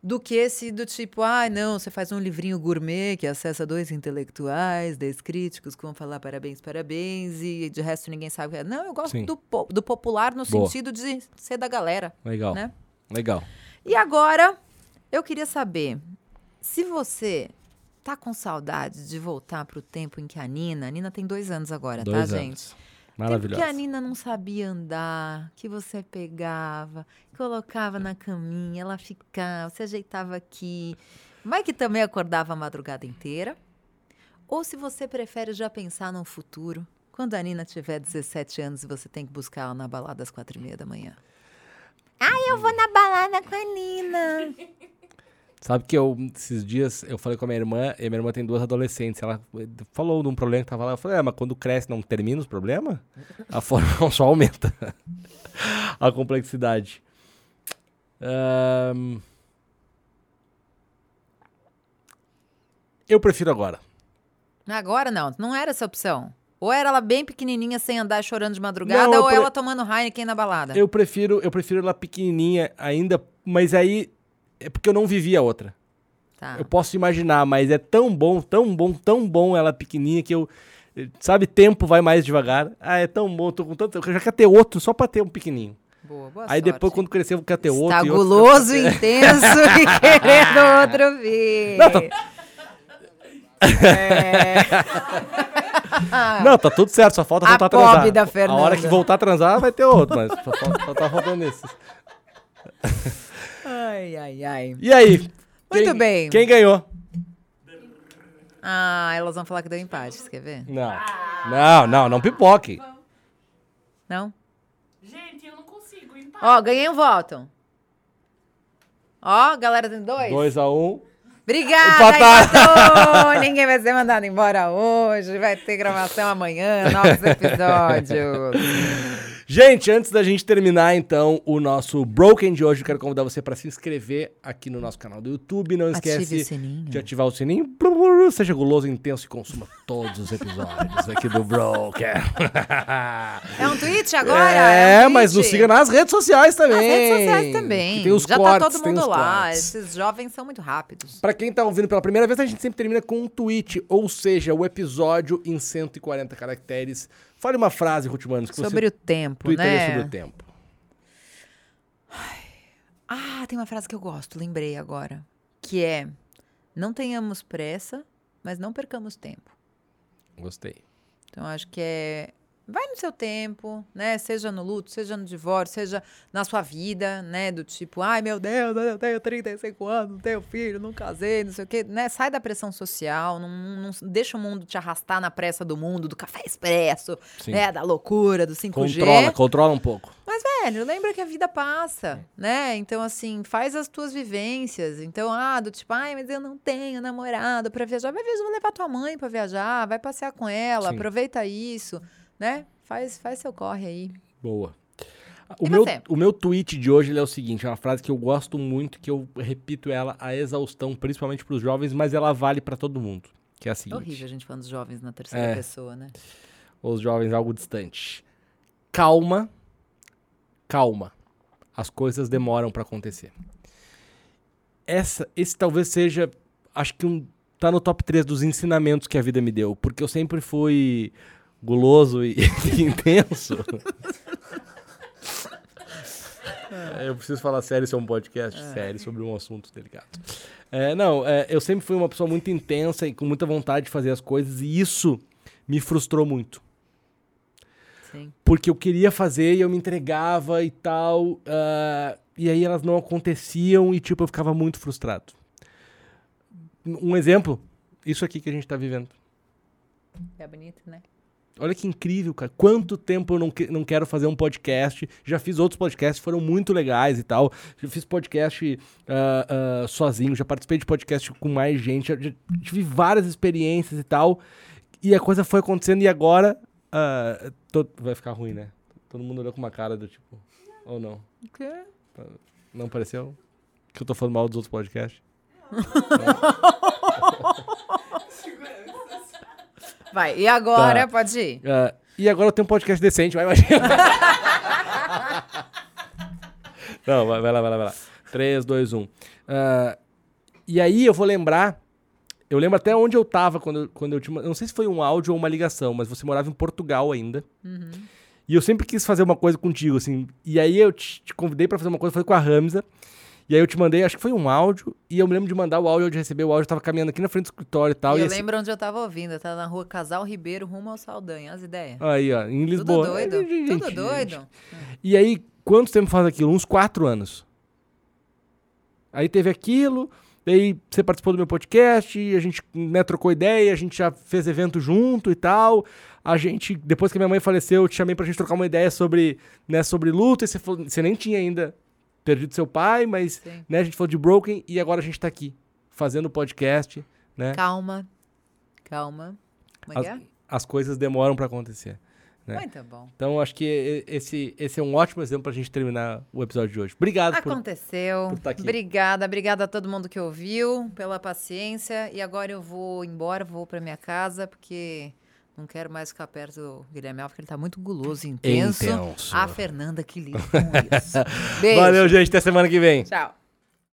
Do 0.06 0.20
que 0.20 0.36
esse 0.36 0.70
do 0.70 0.86
tipo, 0.86 1.20
ai, 1.22 1.50
não, 1.50 1.80
você 1.80 1.90
faz 1.90 2.12
um 2.12 2.18
livrinho 2.20 2.56
gourmet 2.60 3.16
que 3.16 3.26
acessa 3.26 3.66
dois 3.66 3.90
intelectuais, 3.90 4.96
dez 4.96 5.20
críticos 5.20 5.74
que 5.74 5.82
vão 5.82 5.92
falar 5.92 6.20
parabéns, 6.20 6.60
parabéns, 6.60 7.42
e 7.42 7.68
de 7.68 7.80
resto 7.80 8.08
ninguém 8.08 8.30
sabe 8.30 8.48
o 8.48 8.50
que 8.52 8.56
é. 8.58 8.62
Não, 8.64 8.84
eu 8.86 8.94
gosto 8.94 9.10
Sim. 9.10 9.24
do, 9.24 9.36
po- 9.36 9.66
do 9.68 9.82
popular 9.82 10.32
no 10.32 10.44
Boa. 10.46 10.66
sentido 10.66 10.92
de 10.92 11.20
ser 11.36 11.56
da 11.56 11.66
galera. 11.66 12.14
Legal. 12.24 12.54
Né? 12.54 12.70
Legal. 13.10 13.42
E 13.84 13.96
agora, 13.96 14.56
eu 15.10 15.24
queria 15.24 15.44
saber 15.46 15.98
se 16.60 16.84
você 16.84 17.48
tá 18.04 18.16
com 18.16 18.32
saudade 18.32 19.08
de 19.08 19.18
voltar 19.18 19.64
pro 19.64 19.82
tempo 19.82 20.20
em 20.20 20.28
que 20.28 20.38
a 20.38 20.46
Nina, 20.46 20.86
a 20.86 20.90
Nina 20.90 21.10
tem 21.10 21.26
dois 21.26 21.50
anos 21.50 21.72
agora, 21.72 22.04
Dois 22.04 22.30
tá, 22.30 22.36
anos. 22.36 22.46
gente? 22.70 22.76
Maravilhoso. 23.16 23.60
Tempo 23.60 23.64
que 23.64 23.70
a 23.70 23.72
Nina 23.72 24.00
não 24.00 24.14
sabia 24.14 24.68
andar, 24.68 25.50
que 25.56 25.68
você 25.68 26.02
pegava, 26.02 27.06
colocava 27.36 27.98
na 27.98 28.14
caminha, 28.14 28.82
ela 28.82 28.98
ficava, 28.98 29.70
você 29.70 29.84
ajeitava 29.84 30.36
aqui. 30.36 30.96
Vai 31.44 31.62
que 31.62 31.72
também 31.72 32.02
acordava 32.02 32.52
a 32.52 32.56
madrugada 32.56 33.06
inteira. 33.06 33.56
Ou 34.46 34.62
se 34.62 34.76
você 34.76 35.08
prefere 35.08 35.52
já 35.52 35.70
pensar 35.70 36.12
no 36.12 36.24
futuro, 36.24 36.86
quando 37.10 37.34
a 37.34 37.42
Nina 37.42 37.64
tiver 37.64 37.98
17 37.98 38.60
anos 38.60 38.82
e 38.82 38.86
você 38.86 39.08
tem 39.08 39.26
que 39.26 39.32
buscar 39.32 39.62
ela 39.62 39.74
na 39.74 39.88
balada 39.88 40.22
às 40.22 40.30
quatro 40.30 40.58
e 40.58 40.62
meia 40.62 40.76
da 40.76 40.84
manhã. 40.84 41.16
Ah, 42.20 42.50
eu 42.50 42.58
vou 42.58 42.74
na 42.76 42.88
balada 42.88 43.42
com 43.42 43.54
a 43.54 43.74
Nina. 43.74 44.54
Sabe 45.66 45.82
que 45.82 45.98
eu, 45.98 46.16
esses 46.32 46.64
dias, 46.64 47.02
eu 47.08 47.18
falei 47.18 47.36
com 47.36 47.44
a 47.44 47.48
minha 47.48 47.58
irmã, 47.58 47.92
e 47.98 48.06
a 48.06 48.08
minha 48.08 48.20
irmã 48.20 48.30
tem 48.30 48.46
duas 48.46 48.62
adolescentes. 48.62 49.20
Ela 49.20 49.40
falou 49.90 50.22
de 50.22 50.28
um 50.28 50.34
problema 50.36 50.62
que 50.62 50.70
tava 50.70 50.84
lá. 50.84 50.92
Eu 50.92 50.96
falei, 50.96 51.18
é, 51.18 51.22
mas 51.22 51.34
quando 51.34 51.56
cresce 51.56 51.90
não 51.90 52.00
termina 52.00 52.40
os 52.40 52.46
problemas? 52.46 53.00
A 53.50 53.60
forma 53.60 53.88
só 54.12 54.26
aumenta 54.26 54.72
a 55.98 56.12
complexidade. 56.12 57.02
Ahn, 58.20 59.18
Eu 63.08 63.18
prefiro 63.18 63.50
agora. 63.50 63.80
Agora 64.68 65.10
não, 65.10 65.34
não 65.36 65.52
era 65.52 65.72
essa 65.72 65.84
opção. 65.84 66.32
Ou 66.60 66.72
era 66.72 66.90
ela 66.90 67.00
bem 67.00 67.24
pequenininha 67.24 67.80
sem 67.80 67.98
andar 67.98 68.22
chorando 68.22 68.54
de 68.54 68.60
madrugada, 68.60 69.08
Não, 69.08 69.18
ou 69.18 69.26
pre- 69.26 69.34
ela 69.34 69.50
tomando 69.50 69.82
Heineken 69.82 70.24
na 70.26 70.34
balada. 70.36 70.78
Eu 70.78 70.86
prefiro, 70.86 71.40
eu 71.42 71.50
prefiro 71.50 71.80
ela 71.80 71.92
pequenininha 71.92 72.70
ainda, 72.78 73.20
mas 73.44 73.74
aí 73.74 74.14
é 74.60 74.68
porque 74.70 74.88
eu 74.88 74.92
não 74.94 75.06
vivi 75.06 75.36
a 75.36 75.42
outra. 75.42 75.74
Tá. 76.38 76.56
Eu 76.58 76.64
posso 76.64 76.94
imaginar, 76.96 77.44
mas 77.46 77.70
é 77.70 77.78
tão 77.78 78.14
bom, 78.14 78.40
tão 78.42 78.74
bom, 78.76 78.92
tão 78.92 79.26
bom 79.26 79.56
ela 79.56 79.72
pequenininha 79.72 80.22
que 80.22 80.34
eu. 80.34 80.48
Sabe, 81.20 81.46
tempo 81.46 81.86
vai 81.86 82.00
mais 82.00 82.24
devagar. 82.24 82.70
Ah, 82.80 82.98
é 82.98 83.06
tão 83.06 83.28
bom, 83.34 83.50
tô 83.50 83.64
com 83.64 83.74
tanto. 83.74 83.98
Eu 83.98 84.02
já 84.12 84.20
quero 84.20 84.36
ter 84.36 84.46
outro 84.46 84.80
só 84.80 84.92
pra 84.92 85.06
ter 85.08 85.22
um 85.22 85.28
pequenininho. 85.28 85.76
Boa, 86.04 86.30
boa 86.30 86.44
Aí 86.48 86.60
sorte. 86.60 86.72
depois, 86.72 86.92
quando 86.92 87.08
crescer, 87.10 87.34
eu 87.34 87.42
quero 87.42 87.60
ter 87.60 87.70
outro. 87.70 87.86
Está 87.86 88.00
outro. 88.00 88.76
intenso 88.76 89.58
e 89.80 89.86
querendo 90.00 90.58
outro 90.80 91.18
vir. 91.20 91.76
Não, 91.78 91.90
tá- 91.90 92.02
É. 93.60 94.56
Não, 96.44 96.58
tá 96.58 96.70
tudo 96.70 96.90
certo, 96.90 97.14
só 97.14 97.24
falta 97.24 97.46
A 97.46 97.50
voltar 97.50 97.66
a 97.66 97.68
transar. 97.70 98.10
da 98.12 98.20
A 98.20 98.22
hora 98.22 98.30
Fernanda. 98.30 98.76
que 98.76 98.86
voltar 98.86 99.14
a 99.14 99.18
transar 99.18 99.60
vai 99.60 99.72
ter 99.72 99.84
outro, 99.84 100.16
mas 100.16 100.30
só, 100.44 100.52
só 100.84 100.94
tá 100.94 101.08
faltando 101.10 101.44
esses. 101.44 101.62
Ai, 103.86 104.16
ai, 104.16 104.44
ai. 104.44 104.76
E 104.80 104.92
aí? 104.92 105.18
Muito 105.18 105.30
Quem- 105.90 105.94
bem. 105.94 106.30
Quem 106.30 106.46
ganhou? 106.46 106.88
Ah, 108.62 109.12
elas 109.16 109.34
vão 109.36 109.44
falar 109.44 109.62
que 109.62 109.68
deu 109.68 109.78
empate, 109.78 110.16
você 110.16 110.28
quer 110.28 110.40
ver? 110.40 110.64
Não. 110.68 110.92
Não, 111.48 111.86
não, 111.86 112.08
não 112.08 112.20
pipoque. 112.20 112.80
Não? 114.08 114.32
Gente, 115.02 115.46
eu 115.46 115.54
não 115.56 115.62
consigo 115.62 116.16
empate. 116.16 116.44
Ó, 116.44 116.60
ganhei 116.60 116.88
um 116.88 116.94
voto. 116.94 117.48
Ó, 119.22 119.56
galera 119.56 119.88
tem 119.88 120.02
dois. 120.02 120.32
2x1. 120.32 120.72
Um. 120.72 121.00
Obrigada! 121.44 123.38
Ninguém 123.38 123.66
vai 123.66 123.80
ser 123.80 123.92
mandado 123.92 124.26
embora 124.26 124.68
hoje. 124.70 125.38
Vai 125.38 125.56
ter 125.56 125.76
gravação 125.76 126.28
amanhã, 126.28 126.90
novos 126.90 127.22
episódios. 127.22 128.56
Gente, 129.48 129.92
antes 129.92 130.10
da 130.10 130.24
gente 130.24 130.44
terminar, 130.44 130.96
então, 130.96 131.40
o 131.44 131.60
nosso 131.60 132.04
Broken 132.04 132.52
de 132.52 132.64
hoje, 132.64 132.80
eu 132.80 132.84
quero 132.84 132.98
convidar 132.98 133.22
você 133.22 133.40
para 133.40 133.54
se 133.54 133.68
inscrever 133.68 134.32
aqui 134.42 134.68
no 134.68 134.80
nosso 134.80 134.98
canal 134.98 135.20
do 135.20 135.30
YouTube. 135.30 135.76
Não 135.76 135.86
Ative 135.94 136.20
esquece 136.24 136.58
de 136.58 136.98
ativar 136.98 137.24
o 137.24 137.30
sininho. 137.30 137.64
Seja 138.32 138.52
guloso, 138.52 138.88
intenso 138.88 139.24
e 139.24 139.28
consuma 139.28 139.68
todos 139.86 140.18
os 140.18 140.32
episódios 140.32 141.08
aqui 141.08 141.28
do 141.28 141.44
Broken. 141.44 142.06
É 143.58 143.68
um 143.68 143.76
tweet 143.76 144.14
agora? 144.16 144.50
É, 144.50 145.06
um 145.06 145.10
mas 145.10 145.32
tweet? 145.32 145.44
nos 145.44 145.50
siga 145.50 145.68
nas 145.68 145.88
redes 145.88 146.10
sociais 146.10 146.54
também. 146.56 146.76
Nas 146.76 146.86
redes 146.88 147.18
sociais 147.18 147.52
também. 147.52 147.96
Que 147.98 148.02
tem 148.02 148.12
os 148.12 148.22
Já 148.24 148.36
cortes, 148.36 148.66
tá 148.66 148.70
todo 148.70 148.86
mundo 148.86 149.08
lá. 149.08 149.42
cortes. 149.42 149.74
Esses 149.74 149.94
jovens 149.94 150.32
são 150.32 150.44
muito 150.44 150.60
rápidos. 150.60 151.20
Pra 151.20 151.32
quem 151.32 151.52
tá 151.52 151.62
ouvindo 151.62 151.86
pela 151.86 152.02
primeira 152.02 152.26
vez, 152.26 152.40
a 152.40 152.46
gente 152.46 152.60
sempre 152.60 152.76
termina 152.76 153.00
com 153.00 153.22
um 153.22 153.28
tweet, 153.28 153.80
ou 153.88 154.08
seja, 154.08 154.52
o 154.52 154.64
episódio 154.64 155.40
em 155.44 155.58
140 155.58 156.34
caracteres. 156.34 157.08
Fale 157.36 157.56
uma 157.56 157.70
frase, 157.70 158.08
Ruth 158.08 158.24
Manos, 158.26 158.50
que 158.50 158.56
Sobre 158.56 158.86
você 158.86 158.86
o 158.86 158.90
tempo, 158.90 159.50
né? 159.52 159.86
sobre 159.88 160.02
o 160.02 160.08
tempo. 160.08 160.44
Ah, 163.08 163.46
tem 163.46 163.56
uma 163.58 163.66
frase 163.66 163.88
que 163.88 163.94
eu 163.94 164.00
gosto, 164.00 164.38
lembrei 164.38 164.76
agora. 164.76 165.24
Que 165.62 165.84
é: 165.84 166.08
Não 166.74 166.92
tenhamos 166.92 167.42
pressa, 167.42 168.04
mas 168.42 168.58
não 168.58 168.72
percamos 168.72 169.14
tempo. 169.16 169.56
Gostei. 170.36 170.76
Então, 171.30 171.46
acho 171.46 171.68
que 171.68 171.80
é. 171.80 172.30
Vai 172.68 172.84
no 172.88 172.96
seu 172.96 173.12
tempo, 173.12 173.84
né? 173.94 174.18
Seja 174.18 174.50
no 174.50 174.60
luto, 174.60 174.90
seja 174.90 175.16
no 175.16 175.24
divórcio, 175.24 175.74
seja 175.74 176.02
na 176.32 176.44
sua 176.44 176.62
vida, 176.62 177.22
né? 177.22 177.52
Do 177.52 177.62
tipo, 177.62 178.02
ai 178.02 178.20
meu 178.20 178.40
Deus, 178.40 178.76
eu 178.76 178.98
tenho 178.98 179.20
35 179.20 179.86
anos, 179.86 180.10
não 180.10 180.18
tenho 180.18 180.42
filho, 180.42 180.80
não 180.80 180.92
casei, 180.92 181.44
não 181.44 181.52
sei 181.52 181.64
o 181.64 181.66
quê, 181.66 181.84
né? 181.84 182.08
Sai 182.08 182.28
da 182.28 182.40
pressão 182.40 182.72
social, 182.72 183.38
não, 183.38 183.48
não 183.48 183.90
deixa 184.02 184.36
o 184.36 184.40
mundo 184.40 184.66
te 184.66 184.76
arrastar 184.76 185.20
na 185.20 185.30
pressa 185.30 185.64
do 185.64 185.76
mundo, 185.76 186.08
do 186.08 186.16
café 186.16 186.42
expresso, 186.44 187.16
Sim. 187.38 187.52
né? 187.52 187.70
Da 187.70 187.82
loucura, 187.82 188.44
do 188.44 188.54
5G. 188.54 188.98
Controla, 188.98 189.32
controla 189.32 189.72
um 189.72 189.78
pouco. 189.78 190.12
Mas, 190.26 190.42
velho, 190.64 190.84
lembra 190.84 191.14
que 191.14 191.20
a 191.20 191.24
vida 191.24 191.46
passa, 191.46 192.18
né? 192.36 192.74
Então, 192.76 193.00
assim, 193.00 193.44
faz 193.44 193.76
as 193.76 193.86
tuas 193.86 194.12
vivências. 194.12 195.00
Então, 195.00 195.32
ah, 195.32 195.60
do 195.60 195.70
tipo, 195.70 195.92
ai, 195.92 196.16
mas 196.16 196.28
eu 196.28 196.40
não 196.40 196.58
tenho 196.58 197.00
namorado 197.00 197.70
pra 197.70 197.84
viajar. 197.84 198.10
Vai 198.10 198.24
viajar, 198.24 198.50
levar 198.50 198.72
tua 198.72 198.88
mãe 198.88 199.16
pra 199.16 199.28
viajar, 199.28 199.86
vai 199.86 200.00
passear 200.00 200.32
com 200.32 200.48
ela, 200.48 200.88
Sim. 200.90 200.96
aproveita 200.96 201.46
isso, 201.46 202.02
né? 202.38 202.66
Faz, 202.84 203.18
faz 203.18 203.38
seu 203.40 203.52
corre 203.52 203.86
aí. 203.86 204.10
Boa. 204.42 204.74
O 205.60 205.66
E 205.66 205.70
meu, 205.70 205.84
você? 205.84 206.02
o 206.08 206.16
meu 206.16 206.32
tweet 206.32 206.76
de 206.76 206.90
hoje 206.90 207.16
é 207.16 207.22
o 207.22 207.26
seguinte, 207.26 207.64
é 207.66 207.68
uma 207.70 207.76
frase 207.76 208.02
que 208.02 208.10
eu 208.10 208.16
gosto 208.16 208.58
muito, 208.58 208.98
que 208.98 209.10
eu 209.10 209.28
repito 209.36 209.90
ela 209.90 210.16
a 210.18 210.34
exaustão, 210.34 210.94
principalmente 210.94 211.44
pros 211.44 211.62
jovens, 211.62 211.92
mas 211.92 212.12
ela 212.14 212.32
vale 212.32 212.60
pra 212.60 212.76
todo 212.76 213.00
mundo. 213.00 213.28
Que 213.58 213.68
é 213.68 213.70
a 213.70 213.72
É 213.72 213.74
seguinte. 213.74 213.96
horrível 213.96 214.26
a 214.26 214.28
gente 214.28 214.44
falando 214.44 214.60
dos 214.62 214.68
jovens 214.70 215.00
na 215.00 215.12
terceira 215.12 215.46
É. 215.46 215.54
pessoa, 215.54 215.94
né? 215.96 216.08
ou 216.82 216.92
os 216.94 217.00
jovens 217.00 217.32
algo 217.32 217.54
distante. 217.54 218.24
Calma, 218.92 219.48
calma. 220.68 221.12
As 221.76 221.90
coisas 221.90 222.28
demoram 222.28 222.70
pra 222.70 222.82
acontecer. 222.82 223.32
Essa, 224.86 225.28
esse 225.34 225.56
talvez 225.56 225.88
seja, 225.88 226.30
acho 226.74 226.94
que 226.94 227.06
um, 227.06 227.26
tá 227.58 227.72
no 227.72 227.80
top 227.80 228.04
3 228.04 228.24
dos 228.24 228.42
ensinamentos 228.42 229.08
que 229.08 229.18
a 229.18 229.22
vida 229.22 229.40
me 229.40 229.50
deu, 229.50 229.74
porque 229.74 230.02
eu 230.02 230.08
sempre 230.08 230.40
fui 230.40 231.12
guloso 231.62 232.24
e, 232.24 232.36
e 232.74 232.82
intenso. 232.82 233.58
É, 236.98 237.08
eu 237.08 237.16
preciso 237.16 237.40
falar 237.40 237.62
sério, 237.62 237.84
isso 237.84 237.94
é 237.94 237.98
um 237.98 238.06
podcast 238.06 238.60
sério 238.72 238.98
sobre 238.98 239.22
um 239.22 239.34
assunto 239.34 239.72
delicado. 239.72 240.06
É, 240.70 240.94
não, 240.94 241.26
é, 241.26 241.46
eu 241.48 241.60
sempre 241.60 241.84
fui 241.84 241.96
uma 241.96 242.08
pessoa 242.08 242.28
muito 242.28 242.50
intensa 242.50 243.06
e 243.06 243.14
com 243.14 243.24
muita 243.24 243.46
vontade 243.46 243.86
de 243.86 243.90
fazer 243.90 244.10
as 244.10 244.20
coisas, 244.20 244.60
e 244.60 244.80
isso 244.80 245.18
me 245.66 245.80
frustrou 245.80 246.26
muito. 246.26 246.62
Sim. 248.10 248.32
Porque 248.44 248.70
eu 248.70 248.74
queria 248.74 249.10
fazer 249.10 249.54
e 249.54 249.60
eu 249.60 249.68
me 249.68 249.76
entregava 249.76 250.62
e 250.62 250.70
tal, 250.70 251.40
ah, 251.46 252.18
e 252.36 252.50
aí 252.50 252.64
elas 252.64 252.82
não 252.82 252.96
aconteciam 252.96 253.94
e, 253.94 254.00
tipo, 254.00 254.22
eu 254.22 254.26
ficava 254.26 254.52
muito 254.52 254.78
frustrado. 254.78 255.32
Um 256.84 257.16
exemplo, 257.16 257.60
isso 258.04 258.24
aqui 258.24 258.40
que 258.40 258.48
a 258.48 258.52
gente 258.52 258.66
tá 258.66 258.76
vivendo. 258.76 259.08
É 260.38 260.46
bonito, 260.46 260.82
né? 260.86 261.02
Olha 261.58 261.74
que 261.74 261.86
incrível, 261.86 262.34
cara. 262.34 262.52
Quanto 262.56 262.98
tempo 262.98 263.34
eu 263.34 263.38
não, 263.38 263.50
que- 263.50 263.70
não 263.70 263.82
quero 263.84 264.04
fazer 264.04 264.26
um 264.26 264.36
podcast. 264.36 265.08
Já 265.24 265.38
fiz 265.38 265.58
outros 265.58 265.78
podcasts, 265.78 266.22
foram 266.22 266.38
muito 266.40 266.72
legais 266.72 267.18
e 267.18 267.22
tal. 267.22 267.50
Já 267.78 267.88
fiz 267.88 268.04
podcast 268.04 268.78
ah, 269.08 269.82
ah, 269.84 269.88
sozinho, 269.88 270.34
já 270.36 270.44
participei 270.44 270.76
de 270.78 270.84
podcast 270.84 271.30
com 271.32 271.48
mais 271.48 271.80
gente. 271.80 272.08
Já, 272.08 272.16
já 272.20 272.32
tive 272.60 272.82
várias 272.82 273.26
experiências 273.26 273.98
e 273.98 274.04
tal. 274.04 274.40
E 275.02 275.14
a 275.14 275.20
coisa 275.20 275.44
foi 275.44 275.60
acontecendo 275.60 276.02
e 276.02 276.08
agora. 276.08 276.58
ah, 276.92 277.50
to- 277.72 277.88
vai 278.02 278.14
ficar 278.14 278.32
ruim, 278.32 278.52
né? 278.52 278.68
Todo 279.08 279.24
mundo 279.24 279.40
olhou 279.40 279.52
com 279.52 279.58
uma 279.58 279.70
cara 279.70 279.96
do 279.96 280.06
tipo. 280.06 280.38
Ou 280.84 281.00
não? 281.00 281.14
O 281.42 281.48
quê? 281.56 281.70
Não 282.74 282.88
pareceu? 282.88 283.34
Que 283.94 284.02
eu 284.02 284.06
tô 284.06 284.14
falando 284.14 284.34
mal 284.34 284.46
dos 284.46 284.56
outros 284.56 284.70
podcasts? 284.70 285.22
Vai, 290.12 290.38
e 290.38 290.46
agora 290.48 291.00
Tá. 291.00 291.08
pode 291.08 291.38
ir. 291.38 291.60
Ah, 291.66 291.94
e 292.18 292.28
agora 292.28 292.48
eu 292.48 292.52
tenho 292.52 292.64
um 292.64 292.68
podcast 292.68 293.00
decente, 293.00 293.36
vai, 293.36 293.44
imagina. 293.44 293.66
Não, 297.06 297.26
vai, 297.26 297.40
vai 297.40 297.52
lá, 297.52 297.60
vai 297.60 297.70
lá, 297.70 297.76
vai 297.76 297.86
lá. 297.86 297.94
3, 298.32 298.64
2, 298.64 298.92
1. 298.92 299.06
Ah, 299.48 299.96
e 300.66 300.80
aí 300.80 301.06
eu 301.06 301.14
vou 301.14 301.26
lembrar. 301.26 301.80
Eu 302.48 302.58
lembro 302.58 302.76
até 302.76 302.94
onde 302.94 303.16
eu 303.16 303.24
tava 303.24 303.58
quando, 303.58 303.80
eu- 303.80 303.88
quando 303.88 304.12
eu 304.12 304.20
tinha. 304.20 304.38
Eu 304.38 304.44
não 304.46 304.54
sei 304.54 304.68
se 304.68 304.74
foi 304.74 304.86
um 304.86 305.02
áudio 305.02 305.32
ou 305.32 305.38
uma 305.38 305.48
ligação, 305.48 305.92
mas 305.92 306.08
você 306.08 306.24
morava 306.24 306.48
em 306.48 306.52
Portugal 306.52 307.10
ainda. 307.12 307.44
E 308.48 308.54
eu 308.54 308.62
sempre 308.62 308.86
quis 308.86 309.04
fazer 309.04 309.22
uma 309.24 309.34
coisa 309.36 309.58
contigo, 309.58 309.96
assim. 309.96 310.26
E 310.44 310.60
aí 310.60 310.78
eu 310.78 310.92
te, 310.92 311.20
te 311.24 311.34
convidei 311.34 311.66
pra 311.66 311.76
fazer 311.78 311.88
uma 311.88 311.98
coisa, 311.98 312.12
foi 312.12 312.22
com 312.24 312.32
a 312.34 312.38
Ramza. 312.38 312.84
E 313.48 313.54
aí 313.54 313.60
eu 313.60 313.66
te 313.66 313.78
mandei, 313.78 314.02
acho 314.02 314.16
que 314.16 314.22
foi 314.22 314.32
um 314.32 314.48
áudio. 314.48 314.96
E 315.08 315.18
eu 315.20 315.26
me 315.28 315.32
lembro 315.34 315.48
de 315.48 315.54
mandar 315.54 315.78
o 315.78 315.86
áudio, 315.86 316.10
de 316.10 316.18
receber 316.18 316.42
o 316.44 316.50
áudio. 316.52 316.64
Eu 316.64 316.68
tava 316.68 316.80
caminhando 316.80 317.10
aqui 317.10 317.20
na 317.22 317.28
frente 317.28 317.44
do 317.44 317.48
escritório 317.48 317.92
e 317.92 317.94
tal. 317.94 318.16
E 318.16 318.18
e 318.18 318.20
eu 318.22 318.26
assim- 318.26 318.36
lembro 318.36 318.58
onde 318.58 318.70
eu 318.70 318.76
tava 318.76 319.00
ouvindo. 319.00 319.32
Eu 319.34 319.38
tava 319.40 319.54
na 319.56 319.66
rua 319.66 319.84
Casal 319.84 320.24
Ribeiro, 320.24 320.66
rumo 320.66 320.90
ao 320.90 320.96
Saldanha. 320.96 321.52
As 321.52 321.62
ideias. 321.62 322.00
Aí, 322.02 322.32
ó, 322.32 322.44
em 322.48 322.64
Lisboa. 322.64 323.06
Tudo 323.06 323.14
doido. 323.14 323.36
É, 323.36 323.44
gente, 323.46 323.68
Tudo 323.70 323.84
gente. 323.84 323.94
doido. 323.94 324.48
E 325.04 325.16
aí, 325.16 325.40
quanto 325.64 325.92
tempo 325.92 326.10
faz 326.10 326.26
aquilo? 326.26 326.50
Uns 326.50 326.64
quatro 326.64 327.06
anos. 327.06 327.46
Aí 329.12 329.28
teve 329.28 329.48
aquilo, 329.48 330.10
daí 330.44 330.76
você 330.90 331.02
participou 331.02 331.32
do 331.32 331.36
meu 331.38 331.46
podcast, 331.46 332.18
e 332.18 332.36
a 332.36 332.40
gente 332.40 332.60
né, 332.74 333.02
trocou 333.02 333.32
ideia, 333.32 333.72
a 333.72 333.76
gente 333.76 333.96
já 333.96 334.10
fez 334.10 334.46
evento 334.46 334.78
junto 334.80 335.30
e 335.30 335.34
tal. 335.34 335.86
A 336.22 336.36
gente, 336.36 336.74
depois 336.74 337.12
que 337.12 337.18
minha 337.18 337.28
mãe 337.28 337.40
faleceu, 337.40 337.82
eu 337.82 337.88
te 337.88 337.94
chamei 337.94 338.14
pra 338.14 338.26
gente 338.26 338.36
trocar 338.36 338.54
uma 338.54 338.66
ideia 338.66 338.90
sobre, 338.90 339.38
né, 339.66 339.82
sobre 339.82 340.10
luta, 340.10 340.44
e 340.44 340.48
você, 340.48 340.58
falou, 340.58 340.84
você 340.84 341.00
nem 341.00 341.14
tinha 341.14 341.38
ainda 341.38 341.74
perdido 342.26 342.52
seu 342.52 342.66
pai, 342.66 343.06
mas 343.06 343.40
né, 343.68 343.78
a 343.78 343.84
gente 343.84 343.96
falou 343.96 344.08
de 344.08 344.18
Broken, 344.18 344.64
e 344.66 344.80
agora 344.80 345.00
a 345.00 345.04
gente 345.04 345.18
tá 345.18 345.28
aqui, 345.28 345.54
fazendo 345.90 346.28
podcast, 346.28 347.02
né? 347.36 347.54
Calma. 347.54 348.06
Calma. 348.84 349.36
Como 349.84 349.98
é 349.98 350.02
que 350.02 350.08
As, 350.08 350.16
é? 350.18 350.22
as 350.48 350.64
coisas 350.66 350.98
demoram 350.98 351.36
pra 351.36 351.46
acontecer. 351.46 351.98
né? 352.44 352.58
Muito 352.58 352.82
bom. 352.84 353.08
Então, 353.14 353.40
acho 353.40 353.54
que 353.54 354.04
esse, 354.08 354.54
esse 354.58 354.80
é 354.80 354.82
um 354.82 354.94
ótimo 354.96 355.22
exemplo 355.22 355.44
pra 355.44 355.52
gente 355.52 355.70
terminar 355.70 356.22
o 356.32 356.42
episódio 356.42 356.72
de 356.72 356.80
hoje. 356.80 356.94
Obrigado 356.96 357.40
por 357.42 357.52
Aconteceu. 357.52 358.28
por 358.30 358.38
tá 358.40 358.50
aqui. 358.50 358.62
Obrigada, 358.62 359.24
obrigada 359.24 359.64
a 359.64 359.68
todo 359.68 359.88
mundo 359.88 360.08
que 360.08 360.18
ouviu, 360.18 360.90
pela 360.96 361.18
paciência. 361.20 362.10
E 362.12 362.20
agora 362.20 362.50
eu 362.50 362.60
vou 362.60 363.04
embora, 363.04 363.44
vou 363.44 363.64
pra 363.66 363.80
minha 363.80 363.96
casa, 363.96 364.46
porque 364.48 365.12
não 365.56 365.66
quero 365.66 365.90
mais 365.90 366.10
ficar 366.10 366.26
perto 366.26 366.60
do 366.60 366.86
Guilherme 366.92 367.22
Alves, 367.22 367.32
porque 367.32 367.42
ele 367.42 367.48
tá 367.48 367.56
muito 367.56 367.80
guloso, 367.80 368.26
intenso. 368.26 368.84
Intenso. 368.84 369.34
A 369.34 369.48
Fernanda 369.48 370.02
que 370.02 370.20
lida 370.20 370.38
com 370.38 370.96
isso. 370.96 371.18
Beijo. 371.60 371.80
Valeu, 371.80 372.08
gente. 372.08 372.28
Até 372.28 372.40
semana 372.40 372.68
que 372.68 372.78
vem. 372.78 373.04
Tchau. 373.04 373.34